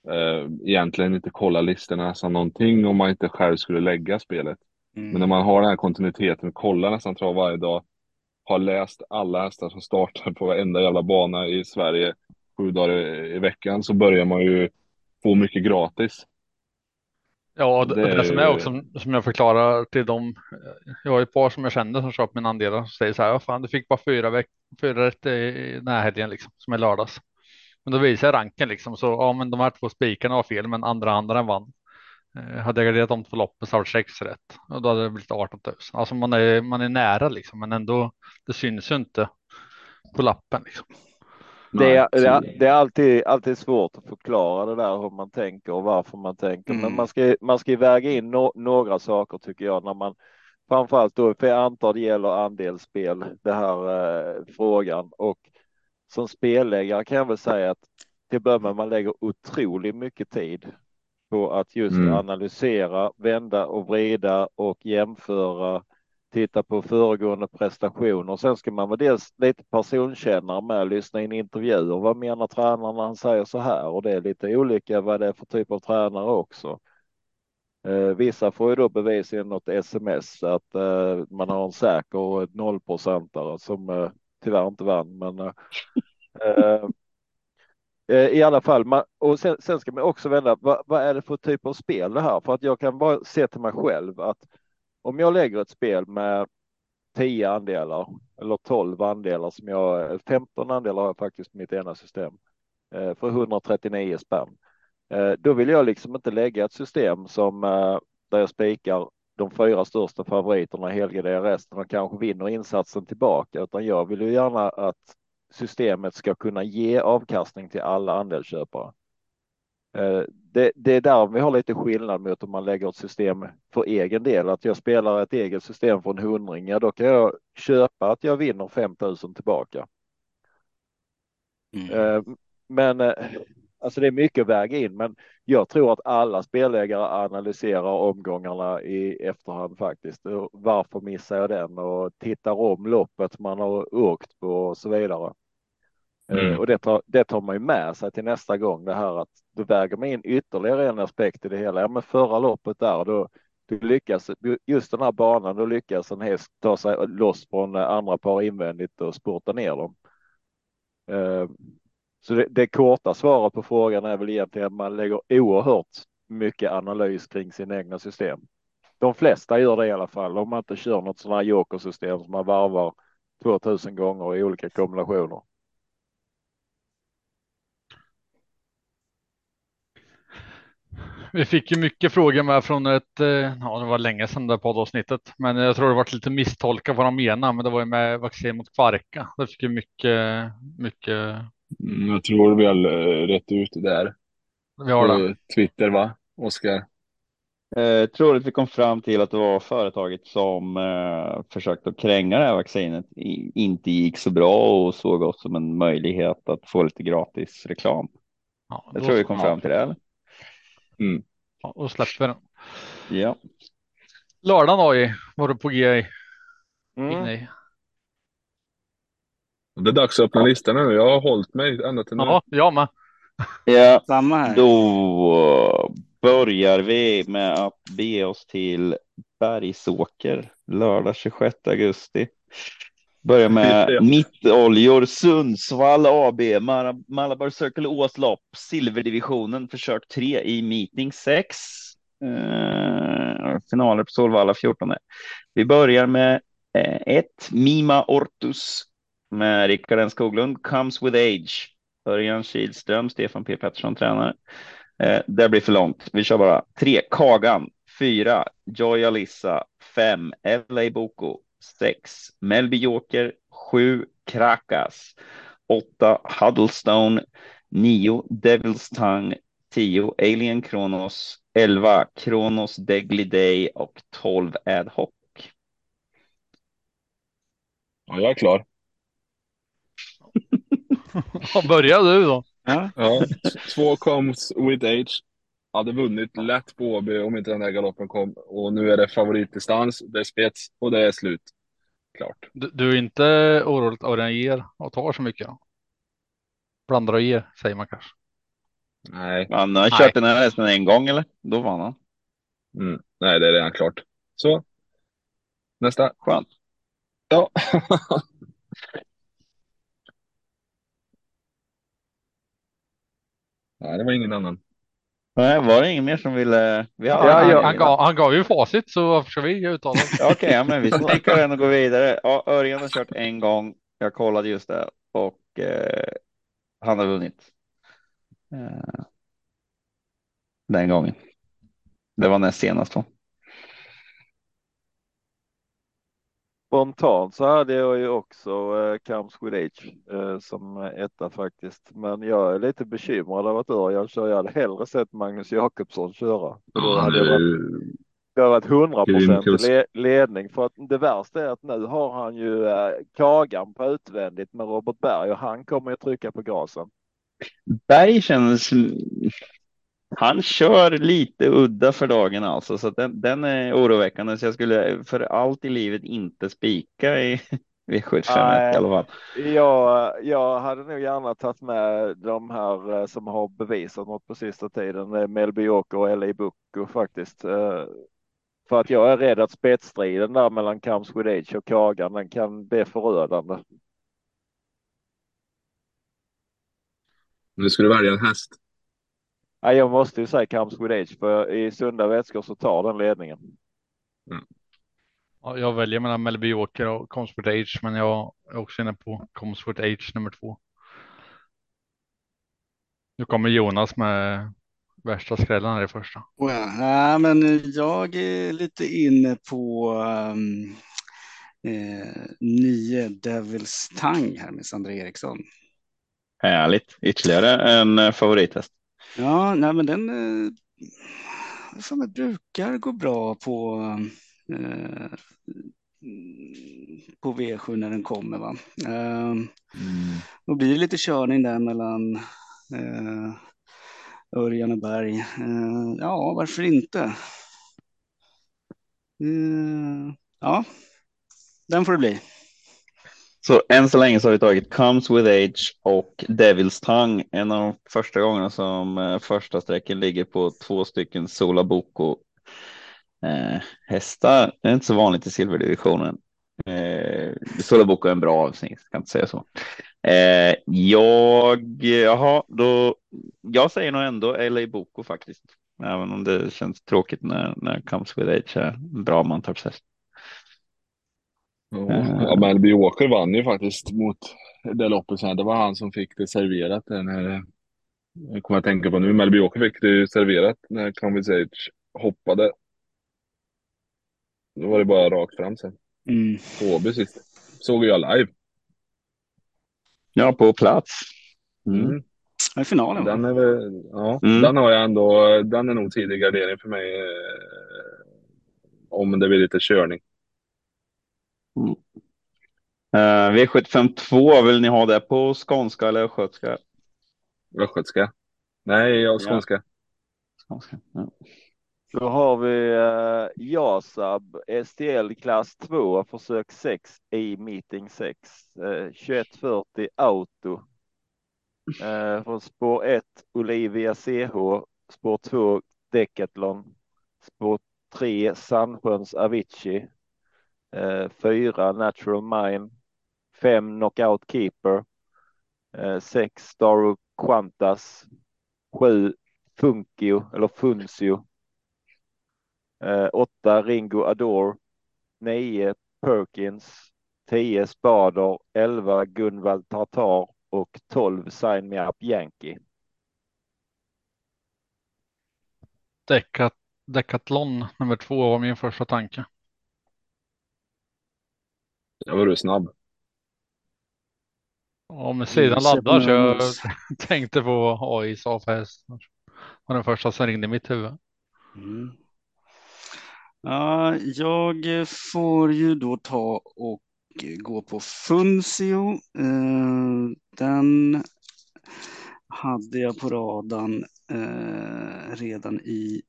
[0.09, 4.57] eh, egentligen inte kolla listorna nästan någonting om man inte själv skulle lägga spelet.
[4.95, 5.09] Mm.
[5.09, 7.83] Men när man har den här kontinuiteten, kollar nästan trav varje dag,
[8.43, 12.13] har läst alla hästar som startar på varenda jävla bana i Sverige
[12.59, 14.69] sju dagar i, i veckan så börjar man ju
[15.23, 16.25] få mycket gratis.
[17.55, 20.35] Ja, det, det, det som är också som jag förklarar till dem.
[21.03, 23.39] Jag har ett par som jag kände som köpt mina andelar och säger så här.
[23.39, 24.47] Fan, du fick bara fyra, veck
[24.81, 27.21] fyra rätt i den här helgen liksom som är lördags.
[27.85, 30.67] Men då visar jag ranken liksom så ja, men de här två spikarna var fel,
[30.67, 31.71] men andra andra vann.
[32.37, 35.09] Eh, hade jag garderat dem två loppen så hade sex rätt och då hade det
[35.09, 35.75] blivit 18 000.
[35.93, 38.11] Alltså man är, man är nära liksom, men ändå.
[38.45, 39.29] Det syns ju inte
[40.15, 40.85] på lappen liksom.
[41.71, 45.29] Det är, det, är, det är, alltid, alltid svårt att förklara det där hur man
[45.29, 46.71] tänker och varför man tänker.
[46.71, 46.81] Mm.
[46.81, 50.15] Men man ska, man ska väga in no, några saker tycker jag när man
[50.69, 55.37] framförallt då, för jag antar det gäller andelsspel, det här eh, frågan och
[56.13, 57.77] som spelläggare kan jag väl säga att
[58.29, 60.65] till början man lägger otroligt mycket tid
[61.29, 62.13] på att just mm.
[62.13, 65.83] analysera, vända och vrida och jämföra
[66.33, 68.37] titta på föregående prestationer.
[68.37, 71.99] Sen ska man vara dels lite personkännare med, lyssna in intervjuer.
[71.99, 73.87] Vad menar tränaren när han säger så här?
[73.87, 76.79] Och det är lite olika vad det är för typ av tränare också.
[77.87, 83.59] Eh, vissa får ju då bevisligen något sms att eh, man har en säker nollprocentare
[83.59, 84.09] som eh,
[84.43, 85.17] tyvärr inte vann.
[85.17, 85.51] Men eh,
[86.41, 86.89] eh,
[88.07, 91.13] eh, i alla fall, man, och sen, sen, ska man också vända, vad, vad, är
[91.13, 92.41] det för typ av spel det här?
[92.41, 94.37] För att jag kan bara se till mig själv att
[95.01, 96.47] om jag lägger ett spel med
[97.15, 98.07] 10 andelar
[98.41, 102.33] eller 12 andelar som jag, 15 andelar har jag faktiskt mitt ena system
[102.95, 104.47] eh, för 139 spänn.
[105.09, 107.99] Eh, då vill jag liksom inte lägga ett system som eh,
[108.29, 113.85] där jag spikar de fyra största favoriterna, helgarderar resten och kanske vinner insatsen tillbaka, utan
[113.85, 115.15] jag vill ju gärna att
[115.51, 118.91] systemet ska kunna ge avkastning till alla andelsköpare.
[119.97, 123.45] Eh, det, det, är där vi har lite skillnad mot om man lägger ett system
[123.73, 124.49] för egen del.
[124.49, 128.23] Att jag spelar ett eget system för en hundring, ja, då kan jag köpa att
[128.23, 129.87] jag vinner 5000 tillbaka.
[131.73, 132.35] Mm.
[132.67, 133.13] Men
[133.79, 138.81] alltså det är mycket att väga in, men jag tror att alla spelägare analyserar omgångarna
[138.81, 140.21] i efterhand faktiskt.
[140.51, 145.33] Varför missar jag den och tittar om loppet man har åkt på och så vidare.
[146.29, 146.59] Eh, mm.
[146.59, 149.29] Och det tar, det tar man ju med sig till nästa gång det här att
[149.55, 151.81] då väger man in ytterligare en aspekt i det hela.
[151.81, 153.29] Ja, men förra loppet där då,
[153.69, 154.31] då lyckas
[154.65, 159.01] just den här banan, då lyckas en häst ta sig loss från andra par invändigt
[159.01, 159.95] och spurta ner dem.
[161.11, 161.49] Eh,
[162.21, 165.87] så det, det korta svaret på frågan är väl egentligen att man lägger oerhört
[166.27, 168.39] mycket analys kring sina egna system.
[168.97, 172.19] De flesta gör det i alla fall om man inte kör något sådant här jokersystem
[172.19, 172.93] som man varvar
[173.43, 175.41] 2000 gånger i olika kombinationer.
[181.33, 184.57] Vi fick ju mycket frågor med från ett, eh, ja det var länge sedan det
[184.57, 187.85] poddavsnittet, men jag tror det var lite misstolkat vad de menar, men det var ju
[187.85, 189.27] med vaccin mot kvarka.
[189.37, 191.35] Det fick ju mycket, mycket.
[191.83, 192.75] Mm, jag tror vi har
[193.27, 194.15] rätt ut det där.
[194.85, 195.35] Vi har det.
[195.55, 196.85] Twitter va, Oskar?
[197.75, 201.93] Jag eh, tror att vi kom fram till att det var företaget som eh, försökte
[201.93, 203.05] kränga det här vaccinet
[203.55, 208.07] inte gick så bra och såg oss som en möjlighet att få lite gratis reklam.
[208.69, 209.81] Ja, jag tror vi kom fram till det.
[209.81, 209.95] Eller?
[210.99, 211.23] Mm.
[211.63, 212.37] Och släpper den.
[213.09, 213.35] Ja.
[214.41, 216.05] Lördagen AI var du på G
[216.97, 217.25] mm.
[217.27, 217.47] i.
[219.75, 220.93] Det är dags att öppna listan nu.
[220.93, 222.23] Jag har hållit mig ända till nu.
[222.23, 222.87] Ja, jag med.
[223.65, 224.55] Ja, Samma här.
[224.55, 228.97] Då börjar vi med att be oss till
[229.39, 232.27] Bergsåker lördag 26 augusti.
[233.21, 236.41] Börjar med Mittoljor Sundsvall AB,
[237.07, 241.57] Malabar Circle Åslopp, silverdivisionen, försök 3 i meeting 6.
[242.25, 244.93] Eh, finaler på Solvalla 14.
[245.53, 246.41] Vi börjar med
[247.05, 248.83] 1, eh, Mima Ortus
[249.31, 251.75] med Rickard Skoglund, Comes with Age.
[252.09, 254.35] Örjan Kihlström, Stefan P Pettersson tränar.
[255.03, 256.09] Eh, det blir för långt.
[256.13, 257.69] Vi kör bara 3, Kagan,
[257.99, 259.63] 4, Joy Alissa,
[259.95, 260.33] 5,
[260.69, 262.31] LA Boko, 6.
[262.39, 263.33] Melby Joker
[263.71, 264.05] 7.
[264.25, 265.15] Krakas
[265.67, 266.21] 8.
[266.23, 267.23] Huddlestone
[267.69, 268.23] 9.
[268.29, 269.37] Devil's Tongue
[269.69, 270.13] 10.
[270.17, 272.05] Alien Kronos 11.
[272.15, 274.53] Kronos Deadly Day och 12.
[274.65, 275.09] Ad Hoc.
[278.05, 278.65] Ja, jag är klar.
[281.67, 282.43] Börja du då.
[282.63, 282.91] Ja.
[282.95, 283.25] ja.
[283.75, 285.23] Två comes with age.
[285.73, 288.33] Hade vunnit lätt på AB om inte den här galoppen kom.
[288.33, 291.41] Och nu är det favoritdistans, det är spets och det är slut
[292.17, 292.49] klart.
[292.53, 293.23] Du, du är inte
[293.65, 295.47] orolig att den ger och tar så mycket?
[295.47, 295.59] Då?
[296.87, 298.09] Blandar och ger säger man kanske.
[299.09, 299.47] Nej.
[299.49, 301.25] Han har kört den här hästen en gång eller?
[301.41, 301.95] Då vann han.
[302.75, 303.01] Mm.
[303.19, 304.03] Nej, det är redan klart.
[304.35, 304.63] Så.
[305.79, 306.13] Nästa.
[306.17, 306.47] Skönt.
[307.27, 307.49] Ja.
[313.79, 314.59] Nej, det var ingen annan.
[315.39, 316.87] Nej, var det ingen mer som ville?
[316.95, 319.93] Vi har, ja, ja, han, gav, han gav ju facit så varför ska vi uttala
[319.93, 320.13] oss?
[320.21, 322.19] Okej, okay, ja, men vi spikar den och går vidare.
[322.23, 323.75] Ja, Örjan har kört en gång.
[323.97, 326.13] Jag kollade just det och eh,
[326.85, 327.51] han har vunnit.
[328.51, 329.03] Eh,
[330.67, 331.15] den gången.
[332.17, 333.03] Det var näst senast då.
[336.69, 341.89] Spontant så hade jag ju också eh, Camps with Age eh, som etta faktiskt.
[341.95, 344.27] Men jag är lite bekymrad över att Örjan kör.
[344.27, 346.57] Jag hade hellre sett Magnus Jakobsson köra.
[346.73, 347.69] Då hade det varit,
[348.35, 350.49] det varit 100 procent le, ledning.
[350.49, 354.67] För att det värsta är att nu har han ju eh, Kagan på utvändigt med
[354.67, 356.89] Robert Berg och han kommer ju trycka på gasen.
[357.87, 358.69] Berg känns
[360.15, 364.37] han kör lite udda för dagen alltså, så den, den är oroväckande.
[364.37, 367.35] Så jag skulle för allt i livet inte spika i
[367.91, 369.05] V751 i alla fall.
[369.53, 374.35] Jag, jag hade nog gärna tagit med de här eh, som har bevisat något på
[374.35, 375.33] sista tiden.
[375.33, 376.33] Melby Joker och L.A.
[376.33, 377.43] Bucco faktiskt.
[377.43, 377.85] Eh,
[378.69, 382.29] för att jag är rädd att spetsstriden där mellan Comes with Age och Kagan, den
[382.29, 383.57] kan bli förödande.
[387.55, 388.59] Nu ska du välja en häst.
[389.61, 392.97] Nej, jag måste ju säga Comes with Age, för i sunda vätskor så tar den
[392.97, 393.39] ledningen.
[394.31, 394.45] Mm.
[395.41, 399.27] Ja, jag väljer mellan Melby Walker och Comfort Age, men jag är också inne på
[399.33, 400.57] Comfort Age nummer två.
[403.17, 404.53] Nu kommer Jonas med
[405.03, 406.23] värsta skrällen här i första.
[406.35, 406.85] Oh ja.
[407.11, 410.75] ja, men jag är lite inne på um,
[411.63, 415.37] eh, nio Devils Tang här med Sandra Eriksson.
[416.37, 418.71] Härligt, ytterligare en eh, favorithäst.
[419.17, 423.81] Ja, nej, men den eh, brukar gå bra på
[424.53, 425.11] eh,
[427.21, 428.37] på V7 när den kommer.
[428.37, 428.55] Va?
[428.85, 429.47] Eh, mm.
[430.45, 432.15] Då blir det lite körning där mellan
[432.73, 433.33] eh,
[434.37, 435.17] Örjan och Berg.
[435.19, 436.99] Eh, ja, varför inte?
[439.23, 440.63] Eh, ja,
[441.67, 442.21] den får det bli.
[443.49, 447.23] Så än så länge så har vi tagit Comes with Age och Devil's Tongue.
[447.31, 452.17] En av de första gångerna som eh, första sträcken ligger på två stycken Sola Boko
[453.25, 454.51] eh, hästar.
[454.61, 456.17] Det är inte så vanligt i silverdivisionen.
[456.65, 459.45] Eh, Sola Boko är en bra avsnitt, kan inte säga så.
[460.07, 462.95] Eh, jag, jaha, då,
[463.41, 465.43] jag säger nog ändå LA Boko faktiskt.
[465.83, 469.83] Även om det känns tråkigt när, när Comes with Age är en bra mantorpshäst.
[471.69, 474.17] Ja, Melby Walker vann ju faktiskt mot
[474.73, 475.37] det loppet sen.
[475.37, 476.83] Det var han som fick det serverat.
[476.89, 477.43] När,
[478.13, 479.13] jag kommer att tänka på nu.
[479.13, 482.51] Melby Walker fick det serverat när Conversage hoppade.
[484.55, 485.73] Då var det bara rakt fram sen.
[486.09, 486.37] Mm.
[486.75, 487.17] Åby sist.
[487.59, 488.31] Såg jag live.
[490.13, 491.01] Ja, på plats.
[491.65, 491.85] Mm.
[491.85, 492.03] mm.
[492.61, 494.41] I finalen den är väl, ja, mm.
[494.41, 495.41] den har jag ändå.
[495.43, 496.95] Den är nog tidig gardering för mig.
[496.95, 497.05] Eh,
[498.89, 499.99] om det blir lite körning.
[501.55, 501.75] Mm.
[502.95, 506.57] Uh, V752, vill ni ha det på skånska eller östgötska?
[507.61, 508.13] Östgötska.
[508.63, 509.53] Nej, jag skånska.
[509.53, 509.61] Ja.
[510.47, 510.79] skånska.
[510.91, 511.09] Ja.
[511.91, 518.19] Då har vi uh, Jasab STL klass 2, försök 6 i meeting 6.
[518.57, 520.61] Uh, 2140 auto.
[521.81, 523.03] Uh, från spår 1
[523.33, 524.33] Olivia CH,
[524.91, 525.61] spår 2
[525.91, 526.75] Decathlon,
[527.21, 527.59] spår
[527.93, 529.83] 3 Sandsjöns Avicii, eh,
[530.71, 532.69] Eh, fyra Natural Mine,
[533.33, 534.85] fem Knockout Keeper,
[535.77, 538.05] eh, sex Staro Quantas,
[538.71, 539.13] sju
[539.59, 541.27] Funkio eller Funzio,
[542.83, 544.57] eh, åtta Ringo Adore,
[545.19, 546.91] nio Perkins,
[547.29, 552.57] tio Spader, elva Gunvald Tartar och tolv Sign Me Up Yankee.
[556.07, 556.53] Decat
[556.85, 559.25] Decathlon nummer två var min första tanke.
[562.05, 562.69] Jag var du snabb.
[564.87, 566.41] Om sidan laddar så jag
[566.99, 568.85] tänkte på AI SAF-häst.
[569.65, 570.97] var den första som ringde i mitt huvud.
[571.55, 571.91] Mm.
[573.41, 576.81] Ja, jag får ju då ta och
[577.37, 578.91] gå på Funzio.
[579.17, 581.03] Eh, den
[582.27, 586.01] hade jag på radarn eh, redan i,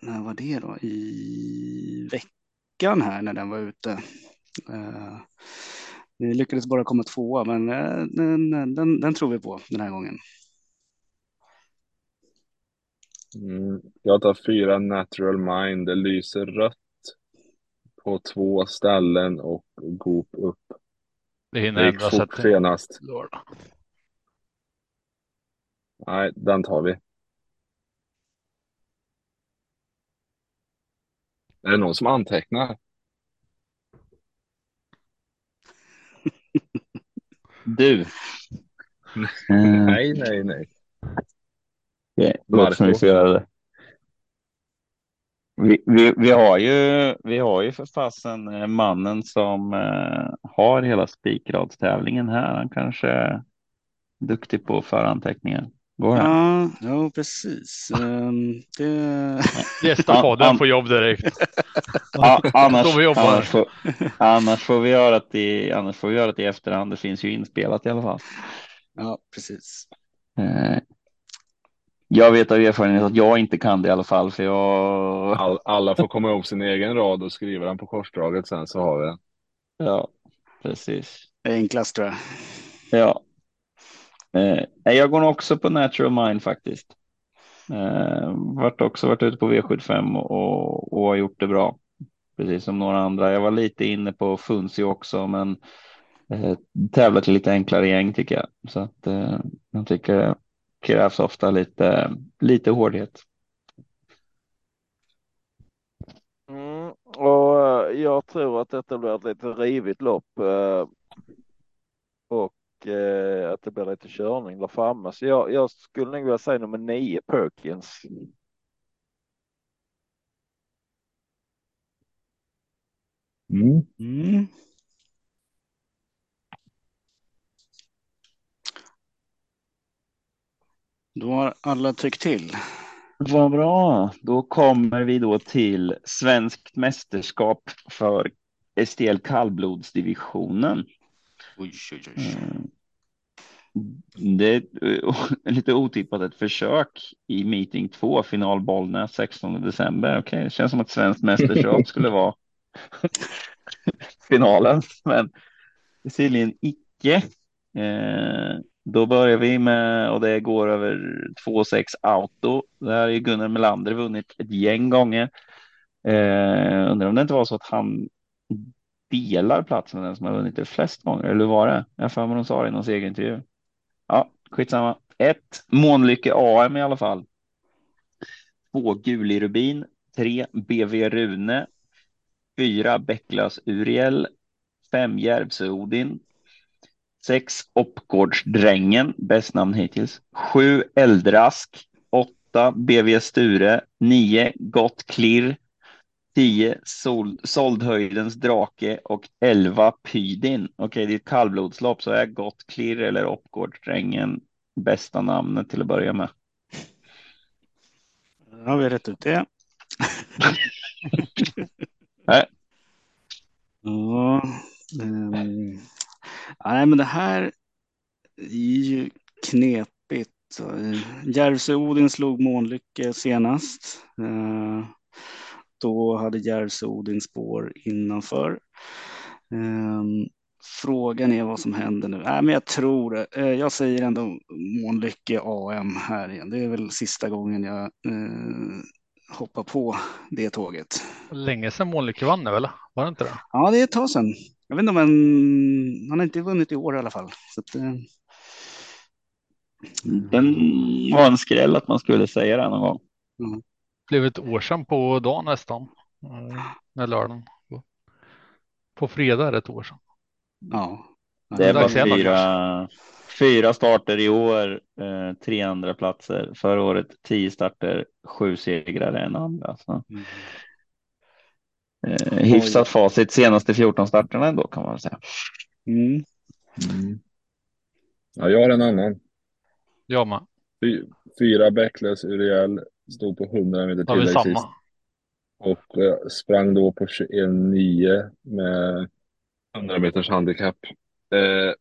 [0.00, 0.76] när var det då?
[0.82, 4.02] I veckan här när den var ute.
[4.68, 5.20] Eh,
[6.18, 9.90] vi lyckades bara komma tvåa, men eh, den, den, den tror vi på den här
[9.90, 10.18] gången.
[13.36, 15.86] Mm, jag tar fyra Natural Mind.
[15.86, 16.76] Det lyser rött
[18.04, 20.58] på två ställen och Goop upp.
[21.52, 23.00] Det hinner det gick fort senast.
[26.06, 26.90] Nej, den tar vi.
[31.62, 32.76] Är det någon som antecknar?
[37.64, 38.04] Du.
[39.48, 40.68] nej, nej, nej.
[42.16, 42.84] Okay, Marco.
[42.84, 43.46] Vi, det.
[45.56, 50.82] Vi, vi, vi, har ju, vi har ju för fasen eh, mannen som eh, har
[50.82, 52.54] hela spikradstävlingen här.
[52.54, 53.42] Han kanske är
[54.20, 55.70] duktig på föranteckningar.
[55.96, 57.90] Går ja, ja, precis.
[58.00, 59.42] Um, det...
[59.82, 61.38] Gästa podden får jobb direkt.
[62.12, 63.68] ja, annars, annars, får,
[64.18, 66.90] annars, får vi göra det i, annars får vi göra det i efterhand.
[66.90, 68.18] Det finns ju inspelat i alla fall.
[68.96, 69.88] Ja, precis.
[70.40, 70.78] Uh,
[72.08, 74.30] jag vet av erfarenhet att jag inte kan det i alla fall.
[74.30, 75.36] För jag...
[75.38, 78.80] All, alla får komma ihåg sin egen rad och skriva den på korsdraget sen så
[78.80, 79.18] har vi den.
[79.76, 80.08] Ja,
[80.62, 81.24] precis.
[81.48, 82.16] Enklast tror jag.
[83.00, 83.20] Ja,
[84.34, 86.96] Eh, jag går nog också på Natural Mind faktiskt.
[87.72, 91.78] Eh, vart också varit ute på V75 och, och har gjort det bra.
[92.36, 93.32] Precis som några andra.
[93.32, 95.56] Jag var lite inne på Funsi också, men
[96.28, 96.58] eh,
[96.92, 98.72] tävlat lite enklare gäng tycker jag.
[98.72, 99.38] Så att eh,
[99.70, 100.34] jag tycker det
[100.80, 103.22] krävs ofta lite, lite hårdhet.
[106.48, 110.38] Mm, och jag, jag tror att detta blir ett lite rivigt lopp.
[110.38, 110.88] Eh,
[112.28, 112.52] och
[112.86, 115.12] eh, att det blir lite körning där framme.
[115.12, 118.02] Så jag, jag skulle nog vilja säga nummer nio Perkins.
[123.50, 123.86] Mm.
[123.98, 124.46] Mm.
[131.14, 132.52] Då har alla tyckt till.
[133.18, 134.10] Vad bra.
[134.22, 138.30] Då kommer vi då till svenskt mästerskap för
[138.86, 140.84] STL kallblodsdivisionen.
[141.58, 142.36] Oj, oj, oj.
[142.36, 142.70] Mm.
[144.36, 144.62] Det är
[145.50, 150.18] lite otippat ett försök i meeting 2, final Bollnäs 16 december.
[150.18, 150.44] Okej, okay.
[150.44, 152.34] det känns som att svenskt mästerskap skulle vara
[154.28, 155.30] finalen, men
[156.02, 157.14] det är tydligen icke.
[157.76, 160.94] Eh, då börjar vi med och det går över
[161.46, 162.62] 2,6 auto.
[162.78, 165.30] Där har Gunnar Melander vunnit ett gäng gånger.
[166.08, 168.08] Eh, undrar om det inte var så att han
[169.10, 171.24] delar platsen med den som har vunnit det flest gånger.
[171.24, 171.84] Eller hur var det?
[171.96, 173.40] Jag för mig de sa det i någon segerintervju.
[174.06, 174.98] Ja, skitsamma.
[175.18, 177.24] Ett Månlycke AM i alla fall.
[178.72, 179.84] Två Guli Rubin.
[180.16, 181.66] Tre BV Rune.
[182.58, 184.28] Fyra Bäcklös Uriel.
[184.90, 186.20] Fem Järvsö Odin.
[187.26, 190.20] Sex Oppgårdsdrängen, bäst namn hittills.
[190.32, 191.88] Sju Eldrask.
[192.10, 193.80] Åtta BV Sture.
[194.00, 195.56] Nio Gott Klirr.
[196.34, 200.68] 10 sol, Soldhöjdens drake och 11 Pydin.
[200.76, 204.40] Okej, det är ett kallblodslopp så är Gott Klirr eller Oppgårdsdrängen
[204.80, 206.28] bästa namnet till att börja med.
[208.50, 209.46] Ja, har vi rätt ut det.
[212.26, 212.46] Nej.
[213.80, 214.42] Ja,
[215.02, 215.80] um,
[216.64, 217.52] nej, men det här
[218.36, 219.10] är ju
[219.46, 220.30] knepigt.
[221.24, 224.04] Järvsö Odin slog Månlycke senast.
[224.20, 224.84] Uh,
[225.84, 228.58] då hade Järvsö Odin spår innanför.
[229.50, 230.28] Um,
[230.82, 232.18] frågan är vad som händer nu.
[232.18, 233.26] Nej, men jag tror.
[233.38, 234.38] Uh, jag säger ändå
[234.82, 236.50] Månlycke AM här igen.
[236.50, 238.80] Det är väl sista gången jag uh,
[239.38, 239.96] hoppar på
[240.30, 241.02] det tåget.
[241.30, 242.70] Länge sedan Månlycke vann nu eller?
[242.94, 243.38] Var det inte det?
[243.52, 244.34] Ja, det är ett tag sedan.
[244.68, 245.08] Jag vet inte om han,
[246.10, 247.30] han har inte vunnit i år i alla fall.
[247.54, 247.94] Så att, uh...
[250.30, 250.54] Den
[251.12, 253.00] var en skräll att man skulle säga det någon gång.
[253.40, 253.62] Mm
[254.08, 255.88] blev ett år sedan på dagen nästan.
[256.92, 257.42] Med lördagen.
[258.94, 259.98] På fredag är det ett år sedan.
[260.72, 261.06] Ja.
[261.56, 262.88] Det var fyra,
[263.38, 266.52] fyra starter i år, eh, tre andra platser.
[266.54, 269.76] Förra året tio starter, sju segrar, en andra.
[269.76, 270.04] Så.
[270.10, 270.24] Mm.
[272.06, 275.18] Eh, hyfsat facit senaste 14 starterna ändå kan man säga.
[275.86, 276.24] Mm.
[276.90, 277.20] Mm.
[278.34, 279.20] Ja, jag har en annan.
[280.06, 280.46] Jag med.
[281.38, 282.80] Fyra Bäcklös Uriel
[283.12, 284.66] Stod på 100 meter tillägg sist.
[285.58, 289.08] Och eh, sprang då på 21,9 med
[289.76, 290.76] 100 meters handikapp.
[291.34, 291.74] Eh,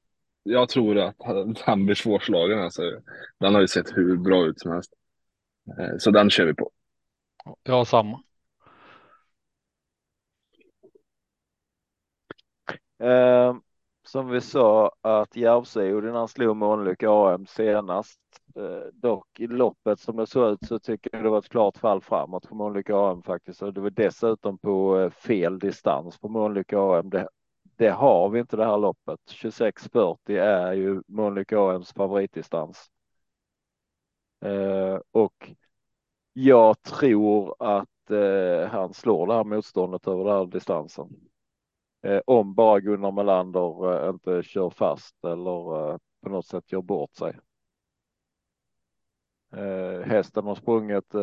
[0.43, 1.15] jag tror att
[1.65, 2.59] han blir svårslagen.
[2.59, 2.81] Alltså.
[3.39, 4.93] Den har ju sett hur bra ut som helst.
[5.79, 6.71] Eh, så den kör vi på.
[7.63, 8.23] Jag har samma.
[12.99, 13.55] Eh,
[14.13, 18.19] som vi sa att Järvsö han slog Månlycke AM senast.
[18.55, 21.77] Eh, dock i loppet som det såg ut så tycker jag det var ett klart
[21.77, 23.61] fall framåt för Månlycke AM faktiskt.
[23.61, 27.09] Och det var dessutom på eh, fel distans på Månlycke AM.
[27.09, 27.29] Det,
[27.77, 29.19] det har vi inte det här loppet.
[29.31, 32.89] 26.40 är ju Månlycke AMs favoritdistans.
[34.45, 35.51] Eh, och
[36.33, 41.32] jag tror att eh, han slår det här motståndet över den här distansen.
[42.03, 46.81] Eh, om bara Gunnar Melander eh, inte kör fast eller eh, på något sätt gör
[46.81, 47.39] bort sig.
[50.05, 51.13] hästen har sprungit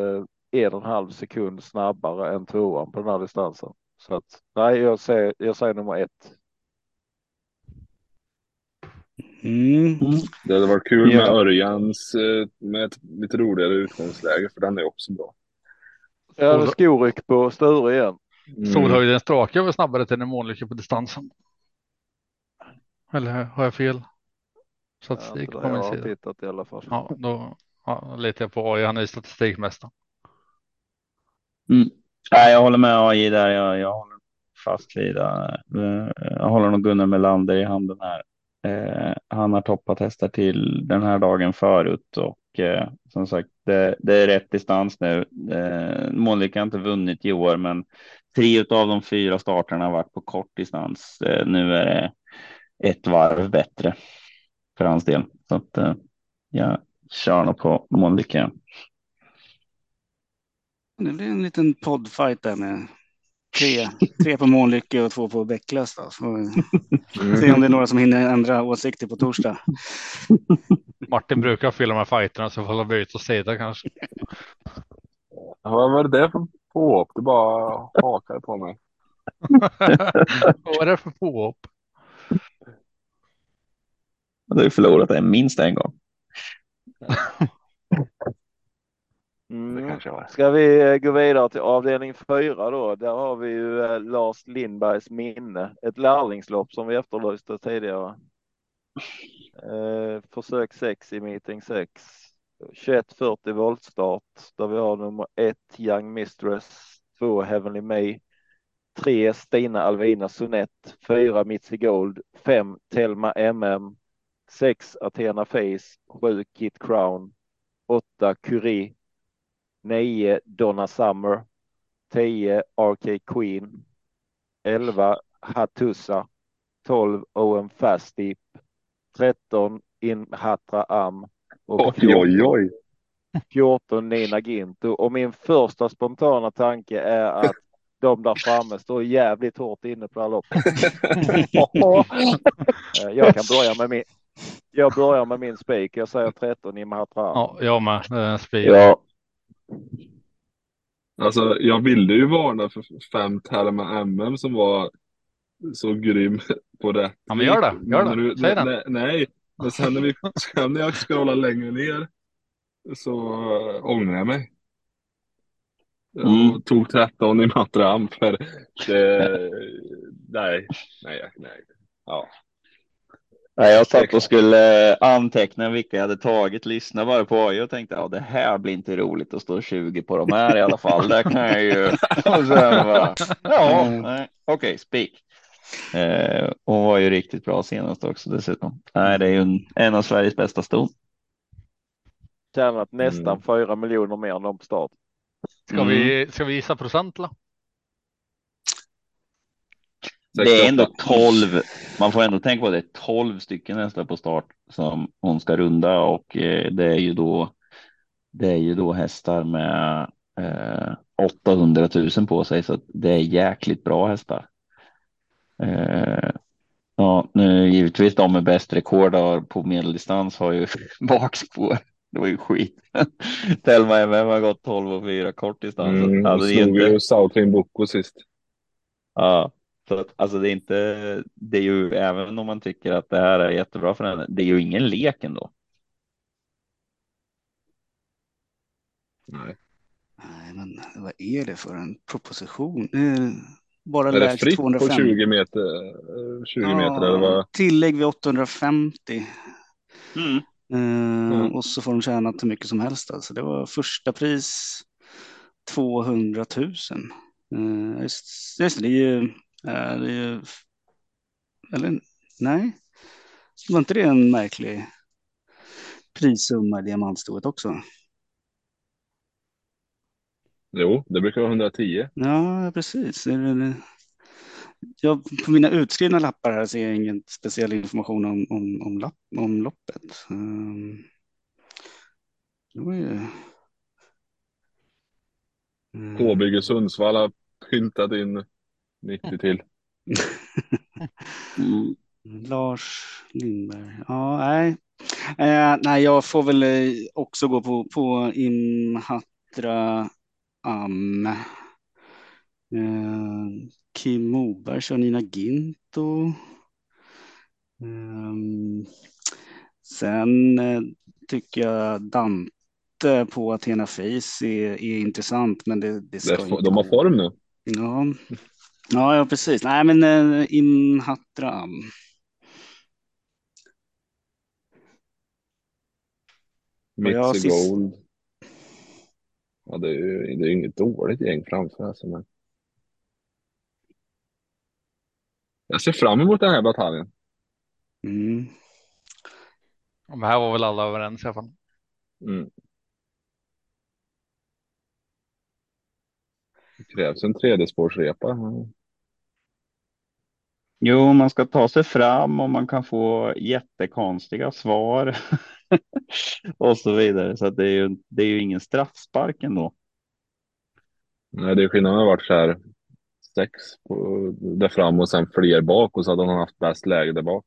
[0.51, 3.73] en och en halv sekund snabbare än tvåan på den här distansen.
[3.97, 4.24] Så att
[4.55, 6.32] nej, jag säger, jag säger nummer ett.
[9.43, 9.98] Mm.
[10.44, 12.15] Det hade varit kul med Örjans
[12.59, 15.35] med ett lite roligare utgångsläge för den är också bra.
[16.36, 18.19] Ja, skoryck på Sture igen.
[18.56, 18.66] Mm.
[18.66, 21.31] Solhöjdens drake var snabbare till en månlycka på distansen.
[23.12, 24.02] Eller har jag fel?
[25.02, 26.02] Statistik ja, på min sida.
[26.02, 26.85] tittat i alla fall.
[26.90, 27.56] Ja, då
[27.86, 28.85] ja, letar jag på AI.
[28.85, 29.90] Han är statistikmästare.
[31.68, 31.89] Mm.
[32.32, 33.48] Nej, jag håller med AI där.
[33.48, 34.16] Jag, jag håller
[34.64, 35.62] fast vid det.
[36.18, 38.22] Jag håller nog Gunnar Melander i handen här.
[38.62, 43.97] Eh, han har toppat hästar till den här dagen förut och eh, som sagt, det,
[43.98, 45.24] det, är rätt distans nu.
[45.51, 47.85] Eh, Månlycke har inte vunnit i år, men
[48.36, 51.18] tre av de fyra starterna har varit på kort distans.
[51.20, 52.12] Eh, nu är det
[52.89, 53.94] ett varv bättre
[54.78, 55.22] för hans del.
[55.48, 55.94] Så att eh,
[56.51, 58.51] jag kör nog på Månlycke.
[60.98, 62.86] Det blir en liten poddfight där med
[63.59, 63.89] tre,
[64.22, 65.94] tre på Månlycke och två på Bäcklös.
[65.94, 66.10] Då.
[66.10, 66.51] Så,
[67.40, 69.59] se om det är några som hinner ändra åsikter på torsdag.
[71.11, 73.89] Martin brukar fylla med fighterna så får vi byta sida kanske.
[75.62, 77.11] vad var det för påhopp?
[77.15, 78.78] Du bara hakade på mig.
[80.65, 81.66] vad var det för påhopp?
[84.47, 85.93] Du har ju förlorat en minst en gång.
[89.51, 90.01] Mm.
[90.28, 92.97] Ska vi eh, gå vidare till avdelning fyra då?
[92.97, 98.15] Där har vi ju eh, Lars Lindbergs minne, ett lärlingslopp som vi efterlyste tidigare.
[99.62, 102.02] Eh, försök 6 i meeting 6.
[102.58, 108.20] 2140 voltstart där vi har nummer 1 Young Mistress, 2 Heavenly May,
[108.94, 113.96] 3 Stina Alvina Sonett, 4 Mitzi Gold, 5 Telma MM,
[114.50, 117.34] 6 Athena Face, 7 Kit Crown,
[117.86, 118.94] 8 Curie,
[119.82, 121.44] 9 Donna Summer,
[122.12, 123.84] 10 RK Queen,
[124.64, 126.28] 11 Hatusa,
[126.86, 128.36] 12 Owen Fasty,
[129.20, 131.26] 13 In Hatra Am
[131.66, 132.70] och 14, oj, oj, oj.
[133.52, 134.88] 14 Nina Ginto.
[134.88, 137.52] Och min första spontana tanke är att
[138.01, 140.64] de där framme står jävligt hårt inne på det här loppet.
[143.05, 144.02] Eh, jag kan börja med min.
[144.70, 145.97] Jag börjar med min spik.
[145.97, 147.22] Jag säger 13 i Mahatra.
[147.22, 148.40] Ja, jag med.
[148.40, 148.66] Spik.
[148.66, 149.01] Ja,
[151.22, 154.90] Alltså, jag ville ju varna för fem Telma MM som var
[155.74, 156.41] så grym
[156.81, 157.12] på det.
[157.24, 157.91] Ja, men gör det.
[157.91, 158.39] Gör det.
[158.39, 158.66] Säg den.
[158.66, 159.27] Nej, nej,
[159.59, 160.15] men sen när, vi,
[160.55, 162.09] sen när jag scrollar längre ner
[162.95, 163.15] så
[163.82, 164.51] ångrar jag mig.
[166.12, 166.62] Jag mm.
[166.62, 168.37] tog 13 i Matram för
[168.87, 169.51] det,
[170.28, 170.66] nej,
[171.03, 171.61] nej, nej.
[172.07, 172.28] Ja.
[173.55, 177.95] Jag satt och skulle anteckna vilka jag hade tagit, lyssna bara på AI och tänkte
[177.95, 181.09] ja, det här blir inte roligt att stå 20 på de här i alla fall.
[181.09, 181.87] Det kan jag ju.
[182.24, 182.47] Och sen
[182.87, 185.11] bara, ja, okej, okay, speak.
[185.94, 188.82] Eh, hon var ju riktigt bra senast också dessutom.
[188.94, 190.88] Nej, det är ju en, en av Sveriges bästa ston.
[192.55, 193.42] Tjänat nästan mm.
[193.42, 194.90] 4 miljoner mer än de på start.
[195.68, 195.88] Ska, mm.
[195.88, 197.16] vi, ska vi gissa procent?
[197.16, 197.30] Då?
[200.32, 201.60] Det är ändå 12.
[202.01, 202.92] Man får ändå tänka på det.
[202.92, 207.55] 12 stycken hästar på start som hon ska runda och eh, det är ju då.
[208.32, 210.10] Det är ju då hästar med
[210.40, 210.94] eh,
[211.44, 214.48] 800 000 på sig så det är jäkligt bra hästar.
[215.62, 216.31] Eh,
[216.97, 220.66] ja, nu givetvis de med bäst rekord på medeldistans har ju
[221.01, 221.78] bakspår.
[222.12, 222.77] Det var ju skit.
[223.62, 226.05] Telma MM har gått 12 och 4 kort distans.
[226.05, 226.81] Mm, alltså, slog inte...
[226.81, 228.16] ju Sautin Boko sist.
[229.15, 229.53] Ja,
[229.89, 233.20] så att, alltså det är inte, det är ju även om man tycker att det
[233.20, 235.51] här är jättebra för henne, det är ju ingen lek ändå.
[239.27, 239.57] Nej.
[240.16, 242.89] Nej, men vad är det för en proposition?
[243.85, 244.89] Bara är det fritt 250.
[244.89, 246.44] på 20 meter?
[246.47, 247.52] 20 ja, meter eller vad?
[247.52, 249.27] Tillägg vid 850.
[250.16, 250.40] Mm.
[250.73, 251.52] Uh, mm.
[251.52, 253.11] Och så får de tjäna hur mycket som helst.
[253.11, 254.81] Alltså det var första pris
[255.74, 256.73] 200 000.
[257.57, 259.31] Uh, just, just det, är ju
[259.62, 260.43] är det ju...
[261.74, 262.01] Eller
[262.40, 262.77] nej,
[263.69, 264.86] var inte det en märklig
[266.15, 267.82] prissumma i diamantstoet också?
[270.72, 272.09] Jo, det brukar vara 110.
[272.14, 273.26] Ja, precis.
[275.01, 279.14] Jag, på mina utskrivna lappar här ser jag ingen speciell information om, om, om, lapp,
[279.36, 280.26] om loppet.
[280.30, 281.05] Um,
[282.74, 283.18] det var ju...
[286.18, 287.32] K-bygge Sundsvall har
[287.70, 288.44] pyntat in
[289.02, 289.62] 90 till.
[291.59, 291.97] mm.
[292.48, 293.97] Lars Lindberg.
[294.09, 294.76] Ja, nej.
[295.38, 300.10] Eh, nej, jag får väl eh, också gå på, på Imhatra
[300.61, 301.27] Am.
[301.27, 301.35] Eh,
[303.93, 306.27] Kim Moberg kör Nina Ginto.
[307.81, 308.35] Eh,
[309.82, 310.81] sen eh,
[311.28, 316.77] tycker jag Dante på Athena Face är, är intressant, men det, det ska det, De
[316.77, 317.31] har form nu.
[317.65, 318.07] Ja,
[318.91, 319.65] ja, ja precis.
[319.65, 321.82] Nej, men eh, Imhatram.
[326.97, 328.10] Mitzi Gold.
[329.70, 331.84] Ja, det är ju det är inget dåligt gäng framför.
[331.84, 332.24] Alltså, men...
[335.66, 337.12] Jag ser fram emot den här bataljen.
[338.02, 338.47] Mm.
[340.06, 341.51] De här var väl alla överens i alla fall.
[342.20, 342.51] Mm.
[346.78, 348.36] Det krävs en tredjespårsrepa.
[350.78, 355.16] Jo, man ska ta sig fram och man kan få jättekonstiga svar
[356.59, 357.36] och så vidare.
[357.36, 359.74] Så det är ju, det är ju ingen straffspark ändå.
[361.32, 362.56] Nej, det är skillnaden har varit så här
[363.34, 363.52] sex
[363.88, 367.22] på, där fram och sen fler bak och så hade han haft bäst läge där
[367.22, 367.44] bak.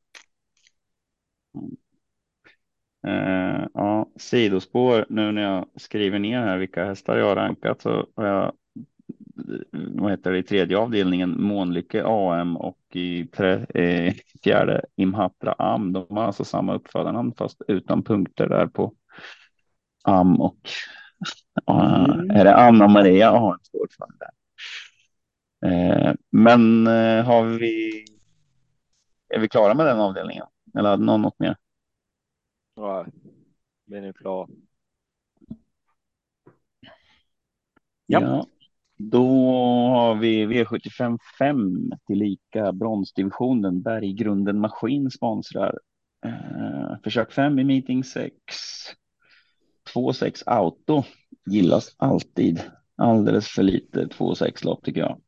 [3.07, 8.07] Uh, ja, sidospår nu när jag skriver ner här vilka hästar jag har rankat så
[8.15, 8.53] har jag
[9.71, 15.93] vad heter det, i tredje avdelningen Månlycke AM och i tre, eh, fjärde Imhatra AM.
[15.93, 18.93] De har alltså samma uppfödarnamn fast utan punkter där på
[20.03, 20.69] AM och
[21.69, 22.31] uh, mm.
[22.31, 24.31] är det Anna Maria AM står för det.
[25.63, 28.05] Eh, men eh, har vi.
[29.29, 30.45] Är vi klara med den avdelningen
[30.77, 31.55] eller hade någon något mer?
[32.75, 33.05] Ja,
[33.85, 34.47] vi är nu klara.
[38.05, 38.21] Ja.
[38.21, 38.47] ja.
[39.11, 39.51] Då
[39.89, 45.79] har vi V75 5 tillika bronsdivisionen Berggrunden Maskin sponsrar.
[46.25, 48.33] Eh, försök 5 i meeting 6.
[49.93, 51.03] 2-6 auto
[51.45, 52.61] gillas alltid.
[52.97, 55.21] Alldeles för lite 2-6 lopp tycker jag.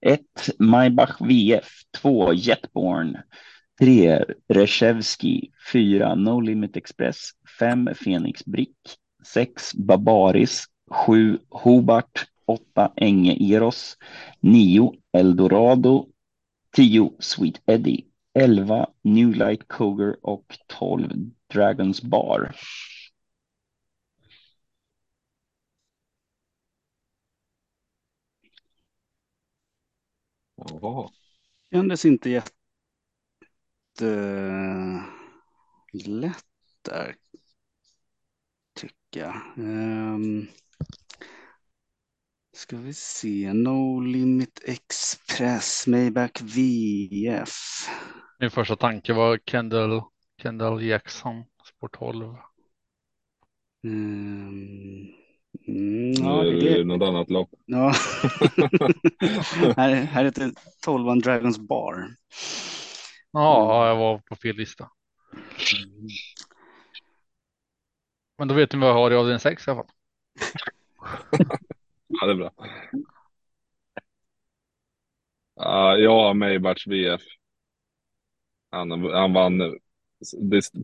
[0.00, 0.20] 1.
[0.58, 1.68] Maybach VF.
[2.02, 2.32] 2.
[2.32, 3.16] Jetborn.
[3.80, 4.24] 3.
[4.48, 5.50] Reshevski.
[5.72, 6.14] 4.
[6.14, 7.30] No Limit Express.
[7.58, 7.88] 5.
[8.04, 8.76] Phoenix Brick.
[9.26, 9.74] 6.
[9.74, 10.64] Babaris.
[11.06, 11.38] 7.
[11.48, 12.26] Hobart.
[12.46, 12.92] 8.
[12.96, 13.98] Enge Eros.
[14.40, 14.92] 9.
[15.12, 16.08] Eldorado.
[16.76, 17.16] 10.
[17.18, 18.06] Sweet Eddie.
[18.34, 18.86] 11.
[19.02, 21.30] New Light Cougar och 12.
[21.52, 22.54] Dragons Bar.
[30.56, 31.10] Jaha.
[31.70, 32.54] Kändes inte jätte
[35.92, 36.46] lätt
[36.82, 37.16] där.
[38.74, 39.42] Tycker jag.
[39.56, 40.48] Um,
[42.56, 43.52] ska vi se.
[43.52, 47.54] No Limit Express, Maybach VF.
[48.38, 50.02] Min första tanke var Kendall,
[50.42, 52.34] Kendall Jackson, Sport 12.
[53.84, 55.14] Um,
[55.68, 57.50] Mm, ja, det är något annat lopp.
[57.66, 57.88] Ja.
[59.76, 60.52] här, här heter
[60.84, 62.16] 12 Dragons Bar.
[63.30, 64.90] Ja, jag var på fel lista.
[68.38, 69.90] Men då vet ni vad jag har i avdelning 6 i alla fall.
[72.24, 72.52] ja, det är bra.
[75.60, 77.22] Uh, ja, Maybach VF.
[78.70, 79.78] Han, han vann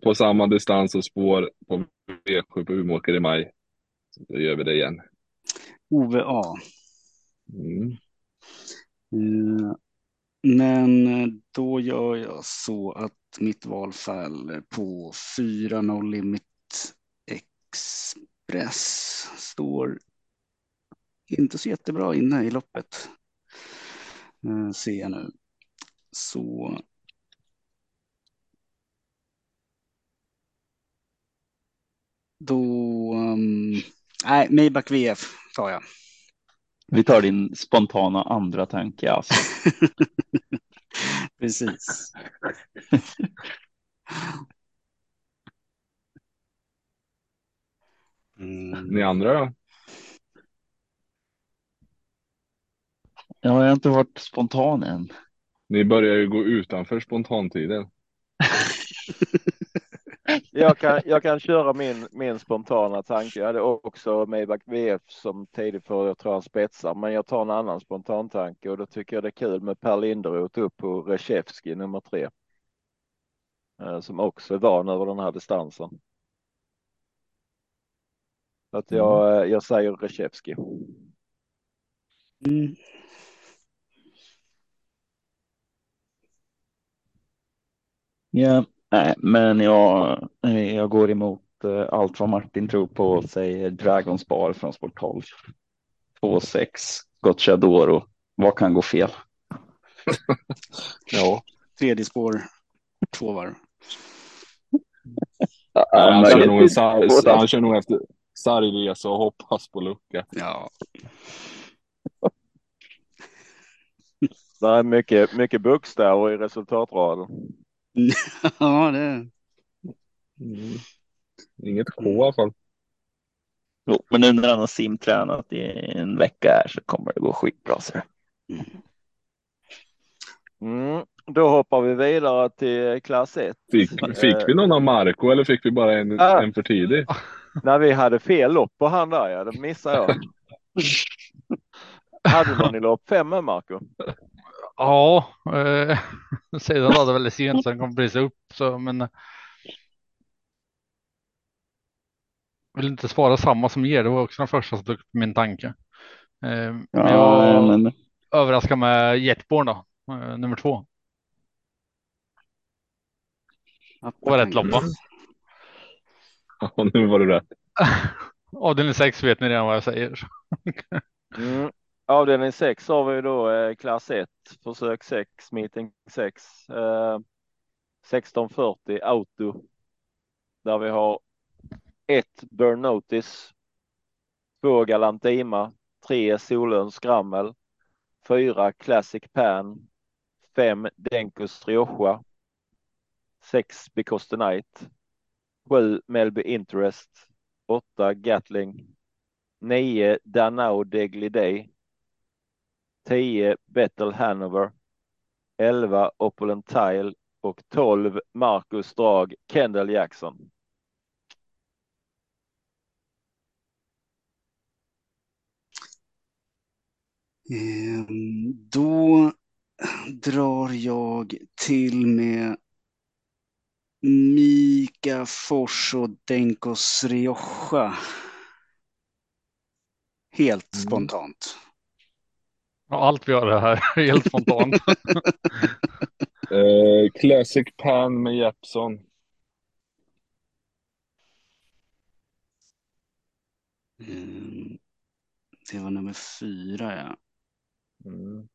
[0.03, 3.53] på samma distans och spår på V7 på Umeåker i maj.
[4.29, 5.01] Då gör vi det igen.
[5.91, 6.43] Ove A.
[7.53, 7.97] Mm.
[9.15, 9.75] Uh,
[10.43, 16.43] men då gör jag så att mitt val faller på 4-0 Limit
[17.27, 18.77] Express.
[19.37, 19.99] Står
[21.39, 23.09] inte så jättebra inne i loppet.
[24.47, 25.31] Uh, ser jag nu.
[26.11, 26.79] Så
[32.39, 32.63] då
[33.15, 33.83] um,
[34.25, 35.83] Nej, Maybach VF tar jag.
[36.87, 39.35] Vi tar din spontana andra tanke alltså.
[41.39, 42.13] Precis.
[48.39, 48.89] Mm.
[48.89, 49.53] Ni andra då?
[53.41, 55.09] Jag har inte varit spontan än.
[55.69, 57.91] Ni börjar ju gå utanför spontantiden.
[60.51, 63.39] jag, kan, jag kan köra min, min spontana tanke.
[63.39, 67.43] Jag hade också Maybach VF som tidigt för jag tror han spetsar, men jag tar
[67.43, 70.77] en annan spontan tanke och då tycker jag det är kul med Per Linderoth upp
[70.77, 72.29] på Reshevski nummer tre.
[73.81, 76.01] Eh, som också är van över den här distansen.
[78.71, 79.51] att jag, mm.
[79.51, 80.55] jag säger Reshevski.
[82.47, 82.75] Mm.
[88.31, 90.29] Ja, Nej, men jag,
[90.75, 95.01] jag går emot eh, allt vad Martin tror på och säger Dragons Bar från Sport
[95.01, 95.23] 12.
[96.23, 96.67] 2-6
[97.21, 98.05] Gocciadoro.
[98.35, 99.11] Vad kan gå fel?
[101.13, 101.43] ja.
[101.79, 102.43] Tredje spår,
[103.11, 103.55] två varv.
[105.93, 108.01] han, kör nog, han kör nog efter
[108.35, 110.27] sargresa och hoppas på lucka.
[110.31, 110.71] Ja.
[114.61, 117.29] Det är mycket, mycket bokstäver i resultatraden.
[118.59, 119.29] ja, det.
[120.41, 120.79] Mm.
[121.63, 122.53] Inget K i alla fall.
[123.87, 125.61] Jo, men nu när han har simtränat i
[125.97, 127.81] en vecka här så kommer det gå skitbra.
[127.81, 127.93] Så.
[130.61, 131.05] Mm.
[131.27, 133.57] Då hoppar vi vidare till klass 1.
[133.73, 137.07] Fick, fick vi någon av Marco eller fick vi bara en, äh, en för tidig?
[137.63, 140.17] När vi hade fel lopp på han där, ja, det missade jag.
[142.33, 143.81] hade någon i lopp fem Marco?
[144.81, 145.99] Ja, eh,
[146.61, 149.09] sedan var det väldigt sent så han kom prisa upp så men.
[152.75, 154.03] Vill inte svara samma som er.
[154.03, 155.75] Det var också den första som tog min tanke.
[156.45, 157.93] Eh, ja, jag, men
[158.31, 160.87] överraska med Jetborn då, eh, nummer två.
[164.21, 164.83] Var rätt lopp va?
[166.77, 167.53] Ja, nu var du rätt.
[168.57, 170.21] Avdelning 6 vet ni redan vad jag säger.
[171.39, 171.71] mm.
[172.11, 174.29] Avdelning 6 har vi då eh, klass 1,
[174.65, 176.69] försök 6, meeting 6.
[176.71, 179.65] Eh, 1640 auto.
[180.65, 181.21] Där vi har
[182.07, 183.55] ett Burn Notice.
[184.63, 185.73] Två Galantima.
[186.07, 187.55] Tre Solön Skrammel.
[188.29, 189.89] Fyra Classic Pan.
[190.57, 192.23] Fem Denkus Rioja.
[193.43, 194.91] Sex Because the Night.
[195.69, 197.11] Sju Melby Interest.
[197.67, 198.97] Åtta Gatling.
[199.61, 201.70] Nio Danao Degly Day.
[203.09, 204.73] 10 Battle Hanover,
[205.59, 210.51] 11 Opulent Tile och 12 Marcus Drag Kendall Jackson.
[217.51, 219.33] Ehm, då
[220.23, 222.57] drar jag till med
[224.35, 227.95] Mika Fors och Denkos Rioja.
[230.33, 230.87] Helt mm.
[230.87, 231.57] spontant.
[231.57, 231.70] Ja,
[232.97, 234.75] allt vi det här helt spontant.
[236.53, 238.99] uh, Classic Pan med Jeppson.
[244.01, 244.79] Mm.
[245.73, 247.17] Det var nummer fyra, ja.
[248.11, 248.49] Mm.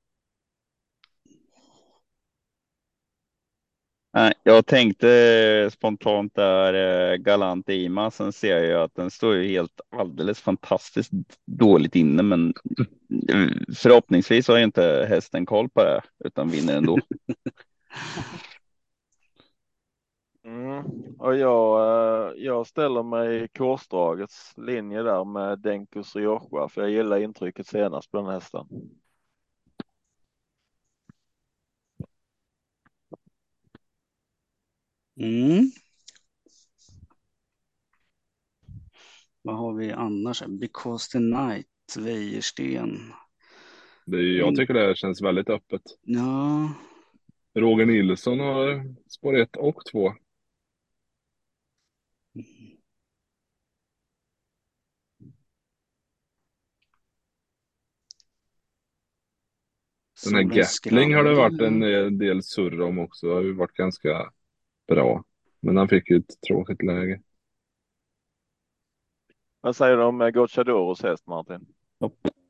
[4.44, 9.82] Jag tänkte spontant där eh, Galant Ima, sen ser jag att den står ju helt
[9.90, 11.12] alldeles fantastiskt
[11.46, 12.54] dåligt inne, men
[13.78, 17.00] förhoppningsvis har inte hästen koll på det utan vinner ändå.
[20.46, 20.84] Mm.
[21.20, 26.92] Och jag, eh, jag ställer mig i korsdragets linje där med Denkus Rioja, för jag
[26.92, 28.68] gillar intrycket senast på den hästen.
[35.20, 35.72] Mm.
[39.42, 40.44] Vad har vi annars?
[40.48, 41.68] Because the night,
[41.98, 43.14] Wäjersten.
[44.06, 44.56] Det jag mm.
[44.56, 45.82] tycker det känns väldigt öppet.
[46.02, 46.74] Ja.
[47.54, 50.14] Roger Nilsson har spår 1 och 2.
[60.24, 61.80] Den här Gatling har det varit en
[62.18, 63.28] del surr om också.
[63.28, 64.32] Det har ju varit ganska
[64.88, 65.24] bra.
[65.60, 67.22] Men han fick ju ett tråkigt läge.
[69.62, 71.66] Vad säger du om eh, Gocciadoros häst Martin?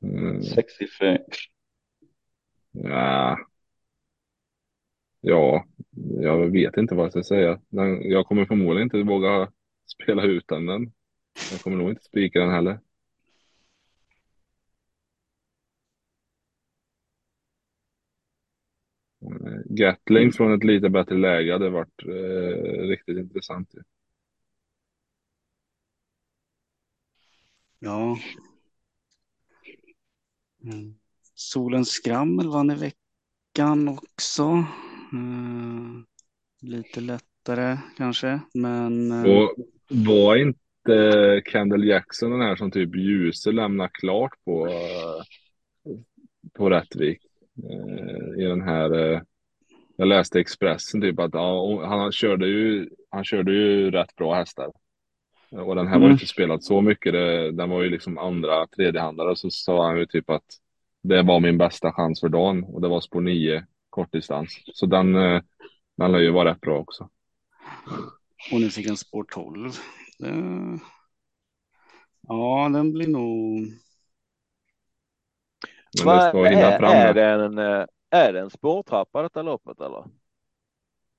[0.02, 0.42] Mm.
[0.42, 1.20] Sexsiffrig.
[2.72, 3.38] Ja.
[5.20, 5.64] ja,
[6.20, 7.60] jag vet inte vad jag ska säga.
[8.00, 9.52] Jag kommer förmodligen inte våga
[9.86, 10.92] spela utan den.
[11.52, 12.80] Jag kommer nog inte spika den heller.
[19.64, 23.74] Gatling från ett lite bättre läge hade varit eh, riktigt intressant.
[27.78, 28.18] Ja.
[30.64, 30.94] Mm.
[31.34, 34.64] Solens skrammel vann i veckan också.
[35.12, 36.06] Mm.
[36.62, 39.12] Lite lättare kanske, men.
[39.12, 39.54] Eh, Och
[39.88, 45.22] var inte Kendall Jackson den här som typ Ljuse lämnar klart på, eh,
[46.52, 47.25] på Rättvik?
[47.70, 49.22] Eh, I den här
[49.96, 54.72] jag läste Expressen typ att ja, han körde ju, han körde ju rätt bra hästar.
[55.50, 56.02] Och den här mm.
[56.02, 57.12] var inte spelad så mycket.
[57.12, 59.36] Det, den var ju liksom andra, tredjehandare.
[59.36, 60.44] Så sa han ju typ att
[61.02, 62.64] det var min bästa chans för dagen.
[62.64, 64.62] Och det var spår 9 kortdistans.
[64.74, 65.42] Så den, eh,
[65.96, 67.08] den lär ju vara rätt bra också.
[68.52, 69.70] Och nu fick en spår 12.
[70.18, 70.78] Det...
[72.28, 73.66] Ja, den blir nog.
[76.04, 76.92] Men det ska hinna fram.
[76.92, 80.04] Är, är, det en, eh, är det en spårtrappa detta loppet eller?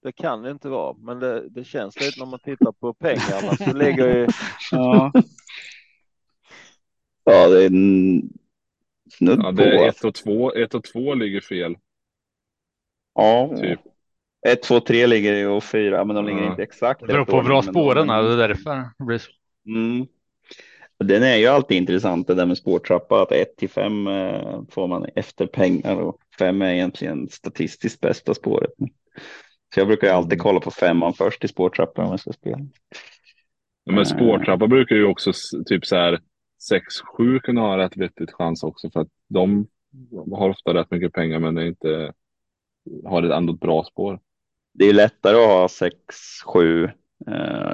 [0.03, 3.55] Det kan det inte vara, men det, det känns lite när man tittar på pengarna
[3.57, 4.27] så ligger ju.
[4.71, 5.11] Ja.
[7.23, 8.21] ja, det är en
[9.11, 10.53] snudd ja, det är ett och två.
[10.53, 11.77] Ett och två ligger fel.
[13.13, 13.79] Ja, typ.
[14.47, 16.49] Ett, två, tre ligger ju och fyra, men de ligger ja.
[16.49, 17.01] inte exakt.
[17.01, 18.83] Det beror på hur bra spåren är, det är därför.
[19.65, 20.07] Mm.
[21.03, 24.87] Den är ju alltid intressant det där med spårtrappa, att 1 till 5 eh, får
[24.87, 28.71] man efter pengar och 5 är egentligen statistiskt bästa spåret.
[29.73, 30.43] Så jag brukar alltid mm.
[30.43, 32.59] kolla på femman först i spårtrappa om jag ska spela.
[33.83, 35.31] Ja, men spårtrappa brukar ju också
[35.65, 36.19] typ så här
[37.17, 39.67] 6-7 kunna ha rätt vettigt chans också för att de
[40.31, 42.13] har ofta rätt mycket pengar men det inte
[43.05, 44.19] har ett ändå ett bra spår.
[44.73, 46.91] Det är lättare att ha 6-7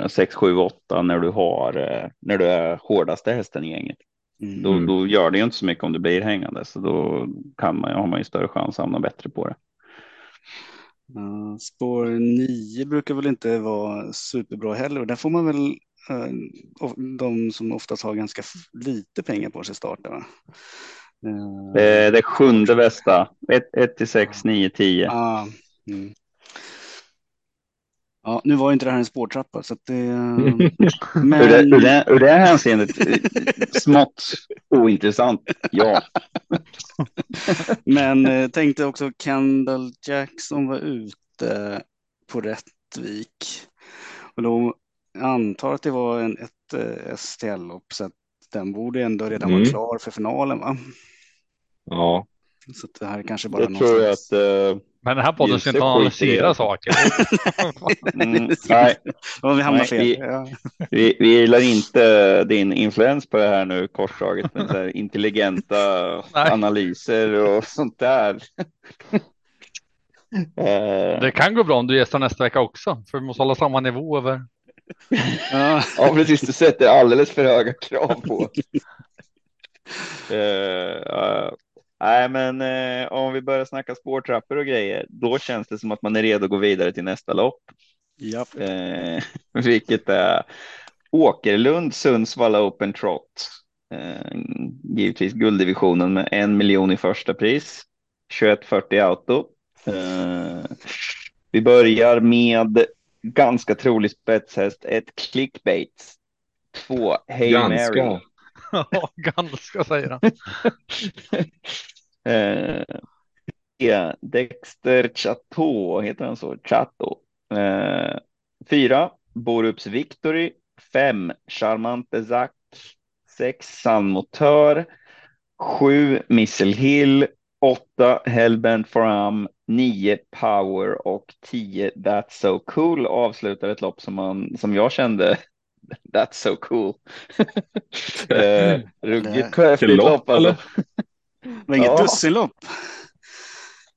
[0.07, 3.97] 6, 7, 8 när du har eh, när du är hårdaste hästen i gänget.
[4.41, 4.63] Mm.
[4.63, 7.79] Då, då, gör det ju inte så mycket om det blir hängande, så då kan
[7.79, 9.55] man, har man ju större chans att hamna bättre på det.
[11.19, 15.77] Uh, spår 9 brukar väl inte vara superbra heller och där får man väl
[16.11, 18.41] uh, de som oftast har ganska
[18.73, 20.09] lite pengar på sig starta.
[20.09, 20.23] Va?
[21.25, 23.29] Uh, det, det sjunde bästa,
[23.77, 25.11] 1 till 6, 9, 10.
[28.23, 29.93] Ja, nu var inte det här en spårtrappa så att det...
[31.23, 31.41] Men...
[31.41, 32.89] ur, det, ur, det, ur det hänseendet
[33.81, 34.23] smått
[34.69, 35.41] ointressant,
[35.71, 36.01] ja.
[37.85, 41.83] Men eh, tänkte också Kendall Jackson var ute
[42.31, 43.61] på Rättvik.
[44.35, 44.75] Och då
[45.19, 48.13] antar att det var en, ett eh, STL-lopp så att
[48.53, 49.59] den borde ändå redan mm.
[49.59, 50.77] vara klar för finalen va?
[51.85, 52.27] Ja.
[52.71, 55.69] Så det här är kanske bara jag tror att uh, Men den här podden ska
[55.69, 56.93] inte analysera saker.
[58.13, 58.95] mm, nej,
[59.43, 59.99] vi hamnar fel.
[59.99, 60.47] Vi, ja.
[60.91, 65.75] vi, vi gillar inte din influens på det här nu korsdraget med så här intelligenta
[66.31, 68.43] analyser och sånt där.
[70.57, 71.21] Eh.
[71.21, 73.79] det kan gå bra om du gästar nästa vecka också, för vi måste hålla samma
[73.79, 74.45] nivå över.
[75.97, 76.41] ja, precis.
[76.41, 78.49] Du sätter alldeles för höga krav på.
[80.31, 81.51] Uh, uh,
[82.03, 86.01] Nej, men eh, om vi börjar snacka spårtrappor och grejer, då känns det som att
[86.01, 87.61] man är redo att gå vidare till nästa lopp.
[88.19, 88.47] Japp.
[88.57, 89.23] Eh,
[89.63, 90.43] vilket är
[91.11, 93.49] Åkerlund Sundsvall Open Trot.
[93.93, 94.37] Eh,
[94.97, 97.83] givetvis gulddivisionen med en miljon i första pris.
[98.39, 99.45] 2140 auto.
[99.85, 100.63] Eh,
[101.51, 102.85] vi börjar med
[103.21, 106.13] ganska trolig spetshäst, ett clickbait.
[106.87, 108.05] Två Hail ganska.
[108.05, 108.19] Mary.
[108.91, 110.19] Ja, ganska säger han.
[112.29, 112.83] eh,
[114.21, 116.55] Dexter Chateau, heter han så?
[116.63, 117.17] Chateau.
[117.53, 118.17] Eh,
[118.69, 120.53] fyra, Borups Victory.
[120.93, 122.51] Fem, Charmante Zack.
[123.37, 124.85] Sex, Sun Motör.
[125.59, 127.27] Sju, Missile Hill.
[127.61, 129.47] Åtta, Hellbent Foram.
[129.67, 135.37] Nio, Power och tio, That's So Cool avslutar ett lopp som, man, som jag kände
[136.13, 136.93] That's so cool.
[138.29, 140.55] eh, ruggigt häftigt lopp alltså.
[141.43, 142.01] Det var inget ja.
[142.01, 142.51] dussinlopp.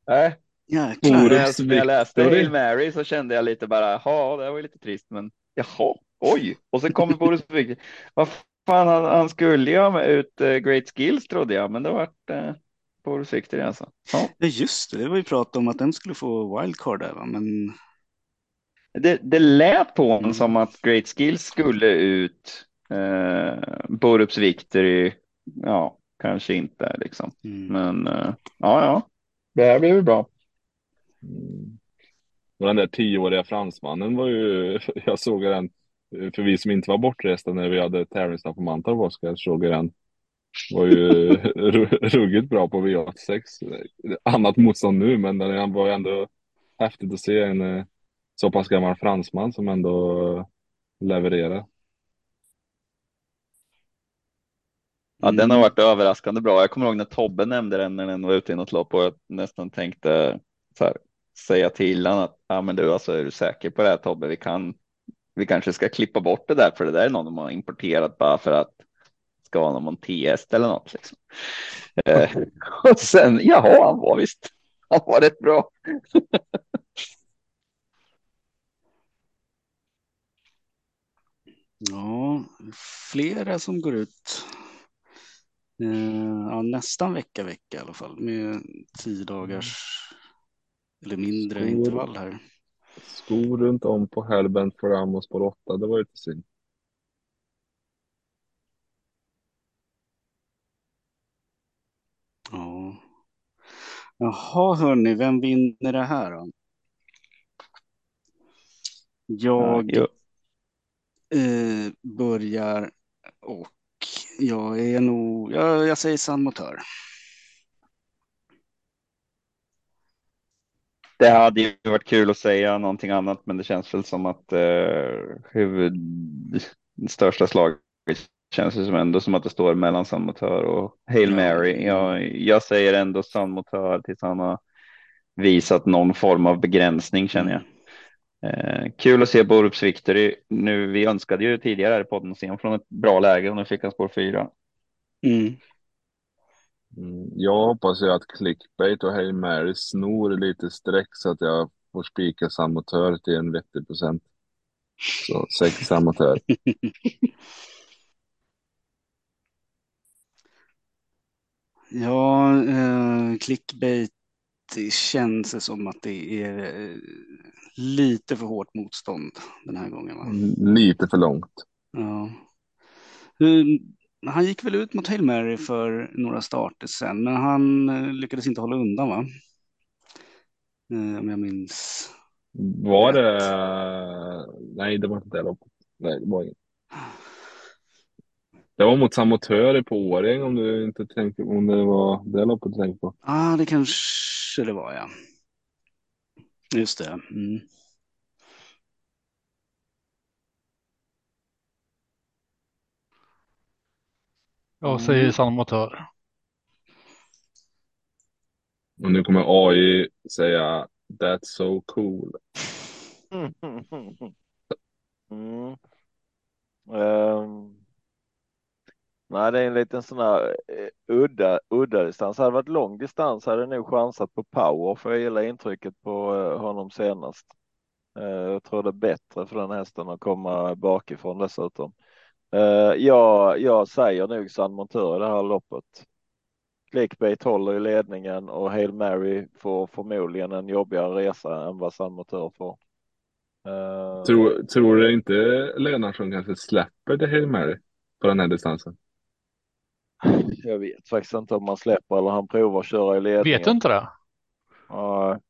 [0.07, 0.37] Nej.
[0.69, 1.65] Jäklar.
[1.65, 4.79] När jag läste Hail Mary så kände jag lite bara, ja, det var ju lite
[4.79, 6.59] trist, men jaha, oj.
[6.71, 7.77] Och sen kommer Boris Victor.
[8.15, 8.29] Vad
[8.67, 11.91] fan, han, han skulle ju ha med ut uh, Great Skills trodde jag, men det
[11.91, 12.53] vart uh,
[13.05, 13.91] Boris Victor alltså.
[14.13, 14.29] Ja.
[14.39, 14.99] ja, just det.
[14.99, 17.25] Det var ju prat om att den skulle få wildcard där, va?
[17.25, 17.73] men
[18.99, 22.67] det, det lät på honom som att Great Skills skulle ut.
[22.91, 23.55] Eh,
[23.89, 25.13] Borups Victory,
[25.63, 27.31] ja, kanske inte liksom.
[27.45, 27.67] Mm.
[27.67, 29.09] Men eh, ja, ja,
[29.55, 30.29] det här blir väl bra.
[31.23, 31.79] Mm.
[32.59, 35.71] Och den där tioåriga fransmannen var ju, jag såg den,
[36.35, 39.93] för vi som inte var bortresta när vi hade tävlingsdag på Mantorp, Oskar, såg den.
[40.75, 41.29] Var ju
[41.87, 43.41] ruggigt bra på V86.
[44.23, 46.29] Annat motstånd nu, men den var ändå
[46.79, 47.85] häftigt att se en eh,
[48.35, 50.51] så pass gammal fransman som ändå
[51.01, 51.65] levererar.
[55.19, 56.61] Ja, den har varit överraskande bra.
[56.61, 59.03] Jag kommer ihåg när Tobbe nämnde den när den var ute i något lopp och
[59.03, 60.41] jag nästan tänkte
[60.79, 60.97] så här,
[61.47, 64.27] säga till honom att ja, men du, alltså, är du säker på det här Tobbe?
[64.27, 64.75] Vi kan.
[65.35, 68.19] Vi kanske ska klippa bort det där, för det där är någon de har importerat
[68.19, 68.71] bara för att
[69.47, 70.93] ska vara någon TS eller något.
[70.93, 71.17] Liksom.
[72.05, 72.31] Eh,
[72.91, 74.49] och sen, jaha, han var visst.
[74.89, 75.71] Han var rätt bra.
[81.79, 82.45] Ja,
[83.13, 84.45] flera som går ut
[85.77, 88.63] ja, nästan vecka vecka i alla fall med
[88.99, 89.77] tio dagars
[91.05, 92.39] eller mindre skor, intervall här.
[93.03, 96.45] Skor runt om på Hellbent för Amos på åtta, det var lite synd.
[102.53, 102.97] Ja.
[104.17, 106.51] Jaha hörni, vem vinner det här då?
[109.27, 110.09] Jag ja,
[111.39, 112.91] eh, börjar
[113.41, 113.76] och
[114.39, 116.53] jag är nog, jag, jag säger San.
[121.19, 124.53] Det hade ju varit kul att säga någonting annat, men det känns väl som att
[124.53, 125.95] eh, huvud,
[127.09, 127.79] största slaget
[128.55, 131.85] känns det som ändå som att det står mellan San och Hail Mary.
[131.87, 133.65] Jag, jag säger ändå San
[134.05, 134.59] tills han har
[135.37, 137.76] visat någon form av begränsning känner jag.
[138.43, 140.35] Eh, kul att se Borups Victory.
[140.49, 143.51] Nu, vi önskade ju tidigare här i podden att se honom från ett bra läge
[143.51, 144.51] och nu fick han spår fyra.
[145.27, 145.57] Mm.
[146.97, 151.71] Mm, jag hoppas ju att clickbait och Hail Mary snor lite streck så att jag
[151.93, 154.23] får spika samotör till en vettig procent.
[155.29, 156.41] Så sex samotör.
[161.91, 164.13] Ja, eh, clickbait
[164.77, 166.97] det känns som att det är eh,
[167.77, 169.33] lite för hårt motstånd
[169.65, 170.17] den här gången.
[170.17, 170.27] Va?
[170.73, 171.53] Lite för långt.
[171.93, 172.31] Ja.
[174.27, 178.47] Han gick väl ut mot Hail Mary för några starter sen, men han eh, lyckades
[178.47, 179.25] inte hålla undan va?
[180.93, 182.09] Eh, om jag minns.
[182.83, 183.39] Var det?
[184.77, 185.73] Nej, det var inte det loppet.
[185.99, 186.57] Nej, det var inget.
[188.77, 192.73] Det var mot Samotör på Årjäng om du inte tänkte om det var det loppet
[192.73, 193.15] du tänkte på.
[193.27, 193.95] Ja, ah, det kanske
[194.65, 195.09] det var ja.
[196.77, 197.21] Just det.
[197.31, 197.61] Mm.
[204.79, 205.33] Jag säger mm.
[205.33, 206.07] Samotör.
[209.03, 210.89] Och nu kommer AI säga
[211.21, 212.33] That's so cool.
[215.31, 215.77] Mm.
[216.89, 217.86] Um,
[219.29, 222.39] nej, det är en liten sån här eh, udda, udda distans.
[222.39, 226.03] Hade det varit lång distans hade jag nog chansat på power för jag gillar intrycket
[226.03, 227.47] på eh, honom senast.
[228.19, 231.93] Eh, jag tror det är bättre för den hästen att komma bakifrån dessutom.
[232.97, 235.85] jag, jag säger nog San Montör i det här loppet.
[236.91, 242.13] Clickbait håller i ledningen och Hail Mary får förmodligen en jobbigare resa än vad San
[242.13, 242.79] Montör får.
[244.27, 245.33] Tror, tror du inte
[245.77, 247.77] Lennartsson kanske släpper det Hail Mary
[248.21, 248.97] på den här distansen?
[250.63, 253.59] Jag vet faktiskt inte om man släpper eller han provar att köra i ledningen.
[253.59, 254.09] Vet du inte det?
[254.89, 255.41] Ja.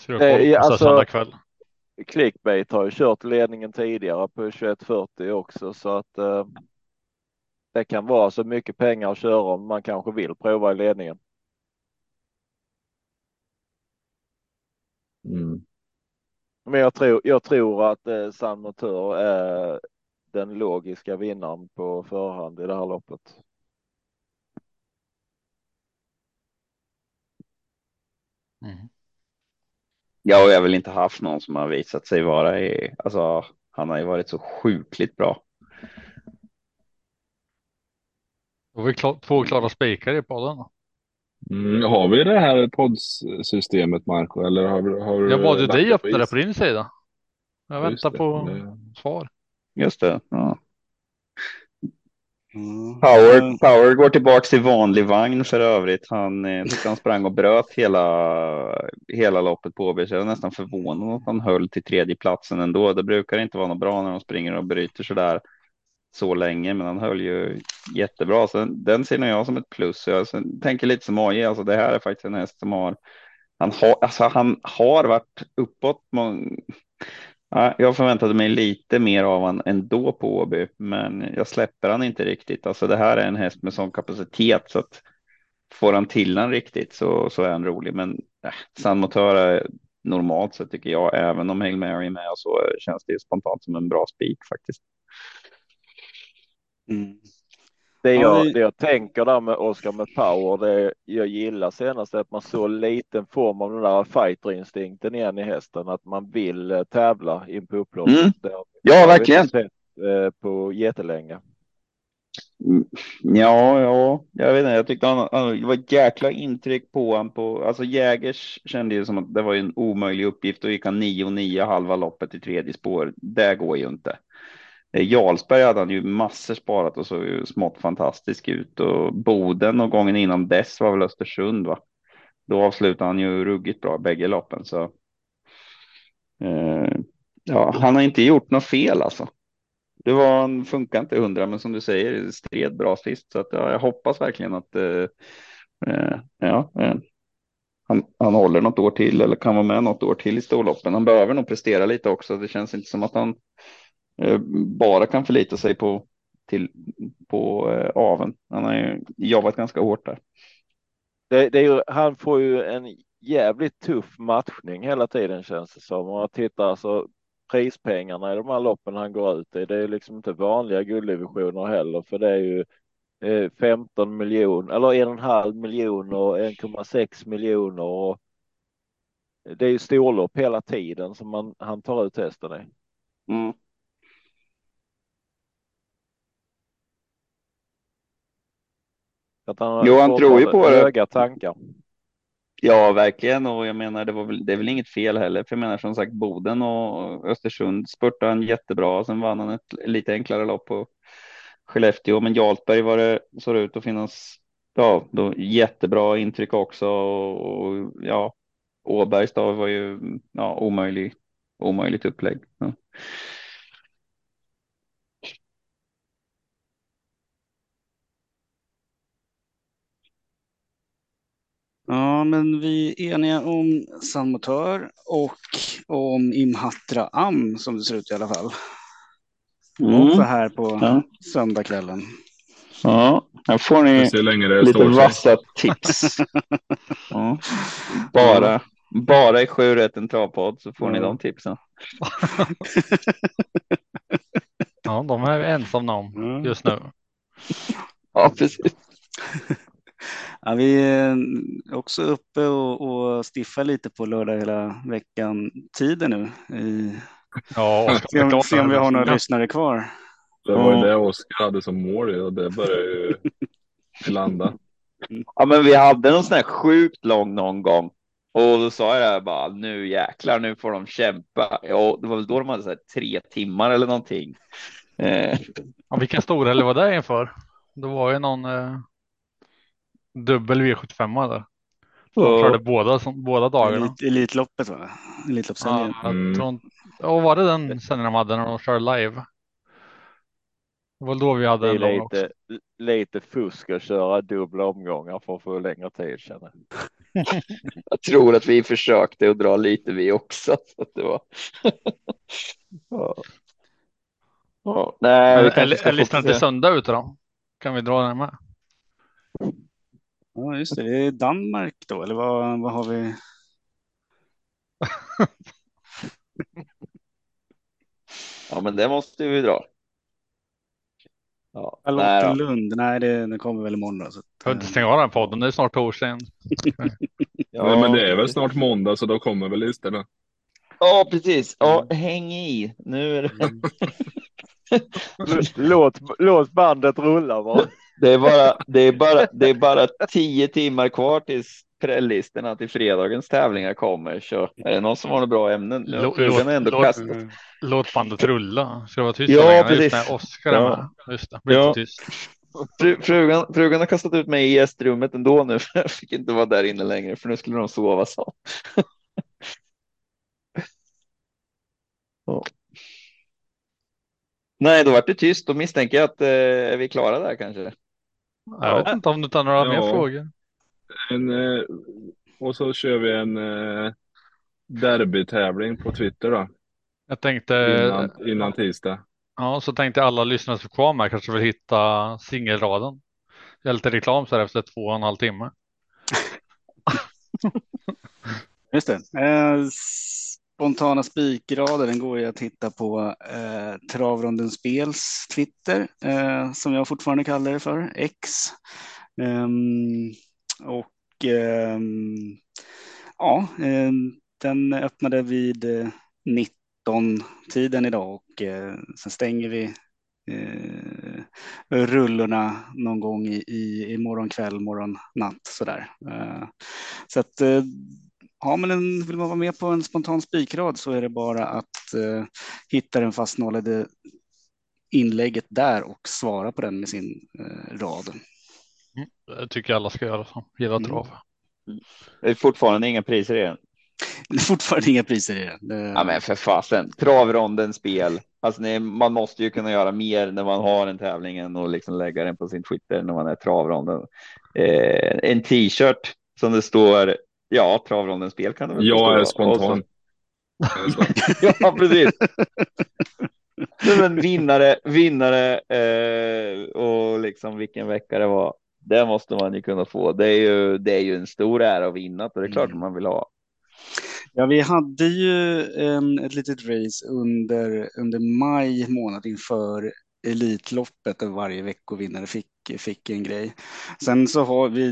[0.00, 1.34] Så jag alltså, söndag kväll.
[2.06, 6.46] Clickbait har ju kört ledningen tidigare på 2140 också så att uh,
[7.72, 11.18] det kan vara så mycket pengar att köra om man kanske vill prova i ledningen.
[15.24, 15.64] Mm.
[16.64, 19.80] Men jag tror, jag tror att eh, San Motör är
[20.32, 23.20] den logiska vinnaren på förhand i det här loppet.
[28.64, 28.88] Mm.
[30.22, 33.44] Ja, och jag har väl inte haft någon som har visat sig vara i, alltså
[33.70, 35.42] han har ju varit så sjukligt bra.
[38.74, 40.64] Då har vi klar, två klara spikar i podden.
[41.50, 46.18] Mm, har vi det här poddsystemet Marco eller har, har Jag bad ju dig öppna
[46.18, 46.90] det på din sida.
[47.66, 49.00] Jag väntar på det.
[49.00, 49.28] svar.
[49.74, 50.20] Just det.
[50.28, 50.58] Ja.
[52.54, 53.00] Mm.
[53.00, 56.06] Power, Power går tillbaks till vanlig vagn för övrigt.
[56.10, 58.78] Han eh, han sprang och bröt hela,
[59.08, 60.08] hela loppet på OB.
[60.08, 62.92] Så jag är nästan förvånad att han höll till tredje platsen ändå.
[62.92, 65.40] Det brukar inte vara något bra när de springer och bryter så där
[66.14, 67.60] så länge, men han höll ju
[67.94, 68.48] jättebra.
[68.48, 70.06] Så den, den ser jag som ett plus.
[70.06, 70.26] Jag
[70.62, 72.96] tänker lite som AJ, alltså det här är faktiskt en häst som har,
[73.58, 76.00] han har, alltså han har varit uppåt.
[77.54, 82.24] Jag förväntade mig lite mer av han ändå på Åby, men jag släpper han inte
[82.24, 82.66] riktigt.
[82.66, 85.02] Alltså det här är en häst med sån kapacitet så att
[85.74, 87.94] får han till han riktigt så, så är han rolig.
[87.94, 88.10] Men
[88.46, 89.66] äh, San Motör är
[90.04, 93.76] normalt sett tycker jag, även om Hail Mary är med så känns det spontant som
[93.76, 94.82] en bra spik faktiskt.
[96.90, 97.20] Mm.
[98.02, 102.18] Det, jag, det jag tänker där med Oscar med power, det jag gillar senast är
[102.18, 106.70] att man så liten form av den där fighterinstinkten igen i hästen, att man vill
[106.70, 108.08] eh, tävla in på upplopp.
[108.08, 108.32] Mm.
[108.82, 109.48] Ja, verkligen.
[109.48, 111.38] Sett, eh, på jättelänge.
[112.64, 112.84] Mm.
[113.22, 114.70] Ja, ja, jag vet inte.
[114.70, 118.94] Jag tyckte han, han, det var ett jäkla intryck på honom på, alltså Jägers kände
[118.94, 120.62] ju som att det var en omöjlig uppgift.
[120.62, 123.12] Då gick han 9 och 9 halva loppet i tredje spår.
[123.16, 124.16] Det går ju inte.
[124.92, 129.80] Eh, Jarlsberg hade han ju massor sparat och såg ju smått fantastisk ut och Boden
[129.80, 131.78] och gången innan dess var väl Östersund va?
[132.46, 134.82] Då avslutade han ju ruggigt bra bägge loppen så.
[136.44, 136.96] Eh,
[137.44, 139.28] ja, han har inte gjort något fel alltså.
[140.04, 143.32] Det var, han funkar inte hundra, men som du säger, stred bra sist.
[143.32, 145.06] Så att, ja, jag hoppas verkligen att eh,
[145.86, 146.94] eh ja, eh,
[147.88, 150.94] han, han håller något år till eller kan vara med något år till i storloppen.
[150.94, 152.36] Han behöver nog prestera lite också.
[152.36, 153.34] Det känns inte som att han
[154.66, 156.06] bara kan förlita sig på,
[156.46, 156.68] till,
[157.28, 158.34] på eh, aven.
[158.50, 160.18] Han har ju jobbat ganska hårt där.
[161.30, 165.80] Det, det är ju, han får ju en jävligt tuff matchning hela tiden känns det
[165.80, 166.08] som.
[166.08, 167.08] Om man tittar alltså
[167.52, 169.64] prispengarna i de här loppen han går ut i.
[169.64, 172.64] Det är liksom inte vanliga gulddivisioner heller, för det är ju
[173.60, 177.82] 15 eh, miljoner eller en och en halv miljon och 1,6 miljoner.
[177.82, 178.18] Och
[179.56, 182.66] det är ju storlopp hela tiden som man, han tar ut hästen i.
[183.32, 183.52] Mm.
[189.46, 190.76] Att han jo, han tror ju på det.
[190.76, 191.54] Höga tankar.
[192.62, 193.46] Ja, verkligen.
[193.46, 195.44] Och jag menar, det, var väl, det är väl inget fel heller.
[195.44, 199.04] För jag menar som sagt, Boden och Östersund spurtade han jättebra.
[199.04, 200.86] Sen vann han ett lite enklare lopp på
[201.64, 204.36] Skellefteå, men Jarlsberg var det, såg det ut att finnas
[204.74, 206.88] ja, då, jättebra intryck också.
[206.88, 208.34] Och, och ja,
[208.84, 209.98] Åbergs då var ju
[210.32, 211.14] ja, omöjlig,
[211.58, 212.38] omöjligt upplägg.
[212.58, 212.72] Ja.
[221.92, 225.38] Ja, men vi är eniga om Samotör och
[225.86, 228.52] om Imhatra Am som det ser ut i alla fall.
[229.80, 230.00] Mm.
[230.00, 231.02] Också här på ja.
[231.32, 232.02] söndagskvällen.
[232.82, 234.00] Ja, här får ni
[234.64, 236.16] lite vassa tips.
[237.10, 237.38] ja.
[238.12, 238.60] Bara,
[238.90, 240.92] bara i sju rätt en travpodd så får ja.
[240.92, 241.56] ni de tipsen.
[244.82, 246.78] ja, de är vi ensamma om just nu.
[248.12, 248.76] Ja, precis.
[250.46, 251.16] Ja, vi är
[251.72, 256.30] också uppe och, och stiffar lite på lördag hela veckan tider nu.
[256.58, 256.98] I,
[257.56, 259.12] ja, se, om, se om vi har några ja.
[259.12, 259.90] lyssnare kvar.
[260.44, 263.14] Det var ju det Oskar hade som mål och det börjar ju
[264.12, 264.52] landa.
[265.36, 267.90] Ja, men vi hade någon sån här sjukt lång någon gång
[268.34, 271.58] och då sa jag bara nu jäklar, nu får de kämpa.
[271.62, 274.36] Ja, det var väl då de hade så här tre timmar eller någonting.
[274.98, 275.38] Eh.
[275.90, 277.32] Ja, vilken stor eller var det inför?
[277.74, 278.78] Det var ju någon eh,
[280.14, 281.44] dubbel V75 där.
[282.14, 283.86] De körde båda, som, båda dagarna.
[283.86, 284.90] Elit, elitloppet va?
[285.28, 285.94] Elitloppshelgen.
[286.02, 286.34] Ja, mm.
[286.34, 286.60] tror,
[287.02, 289.24] och var det den sen de hade när de körde live?
[291.00, 292.30] Det var då vi hade en lång lite,
[292.78, 296.50] lite fusk att köra dubbla omgångar för att få längre tid känner
[297.12, 298.02] jag.
[298.02, 300.56] tror att vi försökte att dra lite vi också.
[300.76, 301.20] Så att det var...
[302.88, 303.14] ja.
[304.64, 307.16] Ja, nej, eller är listan till söndag ute då?
[307.58, 308.36] Kan vi dra den med?
[310.34, 310.82] Ja, just det.
[310.82, 313.14] Det är Danmark då, eller vad, vad har vi?
[318.50, 319.64] ja, men det måste vi dra.
[321.52, 324.12] Ja, Charlottenlund, nej, nej det, det kommer väl imorgon.
[324.12, 326.20] Så att, inte stänga av den podden, det är snart torsdag igen.
[327.50, 330.06] ja, nej, men det är väl snart måndag så då kommer väl listorna.
[330.78, 331.56] Ja, precis.
[331.58, 331.96] Ja, mm.
[331.96, 332.74] häng i.
[332.78, 333.52] Nu är det.
[335.56, 337.66] låt, låt bandet rulla bara.
[338.02, 342.68] Det är bara, det är bara, det är bara tio timmar kvar tills prällistorna till
[342.68, 344.20] fredagens tävlingar kommer.
[344.20, 345.84] Så är det någon som har några bra ämnen?
[345.86, 346.96] Låt, låt, låt,
[347.60, 348.86] låt bandet rulla.
[348.88, 349.92] Ska det vara tyst ja, precis.
[349.92, 350.88] När Oskar är med.
[351.10, 351.74] Just det, blir ja.
[351.74, 352.02] tyst.
[353.00, 355.58] frugan, frugan har kastat ut mig i gästrummet ändå nu.
[355.58, 358.32] För jag fick inte vara där inne längre för nu skulle de sova så.
[364.58, 365.46] Nej, då vart det tyst.
[365.46, 367.72] Då misstänker jag att eh, är vi klara där kanske.
[368.44, 369.68] Jag vet inte om du tar några ja.
[369.68, 370.28] mer frågor.
[371.10, 371.62] En, eh,
[372.38, 373.92] och så kör vi en eh,
[374.66, 376.48] derbytävling på Twitter då.
[377.08, 377.54] Jag tänkte
[377.84, 379.04] innan, innan tisdag.
[379.36, 383.00] Ja, så tänkte alla lyssnare som kvar med kanske vill hitta singelraden.
[383.62, 385.50] Jag är lite reklam så här efter två och en halv timme.
[388.72, 389.20] Just det.
[389.20, 389.66] Eh,
[390.62, 396.88] spontana spikrader, den går ju att hitta på eh, Travronden Spels Twitter, eh, som jag
[396.88, 398.28] fortfarande kallar det för, X.
[399.22, 400.14] Um,
[400.64, 402.38] och um,
[403.18, 405.88] ja, um, den öppnade vid eh,
[406.24, 409.74] 19 tiden idag och eh, sen stänger vi
[410.30, 411.22] eh,
[411.70, 415.90] rullorna någon gång i, i, i morgon kväll, morgon natt sådär.
[416.06, 416.44] Uh,
[417.06, 417.62] så att eh,
[418.42, 421.46] Ja, men en, vill man vara med på en spontan spikrad så är det bara
[421.46, 422.24] att eh,
[422.68, 423.86] hitta den fastnålade
[424.90, 428.08] inlägget där och svara på den med sin eh, rad.
[428.96, 430.44] Mm, jag tycker alla ska göra så.
[430.58, 430.88] Gilla mm.
[430.88, 431.08] trav.
[431.68, 431.80] Mm.
[432.20, 433.56] Det är fortfarande inga priser i den.
[434.28, 435.68] Det är fortfarande inga priser i den.
[435.68, 435.92] Det...
[435.94, 436.90] Ja, men för fasen.
[436.90, 438.20] Travronden spel.
[438.40, 441.68] Alltså, nej, man måste ju kunna göra mer när man har en tävling än och
[441.68, 444.00] liksom lägga den på sin Twitter när man är travronden.
[444.54, 447.16] Eh, en t-shirt som det står
[447.54, 449.82] Ja, travrondens spel kan det väl Jag är spontan.
[451.60, 452.10] ja, precis.
[453.98, 458.54] Men vinnare, vinnare eh, och liksom vilken vecka det var.
[458.78, 460.12] Det måste man ju kunna få.
[460.12, 462.68] Det är ju, det är ju en stor ära att vinna och det är klart
[462.68, 462.80] mm.
[462.80, 463.30] man vill ha.
[464.32, 469.92] Ja, vi hade ju en, ett litet race under, under maj månad inför
[470.26, 472.46] Elitloppet där varje veckovinnare fick,
[472.78, 473.54] fick en grej.
[474.04, 474.82] Sen så har vi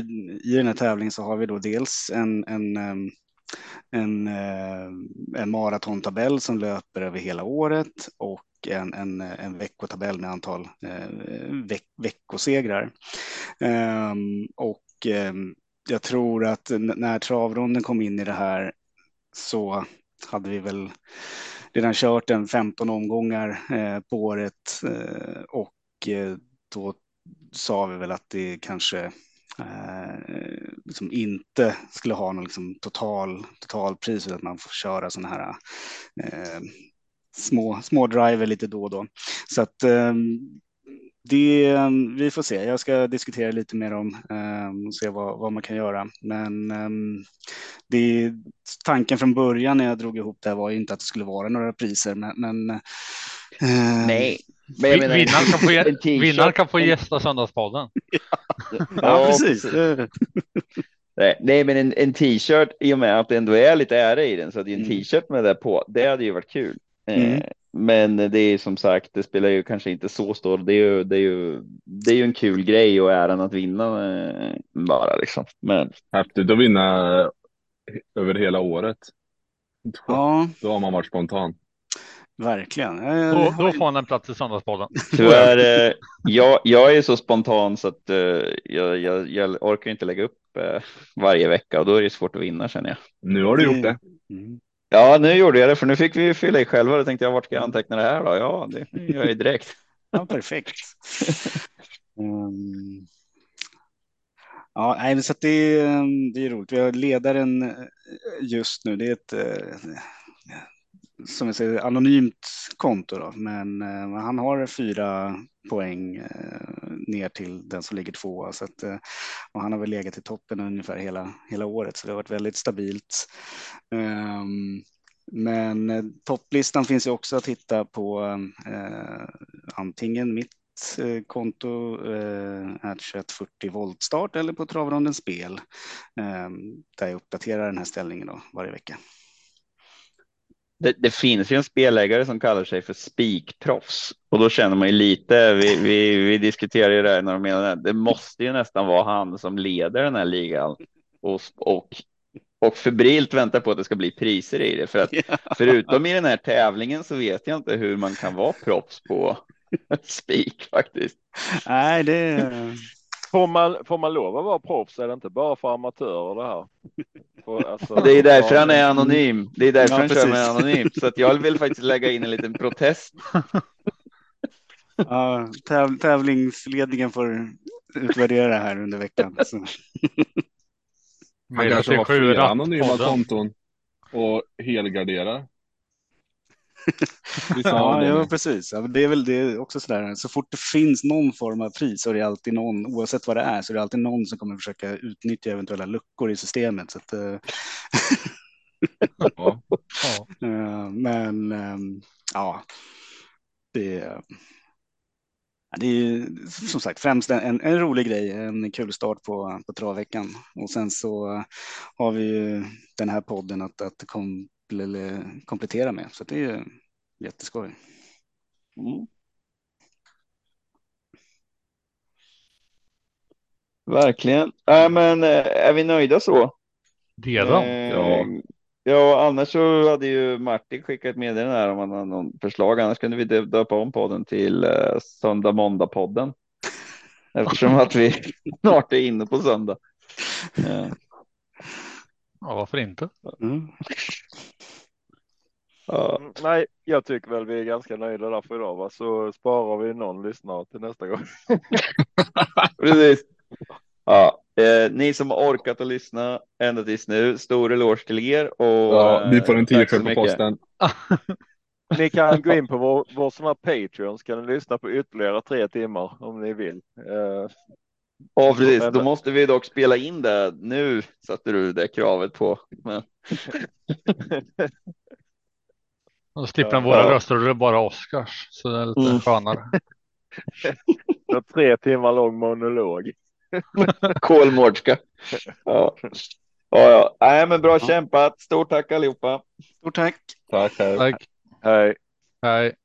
[0.43, 3.09] i den här tävlingen så har vi då dels en, en, ehm,
[3.91, 4.85] en, eh,
[5.41, 11.09] en maratontabell som löper över hela året och en, en, en veckotabell med antal eh,
[11.65, 12.91] veck, veckosegrar.
[13.59, 15.55] Ehm, och ehm,
[15.89, 18.71] jag tror att när travronden kom in i det här
[19.35, 19.85] så
[20.27, 20.89] hade vi väl
[21.73, 24.81] redan kört en 15 omgångar eh, på året
[25.49, 25.73] och
[26.73, 26.93] då
[27.51, 28.99] sa vi väl att det kanske
[29.59, 30.15] eh,
[30.85, 35.55] liksom inte skulle ha någon liksom total totalpris utan att man får köra sådana här
[36.23, 36.61] eh,
[37.35, 39.05] små, små driver lite då och då.
[39.47, 40.13] Så att eh,
[41.29, 41.75] det,
[42.17, 42.55] vi får se.
[42.55, 46.07] Jag ska diskutera lite mer om eh, och se vad, vad, man kan göra.
[46.21, 46.89] Men eh,
[47.87, 48.33] det,
[48.85, 51.49] tanken från början när jag drog ihop det här var inte att det skulle vara
[51.49, 52.15] några priser.
[52.15, 54.39] Men, men eh, nej,
[54.79, 55.67] men menar, vinnaren, kan få,
[56.03, 57.89] vinnaren kan få gästa Söndagspodden.
[58.71, 59.65] ja, ja, precis.
[61.39, 64.35] Nej, men en, en t-shirt i och med att det ändå är lite ära i
[64.35, 64.97] den så att det är en mm.
[64.97, 65.85] t-shirt med det på.
[65.87, 66.77] Det hade ju varit kul.
[67.05, 67.33] Mm.
[67.33, 67.43] Eh,
[67.73, 70.57] men det är som sagt, det spelar ju kanske inte så stor.
[70.57, 73.53] Det är ju, det är ju, det är ju en kul grej och äran att
[73.53, 75.45] vinna eh, bara liksom.
[75.59, 76.91] Men häftigt att vinna
[78.15, 78.97] över hela året.
[80.07, 81.53] Ja, då har man varit spontan.
[82.37, 82.97] Verkligen.
[83.31, 84.87] Då, då får han en plats i Söndagsbollen.
[85.11, 85.93] Tyvärr, eh,
[86.23, 88.01] jag, jag är så spontan så att
[88.63, 90.37] jag, jag, jag orkar inte lägga upp
[91.15, 92.97] varje vecka och då är det svårt att vinna känner jag.
[93.21, 93.97] Nu har du gjort det.
[94.29, 94.59] Mm.
[94.93, 96.97] Ja, nu gjorde jag det, för nu fick vi fylla i själva.
[96.97, 98.35] Då tänkte jag, vart ska jag anteckna det här då?
[98.35, 99.67] Ja, det gör jag direkt.
[100.11, 100.75] ja, perfekt.
[102.19, 103.07] um...
[104.73, 105.75] Ja, nej, så det,
[106.33, 106.71] det är roligt.
[106.71, 107.75] Vi har ledaren eh,
[108.41, 108.95] just nu.
[108.95, 109.75] Det är ett eh,
[111.25, 113.33] som jag säger, anonymt konto, då.
[113.35, 115.35] men eh, han har fyra
[115.69, 118.53] poäng eh, ner till den som ligger tvåa.
[118.53, 118.97] Så att, eh,
[119.51, 122.31] och han har väl legat i toppen ungefär hela, hela året, så det har varit
[122.31, 123.27] väldigt stabilt.
[123.95, 124.83] Um,
[125.31, 128.21] men eh, topplistan finns ju också att hitta på
[128.65, 129.29] eh,
[129.75, 130.49] antingen mitt
[130.97, 135.61] eh, konto eh, 2140 voltstart eller på travronden spel
[136.19, 138.97] ehm, där jag uppdaterar den här ställningen då varje vecka
[140.81, 144.87] det, det, finns ju en spelägare som kallar sig för spikproffs och då känner man
[144.87, 145.53] ju lite.
[145.53, 147.81] Vi, vi, vi diskuterar ju det här när de menar det.
[147.81, 150.75] Det måste ju nästan vara han som leder den här ligan
[151.21, 151.87] och, och,
[152.61, 154.87] och febrilt väntar på att det ska bli priser i det.
[154.87, 155.11] För att
[155.57, 159.37] förutom i den här tävlingen så vet jag inte hur man kan vara proffs på
[160.03, 161.17] spik faktiskt.
[161.67, 162.51] Nej, det
[163.31, 164.99] Får man, får man lov att vara proffs?
[164.99, 166.67] Är det inte bara för amatörer det här?
[167.45, 169.49] För, alltså, det är därför han är anonym.
[169.55, 170.23] Det är därför ja, han precis.
[170.23, 170.89] kör med anonym.
[170.99, 173.13] Så att jag vill faktiskt lägga in en liten protest.
[175.09, 177.49] Ja, täv tävlingsledningen får
[177.95, 179.37] utvärdera det här under veckan.
[179.45, 179.65] Så.
[181.55, 183.53] Han kanske har flera anonyma konton
[184.11, 185.45] och helgarderar.
[187.63, 188.73] ja, ja, precis.
[188.89, 190.15] det är väl det också sådär.
[190.15, 193.37] Så fort det finns någon form av pris så är det alltid någon, oavsett vad
[193.37, 196.91] det är, så är det alltid någon som kommer försöka utnyttja eventuella luckor i systemet.
[196.91, 197.37] Så att, uh...
[199.35, 199.61] ja.
[200.43, 202.01] uh, men um,
[202.33, 202.63] ja,
[203.73, 204.21] det,
[205.79, 210.27] det är som sagt främst en, en rolig grej, en kul start på, på travveckan.
[210.55, 211.43] Och sen så
[211.95, 212.63] har vi ju
[212.97, 214.47] den här podden att, att kom,
[214.79, 216.07] eller komplettera med.
[216.11, 216.63] Så det är
[217.19, 217.75] jätteskoj.
[218.77, 219.07] Mm.
[223.85, 224.51] Verkligen.
[224.71, 226.55] Äh, men eh, är vi nöjda så?
[227.15, 227.37] Det?
[227.37, 228.25] Eh, ja.
[228.83, 232.79] Ja, annars så hade ju Martin skickat ett meddelande här om han hade någon förslag.
[232.79, 236.33] Annars kunde vi döpa om podden till uh, Söndag Måndag podden.
[237.33, 238.13] Eftersom att vi
[238.59, 239.77] snart är inne på söndag.
[240.59, 240.87] Uh.
[242.39, 243.09] Ja, varför inte?
[243.41, 243.67] Mm.
[245.93, 248.89] Uh, nej, jag tycker väl vi är ganska nöjda där för idag, va?
[248.89, 251.25] så sparar vi någon lyssnare till nästa gång.
[252.81, 253.23] Precis.
[254.05, 258.61] Ja, eh, ni som har orkat att lyssna ända tills nu, stor eloge till er.
[258.61, 260.57] Och, ja, ni får en t-shirt på posten.
[261.97, 264.91] ni kan gå in på vår, vår som är Patreon så kan ni lyssna på
[264.91, 266.81] ytterligare tre timmar om ni vill.
[267.07, 267.51] Eh,
[268.33, 268.83] Ja, precis.
[268.93, 270.53] Då måste vi dock spela in det.
[270.59, 272.59] Nu satte du det kravet på.
[272.83, 273.03] Men...
[276.35, 277.11] Då slipper ja, våra ja.
[277.11, 278.47] röster och det är bara Oscars.
[278.51, 279.19] Så det är lite mm.
[279.19, 279.69] skönare.
[281.53, 283.11] tre timmar lång monolog.
[284.21, 284.97] Kolmårdska.
[285.65, 285.95] Ja.
[286.69, 287.15] Ja, ja.
[287.19, 288.41] Nej, men bra kämpat.
[288.41, 289.41] Stort tack allihopa.
[289.77, 290.15] Stort tack.
[290.51, 290.73] Tack.
[290.79, 290.97] Hej.
[290.97, 291.27] Tack.
[291.61, 291.95] Hej.
[292.41, 292.75] Hej.